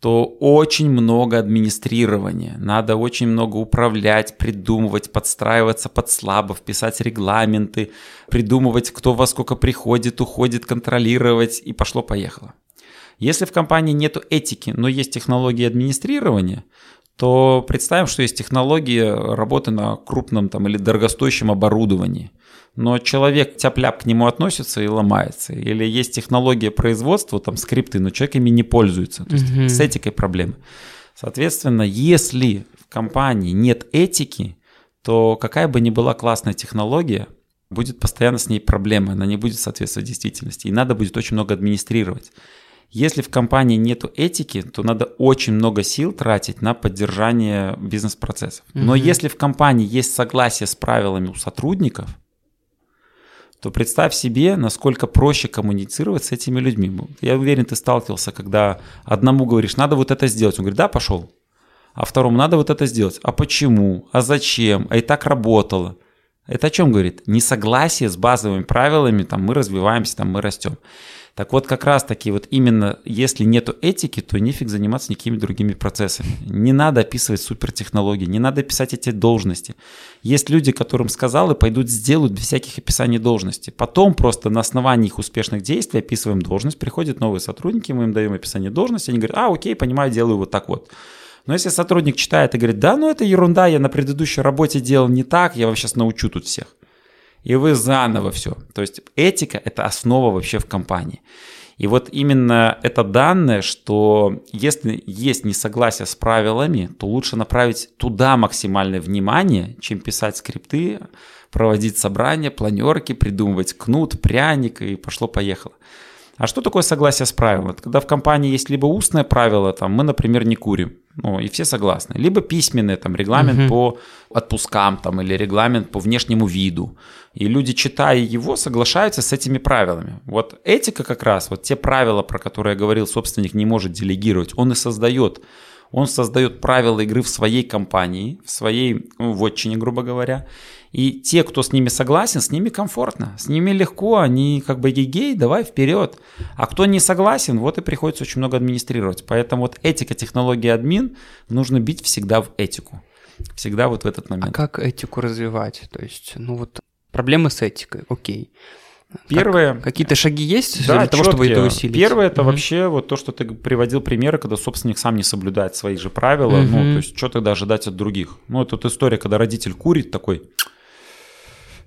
[0.00, 2.56] то очень много администрирования.
[2.58, 7.90] Надо очень много управлять, придумывать, подстраиваться под слабов, писать регламенты,
[8.30, 12.54] придумывать, кто во сколько приходит, уходит, контролировать, и пошло-поехало.
[13.18, 16.64] Если в компании нет этики, но есть технологии администрирования,
[17.18, 22.30] то представим, что есть технологии работы на крупном там, или дорогостоящем оборудовании–
[22.78, 25.52] но человек тяп-ляп к нему относится и ломается.
[25.52, 29.24] Или есть технология производства, там скрипты, но человек ими не пользуется.
[29.24, 29.68] То есть угу.
[29.68, 30.54] с этикой проблемы.
[31.16, 34.56] Соответственно, если в компании нет этики,
[35.02, 37.26] то какая бы ни была классная технология,
[37.68, 40.68] будет постоянно с ней проблема, она не будет соответствовать действительности.
[40.68, 42.30] И надо будет очень много администрировать.
[42.90, 48.64] Если в компании нет этики, то надо очень много сил тратить на поддержание бизнес-процессов.
[48.72, 52.08] Но mm если в компании есть согласие с правилами у сотрудников,
[53.60, 56.96] то представь себе, насколько проще коммуницировать с этими людьми.
[57.20, 60.58] Я уверен, ты сталкивался, когда одному говоришь, надо вот это сделать.
[60.58, 61.30] Он говорит, да, пошел.
[61.92, 63.18] А второму надо вот это сделать.
[63.22, 64.08] А почему?
[64.12, 64.86] А зачем?
[64.90, 65.96] А и так работало.
[66.46, 67.26] Это о чем говорит?
[67.26, 70.78] Несогласие с базовыми правилами, там мы развиваемся, там мы растем.
[71.38, 75.72] Так вот, как раз таки, вот именно если нету этики, то нефиг заниматься никакими другими
[75.72, 76.30] процессами.
[76.44, 79.76] Не надо описывать супертехнологии, не надо писать эти должности.
[80.24, 83.70] Есть люди, которым сказал, и пойдут сделают без всяких описаний должности.
[83.70, 88.32] Потом просто на основании их успешных действий описываем должность, приходят новые сотрудники, мы им даем
[88.32, 90.90] описание должности, они говорят, а, окей, понимаю, делаю вот так вот.
[91.46, 95.06] Но если сотрудник читает и говорит, да, ну это ерунда, я на предыдущей работе делал
[95.06, 96.66] не так, я вам сейчас научу тут всех.
[97.44, 98.56] И вы заново все.
[98.74, 101.20] То есть этика– это основа вообще в компании.
[101.78, 108.36] И вот именно это данное, что если есть несогласие с правилами, то лучше направить туда
[108.36, 110.98] максимальное внимание, чем писать скрипты,
[111.52, 115.74] проводить собрания, планерки, придумывать кнут, пряник и пошло-поехало.
[116.38, 117.70] А что такое согласие с правилом?
[117.70, 121.48] Это когда в компании есть либо устное правило, там, мы, например, не курим, ну, и
[121.48, 123.68] все согласны, либо письменное, там, регламент угу.
[123.68, 123.98] по
[124.34, 126.96] отпускам, там, или регламент по внешнему виду.
[127.34, 130.20] И люди, читая его, соглашаются с этими правилами.
[130.26, 134.52] Вот этика как раз, вот те правила, про которые я говорил, собственник не может делегировать,
[134.56, 135.42] он и создает
[135.90, 140.46] он создает правила игры в своей компании, в своей ну, вотчине, грубо говоря.
[140.92, 144.90] И те, кто с ними согласен, с ними комфортно, с ними легко, они как бы
[144.90, 146.18] гей, давай вперед.
[146.56, 149.24] А кто не согласен, вот и приходится очень много администрировать.
[149.26, 151.16] Поэтому вот этика технологии админ
[151.48, 153.02] нужно бить всегда в этику.
[153.54, 154.48] Всегда вот в этот момент.
[154.48, 155.82] А как этику развивать?
[155.92, 156.80] То есть, ну вот
[157.12, 158.50] проблемы с этикой, окей.
[159.26, 159.74] Первое...
[159.74, 161.32] Как, какие-то шаги есть да, для того, четкие.
[161.32, 161.94] чтобы это усилить?
[161.94, 162.50] Первое это угу.
[162.50, 166.58] вообще вот то, что ты приводил примеры, когда собственник сам не соблюдает свои же правила.
[166.58, 166.66] Угу.
[166.66, 168.36] Ну, то есть, что тогда ожидать от других?
[168.48, 170.42] Ну, это вот история, когда родитель курит такой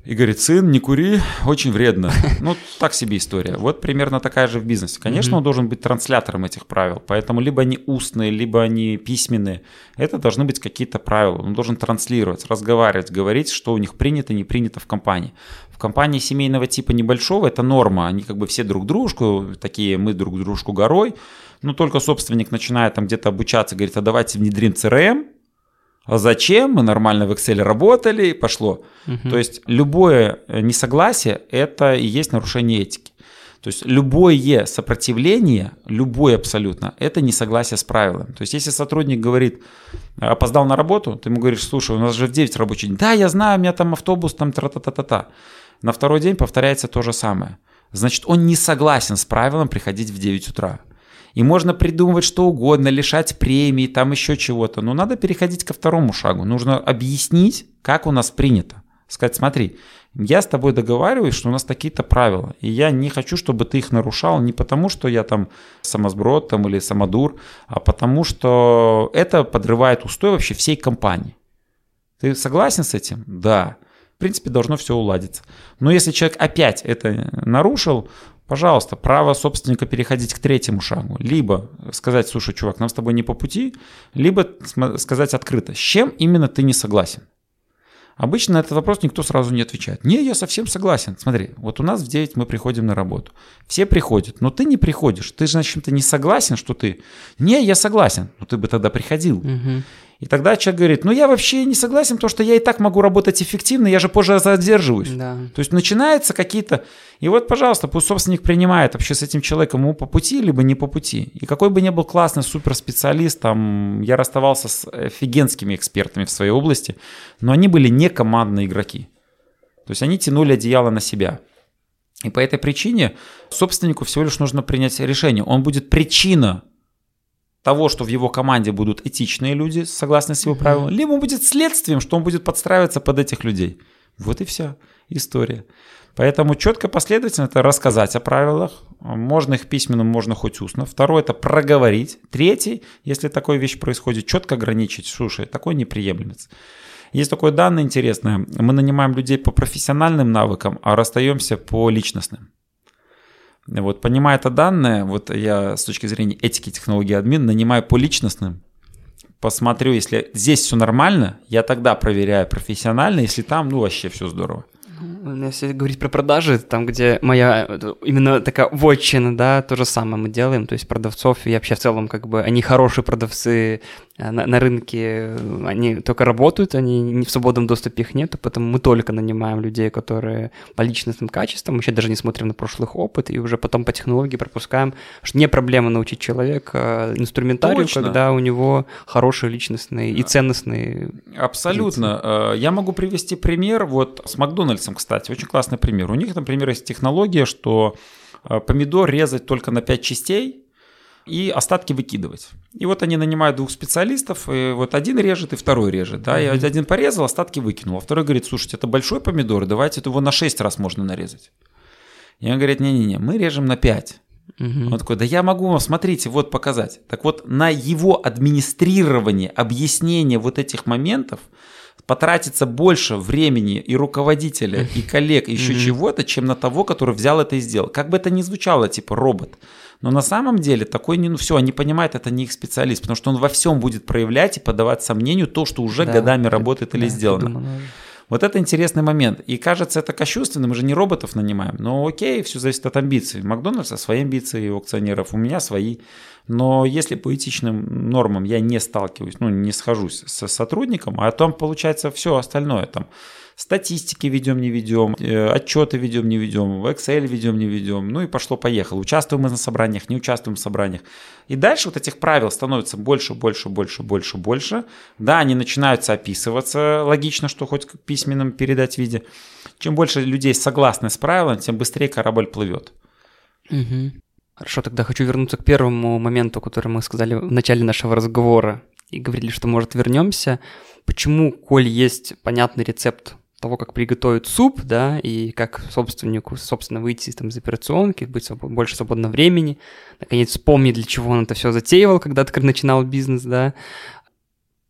[0.04, 2.12] и говорит, сын, не кури, очень вредно.
[2.42, 3.56] Ну, так себе история.
[3.58, 5.00] Вот примерно такая же в бизнесе.
[5.00, 5.38] Конечно, mm-hmm.
[5.38, 9.62] он должен быть транслятором этих правил, поэтому либо они устные, либо они письменные.
[9.96, 11.38] Это должны быть какие-то правила.
[11.38, 15.34] Он должен транслировать, разговаривать, говорить, что у них принято, не принято в компании.
[15.70, 18.08] В компании семейного типа небольшого это норма.
[18.08, 21.14] Они как бы все друг дружку, такие мы друг дружку горой.
[21.62, 25.26] Но только собственник начинает там где-то обучаться, говорит, а давайте внедрим CRM,
[26.06, 26.74] а зачем?
[26.74, 28.84] Мы нормально в Excel работали, и пошло.
[29.08, 29.30] Угу.
[29.30, 33.12] То есть любое э, несогласие– это и есть нарушение этики.
[33.62, 38.32] То есть любое сопротивление, любое абсолютно, это несогласие с правилами.
[38.32, 39.62] То есть если сотрудник говорит,
[40.20, 42.98] опоздал на работу, ты ему говоришь, слушай, у нас же в 9 рабочий день.
[42.98, 45.28] Да, я знаю, у меня там автобус, там тра-та-та-та-та.
[45.84, 47.58] На второй день повторяется то же самое.
[47.92, 50.80] Значит, он не согласен с правилом приходить в 9 утра.
[51.34, 54.82] И можно придумывать что угодно, лишать премии, там еще чего-то.
[54.82, 56.44] Но надо переходить ко второму шагу.
[56.44, 58.84] Нужно объяснить, как у нас принято.
[59.08, 59.78] Сказать, смотри,
[60.14, 63.78] я с тобой договариваюсь, что у нас такие-то правила, и я не хочу, чтобы ты
[63.78, 65.50] их нарушал не потому, что я там
[65.82, 71.36] самосброд там, или самодур, а потому что это подрывает устой вообще всей компании.
[72.20, 73.24] Ты согласен с этим?
[73.26, 73.78] Да.
[74.16, 75.44] В принципе, должно все уладиться.
[75.80, 78.08] Но если человек опять это нарушил,
[78.52, 81.16] пожалуйста, право собственника переходить к третьему шагу.
[81.20, 83.74] Либо сказать, слушай, чувак, нам с тобой не по пути,
[84.14, 84.46] либо
[84.98, 87.22] сказать открыто, с чем именно ты не согласен.
[88.18, 90.04] Обычно на этот вопрос никто сразу не отвечает.
[90.04, 91.16] Не, я совсем согласен.
[91.18, 93.32] Смотри, вот у нас в 9 мы приходим на работу.
[93.68, 95.32] Все приходят, но ты не приходишь.
[95.32, 97.00] Ты же, значит, ты не согласен, что ты...
[97.40, 98.28] Не, я согласен.
[98.40, 99.38] Ну ты бы тогда приходил.
[99.38, 99.84] Угу.
[100.22, 103.02] И тогда человек говорит, ну я вообще не согласен, потому что я и так могу
[103.02, 105.10] работать эффективно, я же позже задерживаюсь.
[105.10, 105.36] Да.
[105.56, 106.86] То есть начинается какие-то...
[107.20, 110.76] И вот, пожалуйста, пусть собственник принимает вообще с этим человеком ему по пути, либо не
[110.76, 111.32] по пути.
[111.34, 116.52] И какой бы ни был классный суперспециалист, там, я расставался с офигенскими экспертами в своей
[116.52, 116.98] области,
[117.42, 119.10] но они были не командные игроки.
[119.88, 121.40] То есть они тянули одеяло на себя.
[122.24, 123.16] И по этой причине
[123.50, 125.44] собственнику всего лишь нужно принять решение.
[125.44, 126.62] Он будет причина
[127.64, 131.44] того, что в его команде будут этичные люди, согласно с его правилам, либо он будет
[131.44, 133.80] следствием, что он будет подстраиваться под этих людей.
[134.18, 134.78] Вот и вся
[135.10, 135.66] история.
[136.16, 138.84] Поэтому четко последовательно это рассказать о правилах.
[139.00, 140.86] Можно их письменно, можно хоть устно.
[140.86, 142.20] Второе это проговорить.
[142.30, 145.08] Третий, если такая вещь происходит, четко ограничить.
[145.08, 146.50] Слушай, такой неприемлемец.
[147.14, 148.46] Есть такое данное интересное.
[148.58, 152.52] Мы нанимаем людей по профессиональным навыкам, а расстаемся по личностным.
[153.68, 158.64] Вот, понимая это данное, вот я с точки зрения этики технологии админ нанимаю по личностным,
[159.40, 164.66] посмотрю, если здесь все нормально, я тогда проверяю профессионально, если там, ну, вообще все здорово.
[165.02, 167.66] Ну, если говорить про продажи, там, где моя
[168.04, 171.80] именно такая вотчина, да, то же самое мы делаем, то есть продавцов, и вообще в
[171.80, 173.50] целом, как бы, они хорошие продавцы
[173.80, 173.80] э,
[174.18, 178.80] на, на рынке, они только работают, они не в свободном доступе их нету, поэтому мы
[178.80, 183.40] только нанимаем людей, которые по личностным качествам, еще даже не смотрим на прошлых опыт, и
[183.40, 184.94] уже потом по технологии пропускаем,
[185.24, 188.04] что не проблема научить человека инструментарию, Точно.
[188.04, 191.12] когда у него хорошие личностные и ценностные.
[191.36, 192.16] Абсолютно.
[192.16, 192.54] Позиции.
[192.54, 196.12] Э, я могу привести пример вот с Макдональдсом, кстати очень классный пример.
[196.12, 197.96] У них, например, есть технология, что
[198.44, 200.66] э, помидор резать только на 5 частей
[201.26, 202.50] и остатки выкидывать.
[202.74, 206.22] И вот они нанимают двух специалистов, и вот один режет, и второй режет.
[206.22, 206.62] Да, mm-hmm.
[206.62, 207.98] и один порезал, остатки выкинул.
[207.98, 211.52] А второй говорит, слушайте, это большой помидор, давайте его на 6 раз можно нарезать.
[212.40, 214.22] И он говорит, не-не-не, мы режем на 5.
[214.60, 214.68] Угу.
[214.92, 217.02] Он такой, да я могу вам, смотрите, вот показать.
[217.08, 221.40] Так вот, на его администрирование, объяснение вот этих моментов
[222.06, 227.40] потратится больше времени и руководителя, и коллег, и еще чего-то, чем на того, который взял
[227.40, 227.90] это и сделал.
[227.90, 229.58] Как бы это ни звучало, типа робот.
[230.02, 233.16] Но на самом деле такой не, ну все, они понимают, это не их специалист, потому
[233.16, 236.96] что он во всем будет проявлять и подавать сомнению то, что уже да, годами работает
[236.96, 237.64] или да, сделано.
[238.32, 239.42] Вот это интересный момент.
[239.42, 241.76] И кажется это кощунственным, мы же не роботов нанимаем.
[241.80, 243.44] Но окей, все зависит от амбиций.
[243.44, 245.98] Макдональдса свои амбиции у акционеров, у меня свои.
[246.48, 251.52] Но если по этичным нормам я не сталкиваюсь, ну не схожусь с сотрудником, а там
[251.52, 253.08] получается все остальное там
[253.62, 258.22] статистики ведем, не ведем, э, отчеты ведем, не ведем, в Excel ведем, не ведем, ну
[258.22, 259.00] и пошло-поехало.
[259.00, 261.02] Участвуем мы на собраниях, не участвуем в собраниях.
[261.48, 264.84] И дальше вот этих правил становится больше, больше, больше, больше, больше.
[265.20, 269.22] Да, они начинаются описываться, логично, что хоть в письменном передать виде.
[269.78, 272.94] Чем больше людей согласны с правилами, тем быстрее корабль плывет.
[273.70, 274.12] Угу.
[274.56, 278.82] Хорошо, тогда хочу вернуться к первому моменту, который мы сказали в начале нашего разговора
[279.12, 280.60] и говорили, что, может, вернемся.
[281.06, 287.32] Почему, коль есть понятный рецепт того, как приготовить суп, да, и как собственнику, собственно, выйти
[287.32, 288.64] там, из операционки, быть своб...
[288.64, 289.78] больше свободного времени,
[290.20, 293.74] наконец вспомнить, для чего он это все затеивал, когда ты начинал бизнес, да.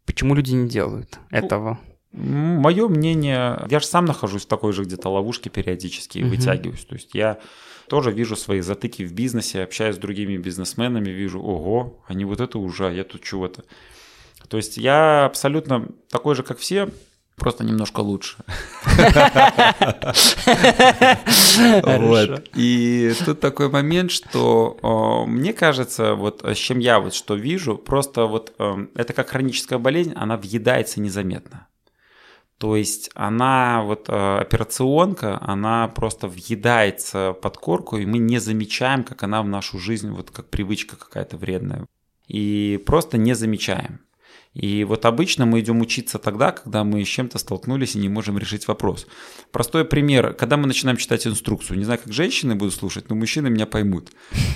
[0.05, 1.79] Почему люди не делают этого?
[2.13, 6.31] Мое мнение, я же сам нахожусь в такой же где-то ловушке периодически и угу.
[6.31, 6.85] вытягиваюсь.
[6.85, 7.39] То есть я
[7.87, 12.57] тоже вижу свои затыки в бизнесе, общаюсь с другими бизнесменами, вижу, ого, они вот это
[12.57, 13.63] уже, а я тут чего-то.
[14.47, 16.89] То есть я абсолютно такой же, как все,
[17.41, 18.37] просто немножко лучше.
[21.83, 22.49] Вот.
[22.55, 28.25] И тут такой момент, что мне кажется, вот с чем я вот что вижу, просто
[28.25, 31.67] вот э, это как хроническая болезнь, она въедается незаметно.
[32.57, 39.03] То есть она, вот э, операционка, она просто въедается под корку, и мы не замечаем,
[39.03, 41.87] как она в нашу жизнь, вот как привычка какая-то вредная.
[42.27, 44.01] И просто не замечаем.
[44.53, 48.37] И вот обычно мы идем учиться тогда, когда мы с чем-то столкнулись и не можем
[48.37, 49.07] решить вопрос.
[49.51, 50.33] Простой пример.
[50.33, 54.09] Когда мы начинаем читать инструкцию, не знаю, как женщины будут слушать, но мужчины меня поймут.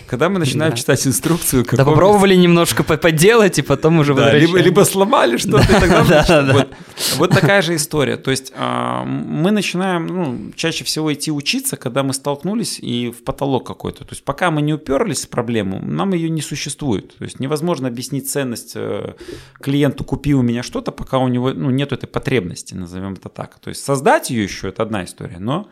[0.08, 0.78] Когда мы начинаем да.
[0.78, 1.66] читать инструкцию...
[1.72, 6.04] Да попробовали немножко поделать, и потом уже да, либо, либо сломали что-то, и тогда...
[6.28, 6.54] да, да.
[6.54, 6.68] Вот,
[7.16, 8.18] вот такая же история.
[8.18, 13.24] То есть а, мы начинаем ну, чаще всего идти учиться, когда мы столкнулись и в
[13.24, 14.04] потолок какой-то.
[14.04, 17.16] То есть пока мы не уперлись в проблему, нам ее не существует.
[17.18, 19.14] То есть невозможно объяснить ценность э,
[19.62, 23.30] клиента клиенту купи у меня что-то, пока у него ну, нет этой потребности, назовем это
[23.30, 23.60] так.
[23.60, 25.68] То есть создать ее еще это одна история, но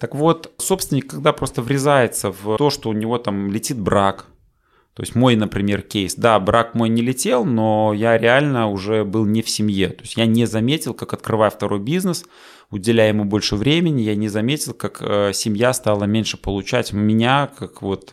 [0.00, 4.26] так вот, собственник, когда просто врезается в то, что у него там летит брак,
[4.94, 9.26] то есть мой, например, кейс, да, брак мой не летел, но я реально уже был
[9.26, 9.88] не в семье.
[9.88, 12.24] То есть я не заметил, как открывая второй бизнес,
[12.70, 17.82] уделяя ему больше времени, я не заметил, как э, семья стала меньше получать меня, как
[17.82, 18.12] вот...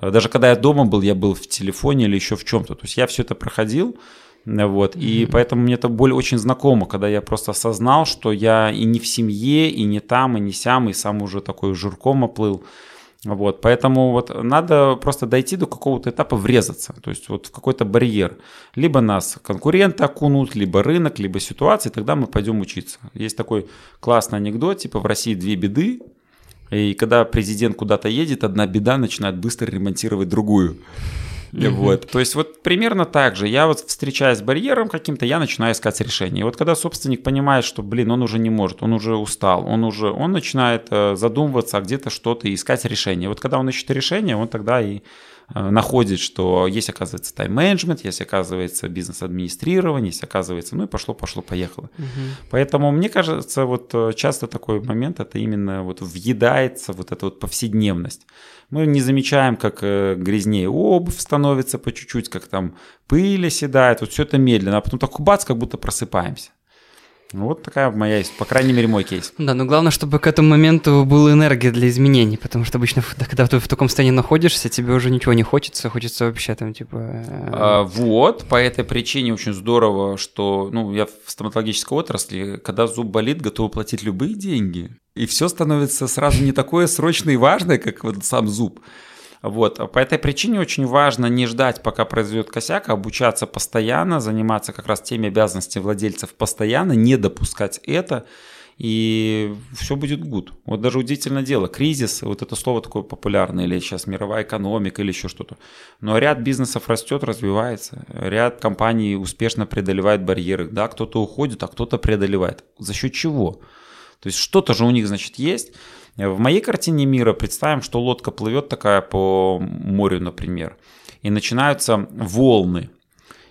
[0.00, 2.74] Э, даже когда я дома был, я был в телефоне или еще в чем-то.
[2.74, 3.96] То есть я все это проходил,
[4.44, 4.96] вот.
[4.96, 5.30] И mm-hmm.
[5.30, 9.06] поэтому мне эта боль очень знакома, когда я просто осознал, что я и не в
[9.06, 12.64] семье, и не там, и не сям, и сам уже такой жирком оплыл.
[13.24, 17.86] Вот, поэтому вот надо просто дойти до какого-то этапа врезаться, то есть вот в какой-то
[17.86, 18.36] барьер.
[18.74, 22.98] Либо нас конкуренты окунут, либо рынок, либо ситуация, и тогда мы пойдем учиться.
[23.14, 23.66] Есть такой
[24.00, 26.02] классный анекдот, типа в России две беды,
[26.70, 30.78] и когда президент куда-то едет, одна беда начинает быстро ремонтировать другую.
[31.54, 31.70] Mm-hmm.
[31.70, 32.10] Вот.
[32.10, 33.46] То есть вот примерно так же.
[33.46, 36.40] Я вот встречаюсь с барьером каким-то, я начинаю искать решение.
[36.40, 39.84] И вот когда собственник понимает, что, блин, он уже не может, он уже устал, он
[39.84, 43.28] уже, он начинает э, задумываться, а где-то что-то искать решение.
[43.28, 45.02] Вот когда он ищет решение, он тогда и
[45.52, 51.90] находит, что есть, оказывается, тайм-менеджмент, есть, оказывается, бизнес-администрирование, есть, оказывается, ну и пошло, пошло, поехало.
[51.98, 52.48] Угу.
[52.50, 57.40] Поэтому мне кажется, вот э, часто такой момент, это именно вот въедается вот эта вот
[57.40, 58.26] повседневность.
[58.70, 62.76] Мы не замечаем, как э, грязнее обувь становится по чуть-чуть, как там
[63.06, 66.50] пыль оседает, вот все это медленно, а потом так бац, как будто просыпаемся.
[67.34, 69.32] Вот такая моя, по крайней мере, мой кейс.
[69.38, 73.46] Да, но главное, чтобы к этому моменту была энергия для изменений, потому что обычно, когда
[73.46, 76.96] ты в таком состоянии находишься, тебе уже ничего не хочется, хочется вообще там, типа...
[76.96, 82.86] Э, а, вот, по этой причине очень здорово, что, ну, я в стоматологической отрасли, когда
[82.86, 87.78] зуб болит, готов платить любые деньги, и все становится сразу не такое срочное и важное,
[87.78, 88.80] как вот сам зуб.
[89.44, 89.92] Вот.
[89.92, 94.86] По этой причине очень важно не ждать, пока произойдет косяк, а обучаться постоянно, заниматься как
[94.86, 98.24] раз теми обязанностями владельцев постоянно, не допускать это,
[98.78, 100.54] и все будет гуд.
[100.64, 105.10] Вот даже удивительное дело, кризис, вот это слово такое популярное, или сейчас мировая экономика, или
[105.10, 105.58] еще что-то.
[106.00, 110.68] Но ряд бизнесов растет, развивается, ряд компаний успешно преодолевает барьеры.
[110.68, 112.64] Да, кто-то уходит, а кто-то преодолевает.
[112.78, 113.60] За счет чего?
[114.20, 115.74] То есть что-то же у них, значит, есть.
[116.16, 120.76] В моей картине мира представим, что лодка плывет такая по морю, например,
[121.22, 122.90] и начинаются волны.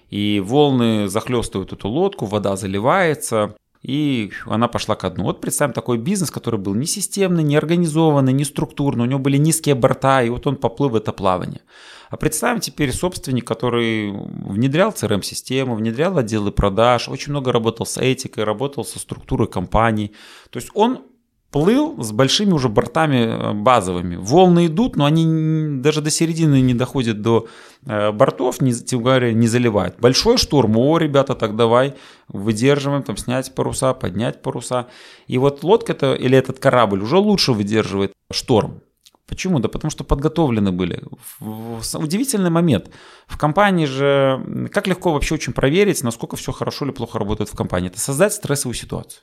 [0.09, 5.25] И волны захлестывают эту лодку, вода заливается, и она пошла ко дну.
[5.25, 9.37] Вот представим такой бизнес, который был не системный, не организованный, не структурный, у него были
[9.37, 11.61] низкие борта, и вот он поплыл в это плавание.
[12.09, 18.45] А представим теперь собственник, который внедрял CRM-систему, внедрял отделы продаж, очень много работал с этикой,
[18.45, 20.13] работал со структурой компаний.
[20.49, 21.01] То есть он
[21.53, 24.15] плыл с большими уже бортами э, базовыми.
[24.15, 27.47] Волны идут, но они даже до середины не доходят до
[27.85, 29.99] э, бортов, не, тем говоря, не заливают.
[29.99, 31.93] Большой шторм, о, ребята, так давай,
[32.27, 34.87] выдерживаем, там снять паруса, поднять паруса.
[35.27, 38.81] И вот лодка -то, или этот корабль уже лучше выдерживает шторм.
[39.27, 39.59] Почему?
[39.59, 41.03] Да потому что подготовлены были.
[41.93, 42.89] Удивительный момент.
[43.27, 47.55] В компании же, как легко вообще очень проверить, насколько все хорошо или плохо работает в
[47.55, 47.89] компании.
[47.89, 49.21] Это создать стрессовую ситуацию.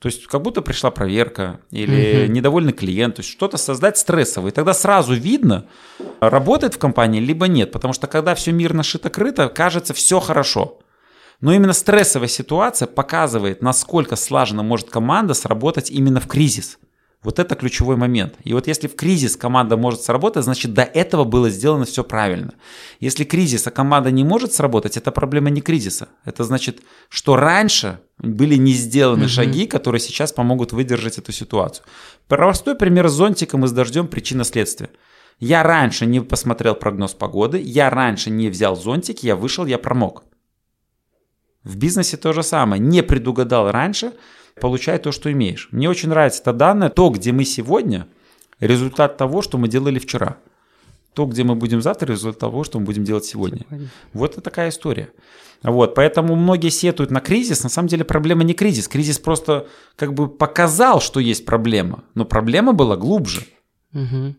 [0.00, 2.32] То есть как будто пришла проверка или угу.
[2.32, 4.50] недовольный клиент, то есть что-то создать стрессовое.
[4.50, 5.66] И тогда сразу видно,
[6.20, 7.70] работает в компании, либо нет.
[7.70, 10.78] Потому что когда все мирно шито-крыто, кажется все хорошо.
[11.42, 16.78] Но именно стрессовая ситуация показывает, насколько слаженно может команда сработать именно в кризис.
[17.22, 18.34] Вот это ключевой момент.
[18.44, 22.54] И вот если в кризис команда может сработать, значит до этого было сделано все правильно.
[22.98, 26.08] Если кризис, а команда не может сработать, это проблема не кризиса.
[26.24, 26.80] Это значит,
[27.10, 29.28] что раньше были не сделаны угу.
[29.28, 31.84] шаги, которые сейчас помогут выдержать эту ситуацию.
[32.26, 34.88] Простой пример с зонтиком и с дождем причина следствия.
[35.38, 40.24] Я раньше не посмотрел прогноз погоды, я раньше не взял зонтик, я вышел, я промок.
[41.64, 42.80] В бизнесе то же самое.
[42.80, 44.12] Не предугадал раньше,
[44.60, 45.68] получай то, что имеешь.
[45.72, 48.06] Мне очень нравится это данное, то, где мы сегодня,
[48.60, 50.38] результат того, что мы делали вчера.
[51.14, 53.66] То, где мы будем завтра, результат того, что мы будем делать сегодня.
[53.68, 53.88] сегодня.
[54.12, 55.10] Вот это такая история.
[55.62, 57.62] Вот, поэтому многие сетуют на кризис.
[57.62, 58.88] На самом деле проблема не кризис.
[58.88, 59.66] Кризис просто
[59.96, 62.04] как бы показал, что есть проблема.
[62.14, 63.42] Но проблема была глубже.
[63.92, 64.36] Угу.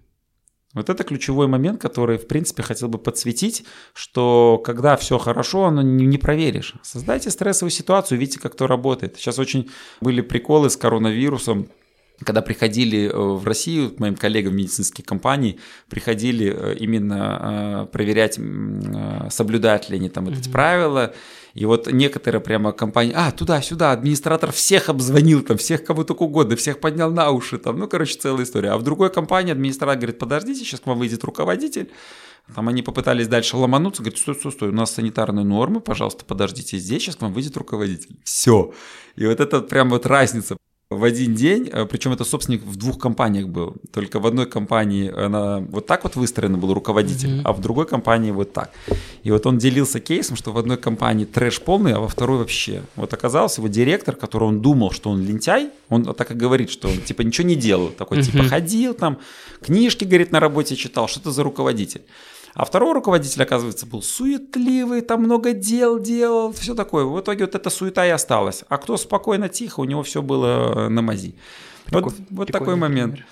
[0.73, 5.81] Вот это ключевой момент, который, в принципе, хотел бы подсветить, что когда все хорошо, оно
[5.81, 6.75] не, проверишь.
[6.81, 9.17] Создайте стрессовую ситуацию, видите, как то работает.
[9.17, 9.69] Сейчас очень
[9.99, 11.67] были приколы с коронавирусом
[12.23, 18.39] когда приходили э, в Россию, моим коллегам медицинские компании, приходили э, именно э, проверять,
[19.29, 20.39] соблюдают ли они там mm-hmm.
[20.39, 21.13] эти правила.
[21.53, 26.55] И вот некоторые прямо компании, а, туда-сюда, администратор всех обзвонил, там, всех кого только угодно,
[26.55, 28.71] всех поднял на уши, там, ну, короче, целая история.
[28.71, 31.91] А в другой компании администратор говорит, подождите, сейчас к вам выйдет руководитель,
[32.55, 36.77] там они попытались дальше ломануться, говорят, стой, стой, стой, у нас санитарные нормы, пожалуйста, подождите
[36.77, 38.17] здесь, сейчас к вам выйдет руководитель.
[38.23, 38.73] Все.
[39.15, 40.57] И вот это прям вот разница
[40.91, 43.75] в один день, э, причем это собственник в двух компаниях был.
[43.93, 47.41] Только в одной компании она вот так вот выстроена был руководитель, mm-hmm.
[47.45, 48.71] а в другой компании вот так.
[49.23, 52.83] И вот он делился кейсом, что в одной компании трэш полный, а во второй вообще.
[52.97, 56.89] Вот оказался его директор, который он думал, что он лентяй, он так и говорит, что
[56.89, 58.31] он типа ничего не делал, такой mm-hmm.
[58.31, 59.17] типа ходил там,
[59.61, 62.01] книжки, говорит, на работе читал, что это за руководитель.
[62.53, 67.05] А второй руководитель, оказывается, был суетливый, там много дел делал, все такое.
[67.05, 68.63] В итоге вот эта суета и осталась.
[68.67, 71.35] А кто спокойно, тихо, у него все было на мази.
[71.85, 73.13] Прикол, вот, вот такой момент.
[73.13, 73.27] Пример.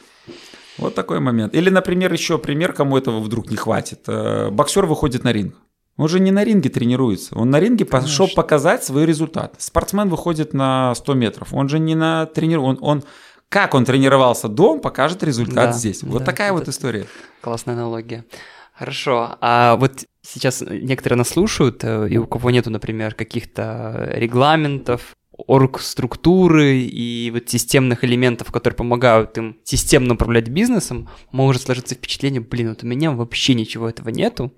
[0.80, 1.54] Вот такой момент.
[1.54, 4.02] Или, например, еще пример, кому этого вдруг не хватит.
[4.08, 5.56] Э, боксер выходит на ринг.
[5.98, 7.38] Он же не на ринге тренируется.
[7.38, 8.08] Он на ринге Конечно.
[8.08, 9.56] пошел показать свой результат.
[9.58, 11.54] Спортсмен выходит на 100 метров.
[11.54, 12.70] Он же не на тренировку.
[12.70, 13.04] Он, он
[13.50, 16.04] как он тренировался до, он покажет результат да, здесь.
[16.04, 17.08] Вот да, такая вот история.
[17.42, 18.24] Классная аналогия.
[18.80, 19.36] Хорошо.
[19.42, 26.78] А вот сейчас некоторые нас слушают, э, и у кого нету, например, каких-то регламентов, орг-структуры
[26.78, 32.84] и вот системных элементов, которые помогают им системно управлять бизнесом, может сложиться впечатление, блин, вот
[32.84, 34.54] у меня вообще ничего этого нету,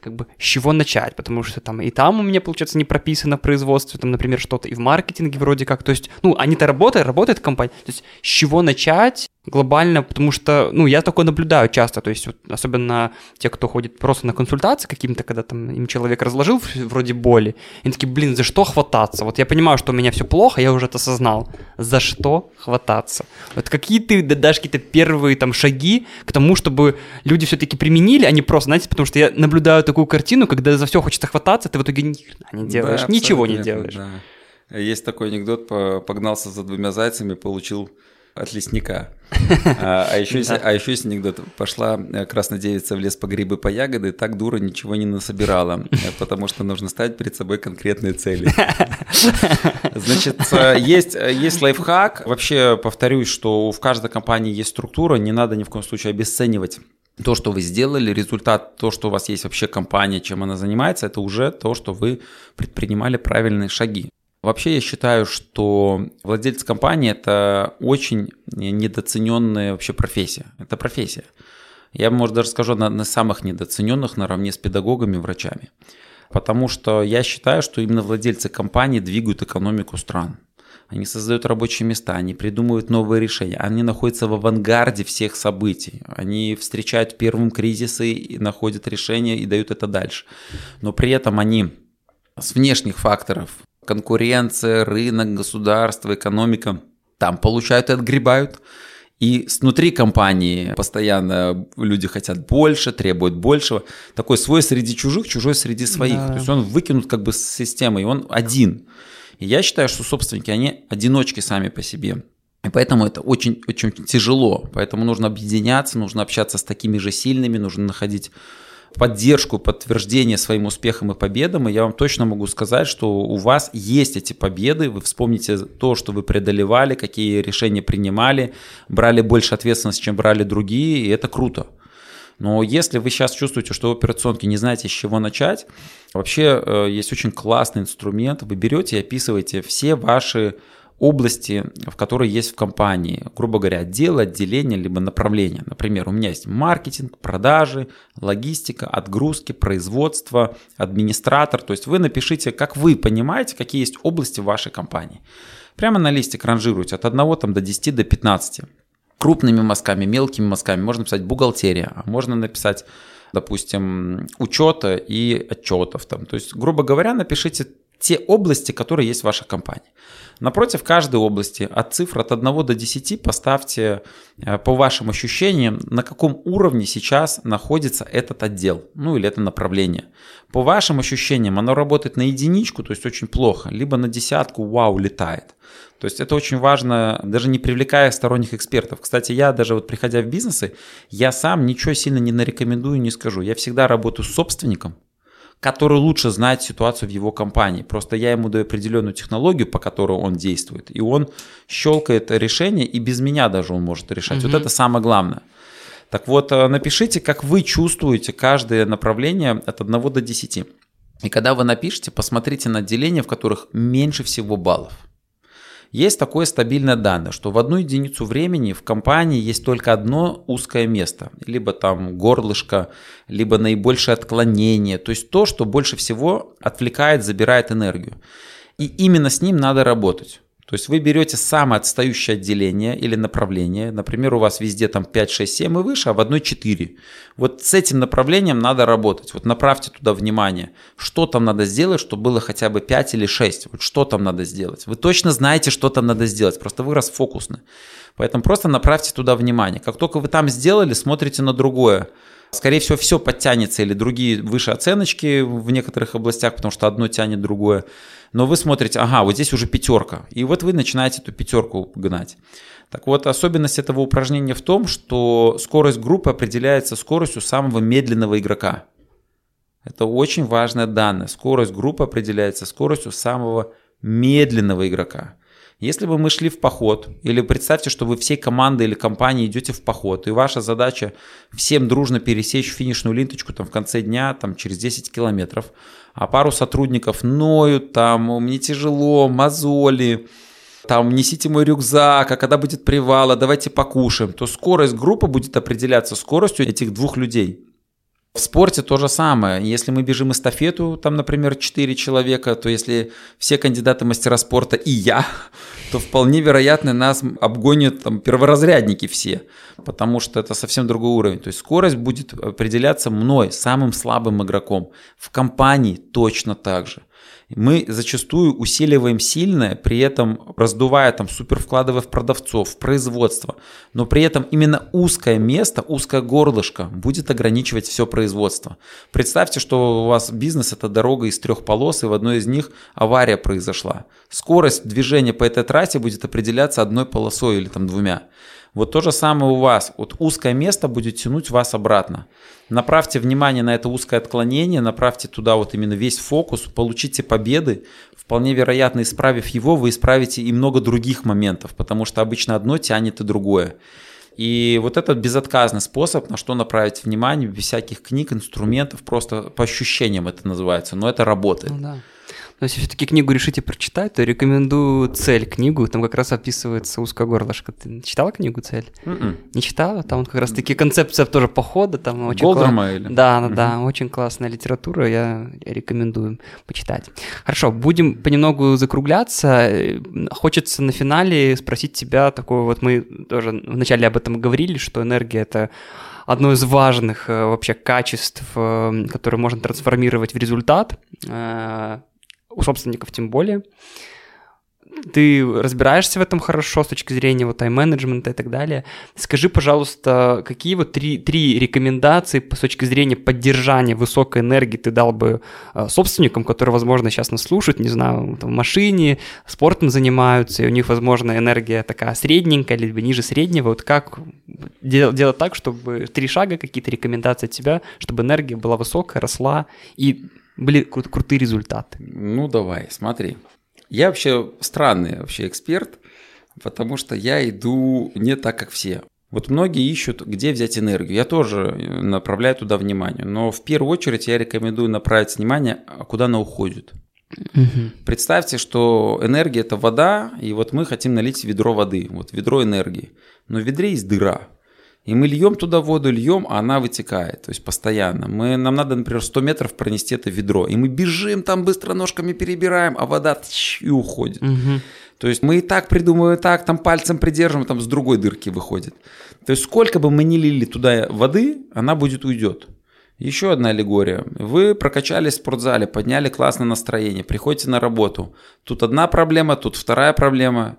[0.00, 3.38] как бы с чего начать, потому что там и там у меня, получается, не прописано
[3.38, 7.06] в производстве, там, например, что-то и в маркетинге вроде как, то есть, ну, они-то работают,
[7.06, 12.00] работает компания, то есть с чего начать, глобально, потому что, ну, я такое наблюдаю часто,
[12.00, 16.22] то есть, вот, особенно те, кто ходит просто на консультации каким-то, когда там им человек
[16.22, 19.24] разложил вроде боли, и они такие, блин, за что хвататься?
[19.24, 21.50] Вот я понимаю, что у меня все плохо, я уже это осознал.
[21.76, 23.26] За что хвататься?
[23.54, 28.30] Вот какие ты дашь какие-то первые там шаги к тому, чтобы люди все-таки применили, а
[28.30, 31.78] не просто, знаете, потому что я наблюдаю такую картину, когда за все хочется хвататься, ты
[31.78, 32.14] в итоге ни
[32.52, 33.94] не делаешь, да, ничего не делаешь.
[33.94, 34.78] Да.
[34.78, 35.68] Есть такой анекдот,
[36.06, 37.90] погнался за двумя зайцами, получил
[38.34, 39.10] от лесника.
[39.80, 40.60] А, а, еще, да.
[40.62, 41.40] а еще есть анекдот.
[41.56, 45.84] Пошла э, красная девица в лес по грибы, по ягоды, так дура ничего не насобирала,
[45.90, 48.48] э, потому что нужно ставить перед собой конкретные цели.
[49.94, 52.26] Значит, э, есть, есть лайфхак.
[52.26, 56.80] Вообще, повторюсь, что в каждой компании есть структура, не надо ни в коем случае обесценивать
[57.22, 61.06] то, что вы сделали, результат, то, что у вас есть вообще компания, чем она занимается,
[61.06, 62.20] это уже то, что вы
[62.56, 64.10] предпринимали правильные шаги.
[64.44, 70.44] Вообще я считаю, что владелец компании это очень недооцененная вообще профессия.
[70.58, 71.24] Это профессия.
[71.94, 75.70] Я, может, даже скажу, одна из самых недооцененных наравне с педагогами врачами.
[76.30, 80.36] Потому что я считаю, что именно владельцы компании двигают экономику стран.
[80.88, 86.54] Они создают рабочие места, они придумывают новые решения, они находятся в авангарде всех событий, они
[86.54, 90.26] встречают первым кризисы и находят решения и дают это дальше.
[90.82, 91.70] Но при этом они
[92.38, 93.50] с внешних факторов,
[93.84, 96.80] конкуренция, рынок, государство, экономика,
[97.18, 98.60] там получают и отгребают.
[99.20, 103.84] И внутри компании постоянно люди хотят больше, требуют большего.
[104.14, 106.16] Такой свой среди чужих, чужой среди своих.
[106.16, 106.28] Да.
[106.28, 108.88] То есть он выкинут как бы с системы, и он один.
[109.38, 112.24] И я считаю, что собственники, они одиночки сами по себе.
[112.64, 114.68] И поэтому это очень, очень тяжело.
[114.72, 118.30] Поэтому нужно объединяться, нужно общаться с такими же сильными, нужно находить
[118.98, 123.70] поддержку, подтверждение своим успехам и победам, и я вам точно могу сказать, что у вас
[123.72, 128.54] есть эти победы, вы вспомните то, что вы преодолевали, какие решения принимали,
[128.88, 131.66] брали больше ответственности, чем брали другие, и это круто.
[132.38, 135.66] Но если вы сейчас чувствуете, что в операционке не знаете, с чего начать,
[136.12, 138.42] вообще э, есть очень классный инструмент.
[138.42, 140.56] Вы берете и описываете все ваши
[140.98, 145.62] области, в которые есть в компании, грубо говоря, отделы, отделения, либо направления.
[145.66, 147.88] Например, у меня есть маркетинг, продажи,
[148.20, 151.62] логистика, отгрузки, производство, администратор.
[151.62, 155.20] То есть вы напишите, как вы понимаете, какие есть области в вашей компании.
[155.76, 158.60] Прямо на листик ранжируйте от 1 там, до 10 до 15
[159.18, 160.82] крупными мазками, мелкими мазками.
[160.82, 162.84] Можно написать бухгалтерия, а можно написать,
[163.32, 166.06] допустим, учета и отчетов.
[166.06, 166.26] Там.
[166.26, 167.66] То есть, грубо говоря, напишите
[167.98, 169.90] те области, которые есть в вашей компании.
[170.40, 174.02] Напротив каждой области от цифр от 1 до 10 поставьте
[174.38, 180.06] э, по вашим ощущениям, на каком уровне сейчас находится этот отдел, ну или это направление.
[180.52, 184.98] По вашим ощущениям оно работает на единичку, то есть очень плохо, либо на десятку, вау,
[184.98, 185.54] летает.
[185.98, 189.00] То есть это очень важно, даже не привлекая сторонних экспертов.
[189.00, 190.74] Кстати, я даже вот приходя в бизнесы,
[191.10, 193.40] я сам ничего сильно не нарекомендую, не скажу.
[193.40, 194.96] Я всегда работаю с собственником,
[195.60, 197.82] который лучше знает ситуацию в его компании.
[197.82, 201.28] Просто я ему даю определенную технологию, по которой он действует, и он
[201.68, 204.38] щелкает решение, и без меня даже он может решать.
[204.38, 204.48] Угу.
[204.48, 205.42] Вот это самое главное.
[206.10, 210.64] Так вот, э, напишите, как вы чувствуете каждое направление от 1 до 10.
[211.22, 214.92] И когда вы напишете, посмотрите на отделения, в которых меньше всего баллов.
[215.94, 220.88] Есть такое стабильное данное, что в одну единицу времени в компании есть только одно узкое
[220.88, 222.90] место, либо там горлышко,
[223.28, 228.20] либо наибольшее отклонение, то есть то, что больше всего отвлекает, забирает энергию.
[228.76, 230.40] И именно с ним надо работать.
[230.66, 235.30] То есть вы берете самое отстающее отделение или направление, например, у вас везде там 5,
[235.30, 236.96] 6, 7 и выше, а в одной 4.
[237.36, 239.34] Вот с этим направлением надо работать.
[239.34, 243.68] Вот направьте туда внимание, что там надо сделать, чтобы было хотя бы 5 или 6.
[243.72, 244.86] Вот что там надо сделать.
[244.86, 247.60] Вы точно знаете, что там надо сделать, просто вы расфокусны.
[248.16, 249.80] Поэтому просто направьте туда внимание.
[249.80, 252.08] Как только вы там сделали, смотрите на другое.
[252.52, 257.42] Скорее всего, все подтянется или другие выше оценочки в некоторых областях, потому что одно тянет
[257.42, 257.84] другое
[258.34, 262.36] но вы смотрите, ага, вот здесь уже пятерка, и вот вы начинаете эту пятерку гнать.
[262.90, 268.86] Так вот, особенность этого упражнения в том, что скорость группы определяется скоростью самого медленного игрока.
[269.84, 271.28] Это очень важное данное.
[271.28, 275.36] Скорость группы определяется скоростью самого медленного игрока.
[275.80, 279.72] Если бы мы шли в поход, или представьте, что вы всей командой или компанией идете
[279.72, 281.12] в поход, и ваша задача
[281.52, 285.72] всем дружно пересечь финишную ленточку там, в конце дня там, через 10 километров,
[286.14, 290.28] а пару сотрудников ноют, там, мне тяжело, мозоли,
[290.86, 295.56] там, несите мой рюкзак, а когда будет привал, а давайте покушаем, то скорость группы будет
[295.56, 297.73] определяться скоростью этих двух людей.
[298.36, 299.64] В спорте то же самое.
[299.64, 304.90] Если мы бежим эстафету, там, например, 4 человека, то если все кандидаты мастера спорта и
[304.90, 305.24] я,
[305.92, 309.42] то вполне вероятно нас обгонят там, перворазрядники все,
[309.84, 311.38] потому что это совсем другой уровень.
[311.38, 314.90] То есть скорость будет определяться мной, самым слабым игроком.
[315.16, 317.02] В компании точно так же
[317.48, 323.56] мы зачастую усиливаем сильное, при этом раздувая там супер вкладывая в продавцов, в производство,
[323.92, 328.76] но при этом именно узкое место, узкое горлышко будет ограничивать все производство.
[329.12, 332.70] Представьте, что у вас бизнес это дорога из трех полос, и в одной из них
[332.94, 334.06] авария произошла.
[334.28, 338.28] Скорость движения по этой трассе будет определяться одной полосой или там двумя.
[338.74, 339.92] Вот то же самое у вас.
[339.96, 342.26] Вот узкое место будет тянуть вас обратно.
[342.68, 347.84] Направьте внимание на это узкое отклонение, направьте туда вот именно весь фокус, получите победы.
[348.16, 353.20] Вполне вероятно, исправив его, вы исправите и много других моментов, потому что обычно одно тянет
[353.20, 353.76] и другое.
[354.36, 359.62] И вот этот безотказный способ, на что направить внимание, без всяких книг, инструментов, просто по
[359.62, 361.72] ощущениям это называется, но это работает.
[361.72, 361.98] Ну, да.
[362.64, 365.86] Но если все-таки книгу решите прочитать, то рекомендую «Цель» книгу.
[365.86, 367.72] Там как раз описывается узкое горлышко.
[367.72, 368.86] Ты читала книгу «Цель»?
[369.04, 369.20] Mm-mm.
[369.20, 369.36] М-м.
[369.52, 370.02] Не читала?
[370.02, 371.98] Там как раз таки концепция тоже похода.
[371.98, 372.92] Там очень Голдерма кла...
[372.94, 373.08] или?
[373.08, 373.54] Да, да, mm-hmm.
[373.54, 373.80] да.
[373.80, 375.06] Очень классная литература.
[375.06, 377.10] Я рекомендую почитать.
[377.44, 379.70] Хорошо, будем понемногу закругляться.
[380.30, 385.40] Хочется на финале спросить тебя такое вот мы тоже вначале об этом говорили, что энергия—
[385.42, 385.68] это
[386.26, 391.98] одно из важных э, вообще качеств, э, которые можно трансформировать в результат, э,
[392.54, 393.62] у собственников тем более
[395.12, 398.84] ты разбираешься в этом хорошо с точки зрения вот тайм-менеджмента и так далее.
[399.14, 405.12] Скажи, пожалуйста, какие вот три, три рекомендации с точки зрения поддержания высокой энергии ты дал
[405.12, 405.40] бы
[405.74, 410.66] э, собственникам, которые, возможно, сейчас нас слушают, не знаю, там, в машине, спортом занимаются, и
[410.66, 413.70] у них, возможно, энергия такая средненькая, либо ниже среднего.
[413.70, 414.18] Вот как
[414.80, 419.66] дел- делать так, чтобы три шага, какие-то рекомендации от тебя, чтобы энергия была высокая, росла
[419.96, 420.26] и
[420.56, 421.98] были кру- крутые результаты?
[422.00, 423.36] Ну, давай, смотри.
[423.88, 425.98] Я вообще странный вообще эксперт,
[426.62, 429.02] потому что я иду не так, как все.
[429.30, 431.14] Вот многие ищут, где взять энергию.
[431.14, 431.72] Я тоже
[432.02, 433.24] направляю туда внимание.
[433.24, 436.92] Но в первую очередь я рекомендую направить внимание, а куда она уходит.
[437.36, 438.04] Угу.
[438.06, 443.12] Представьте, что энергия это вода, и вот мы хотим налить ведро воды, вот ведро энергии.
[443.48, 444.48] Но в ведре есть дыра.
[445.04, 448.26] И мы льем туда воду, льем, а она вытекает, то есть постоянно.
[448.26, 452.32] Мы, нам надо, например, 100 метров пронести это ведро, и мы бежим там быстро ножками
[452.32, 454.42] перебираем, а вода тш, и уходит.
[454.42, 454.80] Угу.
[455.18, 458.94] То есть мы и так придумываем, так там пальцем придерживаем, там с другой дырки выходит.
[459.44, 462.68] То есть сколько бы мы ни лили туда воды, она будет уйдет.
[463.18, 464.24] Еще одна аллегория.
[464.26, 468.34] Вы прокачались в спортзале, подняли классное настроение, приходите на работу.
[468.64, 470.78] Тут одна проблема, тут вторая проблема.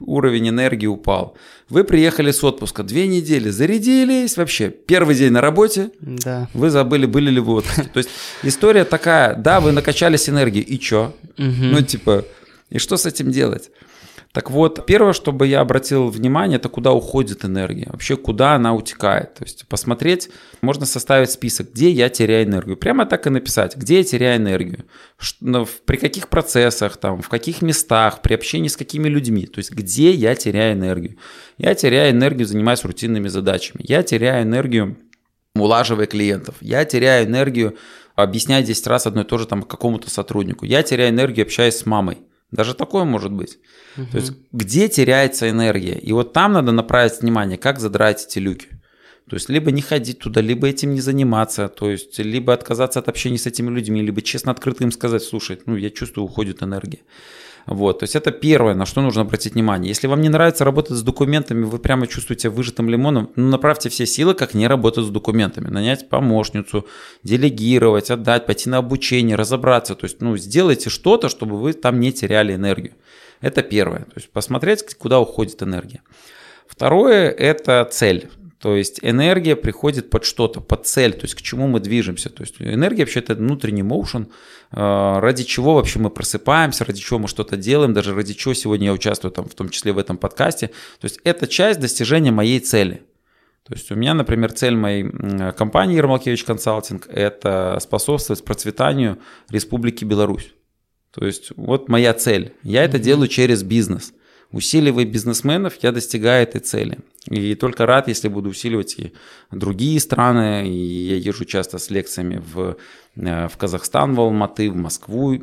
[0.00, 1.36] Уровень энергии упал.
[1.70, 4.68] Вы приехали с отпуска, две недели, зарядились вообще.
[4.68, 6.48] Первый день на работе, да.
[6.52, 7.84] вы забыли, были ли вы в отпуске.
[7.92, 8.10] То есть
[8.42, 11.14] история такая, да, вы накачались энергией, и чё?
[11.36, 12.24] Ну, типа,
[12.70, 13.70] и что с этим делать?
[14.34, 19.34] Так вот, первое, чтобы я обратил внимание, это куда уходит энергия, вообще куда она утекает.
[19.34, 20.28] То есть посмотреть,
[20.60, 22.76] можно составить список, где я теряю энергию.
[22.76, 24.86] Прямо так и написать, где я теряю энергию,
[25.40, 29.46] ну, при каких процессах, там, в каких местах, при общении с какими людьми.
[29.46, 31.16] То есть где я теряю энергию.
[31.56, 33.84] Я теряю энергию, занимаясь рутинными задачами.
[33.86, 34.96] Я теряю энергию,
[35.54, 36.56] улаживая клиентов.
[36.60, 37.76] Я теряю энергию,
[38.16, 40.64] объясняя 10 раз одно и то же там какому-то сотруднику.
[40.64, 42.18] Я теряю энергию, общаясь с мамой.
[42.54, 43.58] Даже такое может быть.
[43.96, 44.06] Угу.
[44.12, 45.98] То есть где теряется энергия?
[45.98, 48.68] И вот там надо направить внимание, как задрать эти люки.
[49.28, 53.08] То есть либо не ходить туда, либо этим не заниматься, то есть либо отказаться от
[53.08, 57.00] общения с этими людьми, либо честно открыто им сказать, слушай, ну я чувствую, уходит энергия.
[57.66, 59.88] Вот, то есть это первое, на что нужно обратить внимание.
[59.88, 64.04] Если вам не нравится работать с документами, вы прямо чувствуете выжатым лимоном, ну, направьте все
[64.04, 65.68] силы, как не работать с документами.
[65.68, 66.86] Нанять помощницу,
[67.22, 69.94] делегировать, отдать, пойти на обучение, разобраться.
[69.94, 72.92] То есть, ну, сделайте что-то, чтобы вы там не теряли энергию.
[73.40, 74.00] Это первое.
[74.00, 76.02] То есть посмотреть, куда уходит энергия.
[76.66, 78.30] Второе– это цель.
[78.64, 82.30] То есть энергия приходит под что-то, под цель, то есть к чему мы движемся.
[82.30, 84.28] То есть энергия вообще это внутренний моушен,
[84.72, 88.86] э, ради чего вообще мы просыпаемся, ради чего мы что-то делаем, даже ради чего сегодня
[88.86, 90.68] я участвую там, в том числе в этом подкасте.
[90.98, 93.02] То есть это часть достижения моей цели.
[93.64, 95.10] То есть у меня, например, цель моей
[95.52, 99.18] компании Ермолкевич Консалтинг– это способствовать процветанию
[99.50, 100.54] Республики Беларусь.
[101.10, 102.54] То есть вот моя цель.
[102.62, 104.14] Я это делаю через бизнес–
[104.54, 106.98] Усиливая бизнесменов, я достигаю этой цели.
[107.30, 109.12] И только рад, если буду усиливать и
[109.50, 110.68] другие страны.
[110.68, 112.76] И я езжу часто с лекциями в,
[113.16, 115.38] э, в Казахстан, в Алматы, в Москву.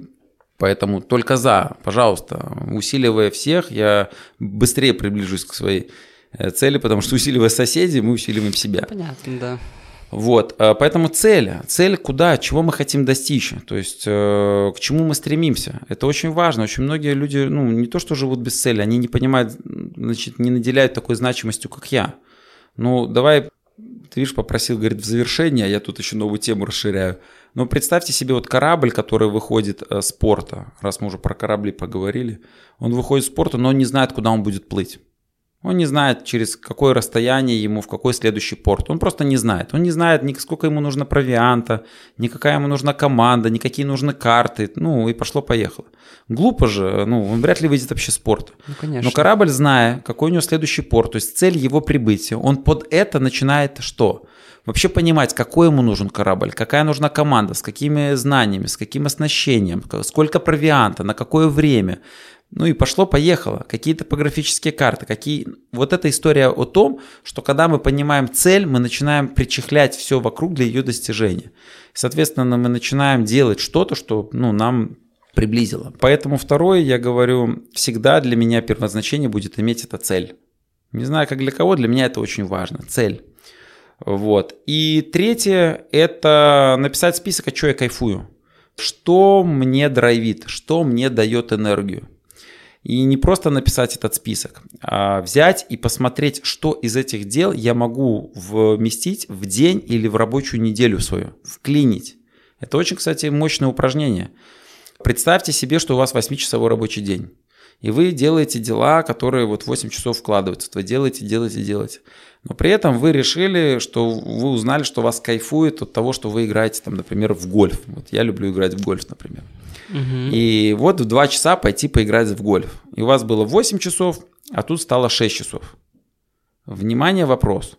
[0.58, 4.10] Поэтому только за, пожалуйста, усиливая всех, я
[4.40, 5.90] быстрее приближусь к своей
[6.38, 8.86] э, цели, потому что усиливая соседей, мы усиливаем себя.
[8.88, 9.60] Понятно, да.
[10.12, 15.06] Вот, э, поэтому цель, цель куда, чего мы хотим достичь, то есть э, к чему
[15.06, 16.64] мы стремимся, это очень важно.
[16.64, 19.54] Очень многие люди, ну, не то что живут без цели, они не понимают,
[19.96, 22.16] значит, не наделяют такой значимостью, как я.
[22.76, 23.44] Ну, давай,
[23.78, 27.20] ты видишь, попросил, говорит, в завершение, я тут еще новую тему расширяю.
[27.54, 31.72] Но представьте себе вот корабль, который выходит э, с порта, раз мы уже про корабли
[31.72, 32.42] поговорили,
[32.80, 35.00] он выходит с порта, но он не знает, куда он будет плыть.
[35.64, 38.90] Он не знает, через какое расстояние ему, в какой следующий порт.
[38.90, 39.74] Он просто не знает.
[39.74, 41.86] Он не знает, ни сколько ему нужно провианта,
[42.18, 44.72] ни какая ему нужна команда, ни какие нужны карты.
[44.76, 45.86] Ну, и пошло-поехало.
[46.30, 48.54] Глупо же, ну, он вряд ли выйдет вообще с порта.
[48.68, 49.10] Ну, конечно.
[49.10, 52.88] Но корабль, зная, какой у него следующий порт, то есть цель его прибытия, он под
[52.92, 54.26] это начинает что?
[54.66, 59.84] Вообще понимать, какой ему нужен корабль, какая нужна команда, с какими знаниями, с каким оснащением,
[60.04, 62.00] сколько провианта, на какое время
[62.52, 63.66] ну и пошло-поехало.
[63.68, 65.48] Какие топографические карты, какие...
[65.72, 70.54] Вот эта история о том, что когда мы понимаем цель, мы начинаем причехлять все вокруг
[70.54, 71.52] для ее достижения.
[71.94, 74.98] Соответственно, мы начинаем делать что-то, что ну, нам
[75.34, 75.94] приблизило.
[76.00, 80.36] Поэтому второе, я говорю, всегда для меня первозначение будет иметь эта цель.
[80.92, 82.80] Не знаю, как для кого, для меня это очень важно.
[82.86, 83.24] Цель.
[84.06, 84.56] Вот.
[84.66, 88.28] И третье– это написать список, от чего я кайфую.
[88.78, 92.10] Что мне драйвит, что мне дает энергию.
[92.84, 97.76] И не просто написать этот список, а взять и посмотреть, что из этих дел я
[97.76, 102.18] могу вместить в день или в рабочую неделю свою, вклинить.
[102.60, 104.32] Это очень, кстати, мощное упражнение.
[105.04, 107.30] Представьте себе, что у вас 8-часовой рабочий день.
[107.82, 110.70] И вы делаете дела, которые вот 8 часов вкладываются.
[110.74, 112.00] Вы делаете, делаете, делаете.
[112.44, 116.46] Но при этом вы решили, что вы узнали, что вас кайфует от того, что вы
[116.46, 117.82] играете, там, например, в гольф.
[117.88, 119.44] Вот я люблю играть в гольф, например.
[119.90, 120.30] Угу.
[120.32, 122.82] И вот в 2 часа пойти поиграть в гольф.
[122.96, 124.20] И у вас было 8 часов,
[124.52, 125.76] а тут стало 6 часов.
[126.68, 127.78] Внимание, вопрос.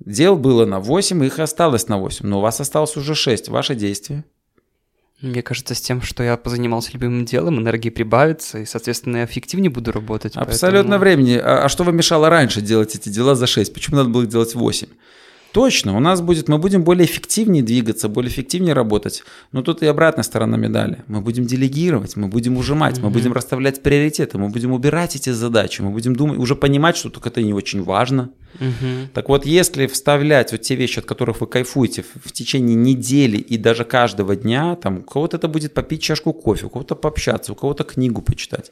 [0.00, 3.48] Дел было на 8, их осталось на 8, но у вас осталось уже 6.
[3.48, 4.24] Ваши действия–
[5.22, 9.70] мне кажется, с тем, что я позанимался любимым делом, энергии прибавится, и, соответственно, я эффективнее
[9.70, 10.36] буду работать.
[10.36, 10.98] Абсолютно поэтому...
[10.98, 11.38] времени.
[11.38, 13.72] А, а что вам мешало раньше делать эти дела за 6?
[13.72, 14.88] Почему надо было делать 8?
[15.56, 19.22] Точно, у нас будет, мы будем более эффективнее двигаться, более эффективнее работать.
[19.52, 21.02] Но тут и обратная сторона медали.
[21.06, 23.04] Мы будем делегировать, мы будем ужимать, mm-hmm.
[23.04, 27.08] мы будем расставлять приоритеты, мы будем убирать эти задачи, мы будем думать, уже понимать, что
[27.08, 28.28] только это не очень важно.
[28.58, 29.08] Mm-hmm.
[29.14, 33.38] Так вот, если вставлять вот те вещи, от которых вы кайфуете в, в течение недели
[33.38, 37.52] и даже каждого дня, там, у кого-то это будет попить чашку кофе, у кого-то пообщаться,
[37.52, 38.70] у кого-то книгу почитать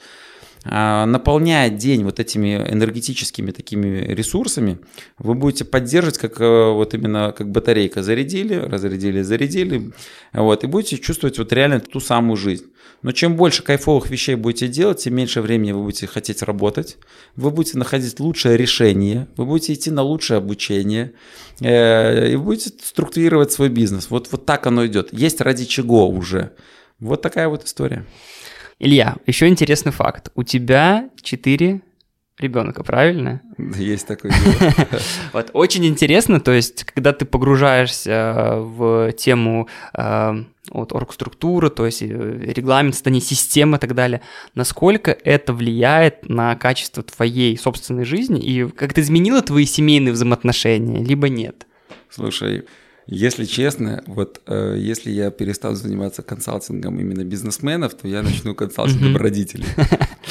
[0.65, 4.79] наполняя день вот этими энергетическими такими ресурсами,
[5.19, 8.03] вы будете поддерживать как э, вот именно как батарейка.
[8.03, 9.93] Зарядили, разрядили, зарядили.
[10.33, 12.67] Вот, и будете чувствовать вот реально ту самую жизнь.
[13.03, 16.97] Но чем больше кайфовых вещей будете делать, тем меньше времени вы будете хотеть работать,
[17.37, 21.13] вы будете находить лучшее решение, вы будете идти на лучшее обучение,
[21.61, 24.09] э, и будете структурировать свой бизнес.
[24.09, 25.13] Вот, вот так оно идет.
[25.13, 26.53] Есть ради чего уже.
[26.99, 28.07] Вот такая вот история.
[28.79, 30.31] Илья, еще интересный факт.
[30.35, 31.81] У тебя четыре
[32.39, 33.41] ребенка, правильно?
[33.59, 34.31] Есть такой.
[35.33, 42.03] Вот очень интересно, то есть, когда ты погружаешься в тему э, вот оргструктуры, то есть
[42.03, 44.21] э, регламент, создание системы и так далее,
[44.55, 51.05] насколько это влияет на качество твоей собственной жизни и как это изменило твои семейные взаимоотношения,
[51.05, 51.67] либо нет?
[52.11, 52.65] Слушай,
[53.07, 59.17] если честно, вот э, если я перестану заниматься консалтингом именно бизнесменов, то я начну консалтингом
[59.17, 59.67] родителей.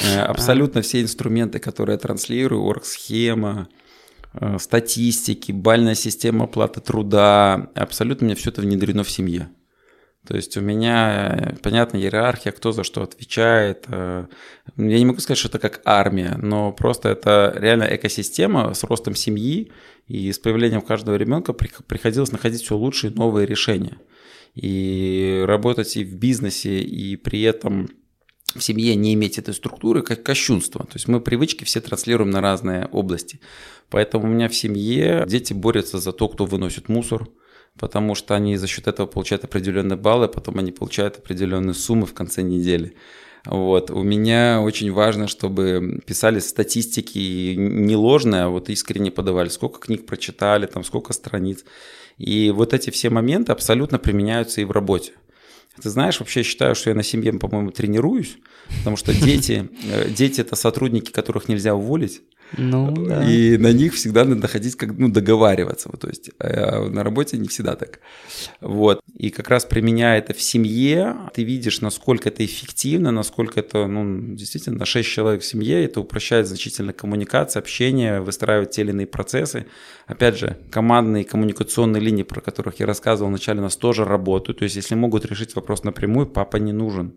[0.06, 3.68] Э, абсолютно все инструменты, которые я транслирую, оргсхема,
[4.34, 9.48] э, статистики, бальная система оплаты труда, абсолютно мне все это внедрено в семье.
[10.26, 13.84] То есть у меня, понятно, иерархия, кто за что отвечает.
[13.88, 14.26] Э,
[14.76, 19.14] я не могу сказать, что это как армия, но просто это реально экосистема с ростом
[19.14, 19.70] семьи,
[20.06, 23.98] и с появлением каждого ребенка приходилось находить все лучшие новые решения.
[24.54, 27.88] И работать и в бизнесе, и при этом
[28.54, 30.84] в семье не иметь этой структуры, как кощунство.
[30.84, 33.40] То есть мы привычки все транслируем на разные области.
[33.90, 37.28] Поэтому у меня в семье дети борются за то, кто выносит мусор,
[37.78, 42.14] потому что они за счет этого получают определенные баллы, потом они получают определенные суммы в
[42.14, 42.94] конце недели.
[43.46, 43.90] Вот.
[43.90, 50.06] У меня очень важно, чтобы писали статистики не ложные, а вот искренне подавали, сколько книг
[50.06, 51.64] прочитали, там, сколько страниц.
[52.16, 55.12] И вот эти все моменты абсолютно применяются и в работе.
[55.82, 58.38] Ты знаешь, вообще я считаю, что я на семье, по-моему, тренируюсь,
[58.78, 62.22] потому что дети, э, дети это сотрудники, которых нельзя уволить.
[62.56, 63.24] Ну, да.
[63.28, 65.88] И на них всегда надо ходить, как, ну, договариваться.
[65.90, 68.00] Вот, то есть э, на работе не всегда так.
[68.60, 69.00] Вот.
[69.16, 74.34] И как раз применяя это в семье, ты видишь, насколько это эффективно, насколько это, ну,
[74.34, 79.06] действительно, на 6 человек в семье, это упрощает значительно коммуникацию, общение, выстраивать те или иные
[79.06, 79.66] процессы.
[80.06, 84.58] Опять же, командные коммуникационные линии, про которых я рассказывал вначале, у нас тоже работают.
[84.58, 87.14] То есть, если могут решить вопрос напрямую, папа не нужен.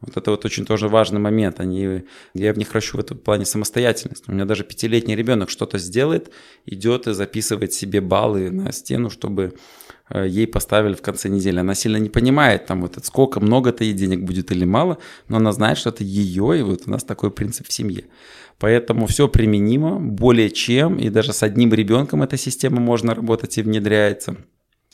[0.00, 1.58] Вот это вот очень тоже важный момент.
[1.58, 2.02] Они,
[2.34, 4.24] я в них ращу в этом плане самостоятельность.
[4.28, 6.30] У меня даже пятилетний ребенок что-то сделает,
[6.66, 9.54] идет и записывает себе баллы на стену, чтобы
[10.10, 11.58] э, ей поставили в конце недели.
[11.58, 14.98] Она сильно не понимает, там вот сколько, много-то ей денег будет или мало,
[15.28, 18.04] но она знает, что это ее, и вот у нас такой принцип в семье.
[18.58, 23.62] Поэтому все применимо более чем, и даже с одним ребенком эта система можно работать и
[23.62, 24.36] внедряется.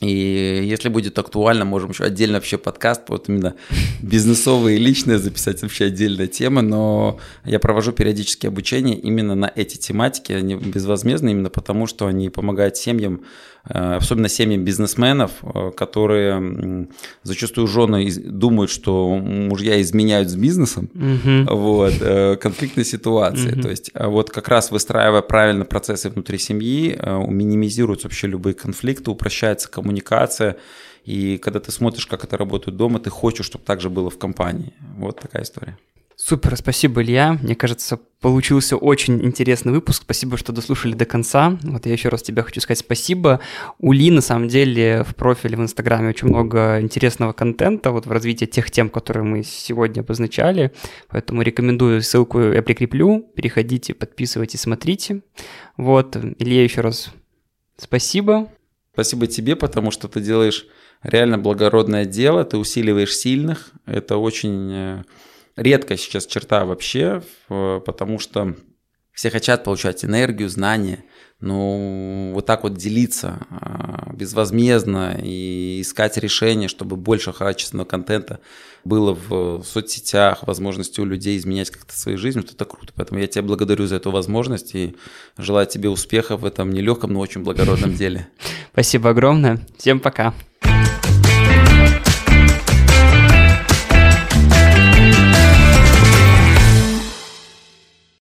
[0.03, 3.55] И если будет актуально, можем еще отдельно вообще подкаст, вот именно
[4.03, 9.77] бизнесовые и личные записать вообще отдельная тема, но я провожу периодически обучение именно на эти
[9.77, 13.23] тематики, они безвозмездные именно потому, что они помогают семьям
[13.65, 16.89] особенно семьям бизнесменов, э, которые
[17.23, 21.57] зачастую жены думают, что мужья изменяют с бизнесом, угу.
[21.57, 23.53] вот, э, конфликтной ситуации.
[23.53, 23.63] Угу.
[23.63, 26.99] То есть вот как раз выстраивая правильно процессы внутри семьи,
[27.29, 30.57] минимизируются вообще любые конфликты, упрощается коммуникация,
[31.05, 34.19] и когда ты смотришь, как это работает дома, ты хочешь, чтобы так же было в
[34.19, 34.73] компании.
[34.97, 35.77] Вот такая история.
[36.25, 37.37] Супер, спасибо, Илья.
[37.43, 40.03] Мне кажется, получился очень интересный выпуск.
[40.05, 41.59] Спасибо, что дослушали до конца.
[41.65, 43.41] Вот я еще раз тебе хочу сказать спасибо.
[43.81, 48.13] У Ли, на самом деле, в профиле в Инстаграме очень много интересного контента вот в
[48.13, 50.71] развитии тех тем, которые мы сегодня обозначали.
[51.09, 53.29] Поэтому рекомендую, ссылку я прикреплю.
[53.35, 55.23] Переходите, подписывайтесь, смотрите.
[55.77, 57.11] Вот, Илья, еще раз
[57.77, 58.49] спасибо.
[58.93, 60.67] Спасибо тебе, потому что ты делаешь
[61.03, 63.73] реально благородное дело, ты усиливаешь сильных.
[63.87, 65.03] Это очень э,
[65.57, 68.57] редкая сейчас черта вообще, потому что
[69.13, 71.05] все хотят получать энергию, знания,
[71.41, 78.39] но вот так вот делиться а, безвозмездно и искать решения, чтобы больше качественного контента
[78.85, 82.93] было в соцсетях, возможности у людей изменять как-то свою жизнь, вот это круто.
[82.97, 84.97] Поэтому я тебя благодарю за эту возможность и
[85.37, 88.29] желаю тебе успехов в этом нелегком, но очень благородном деле.
[88.73, 89.61] Спасибо огромное.
[89.77, 90.33] Всем пока.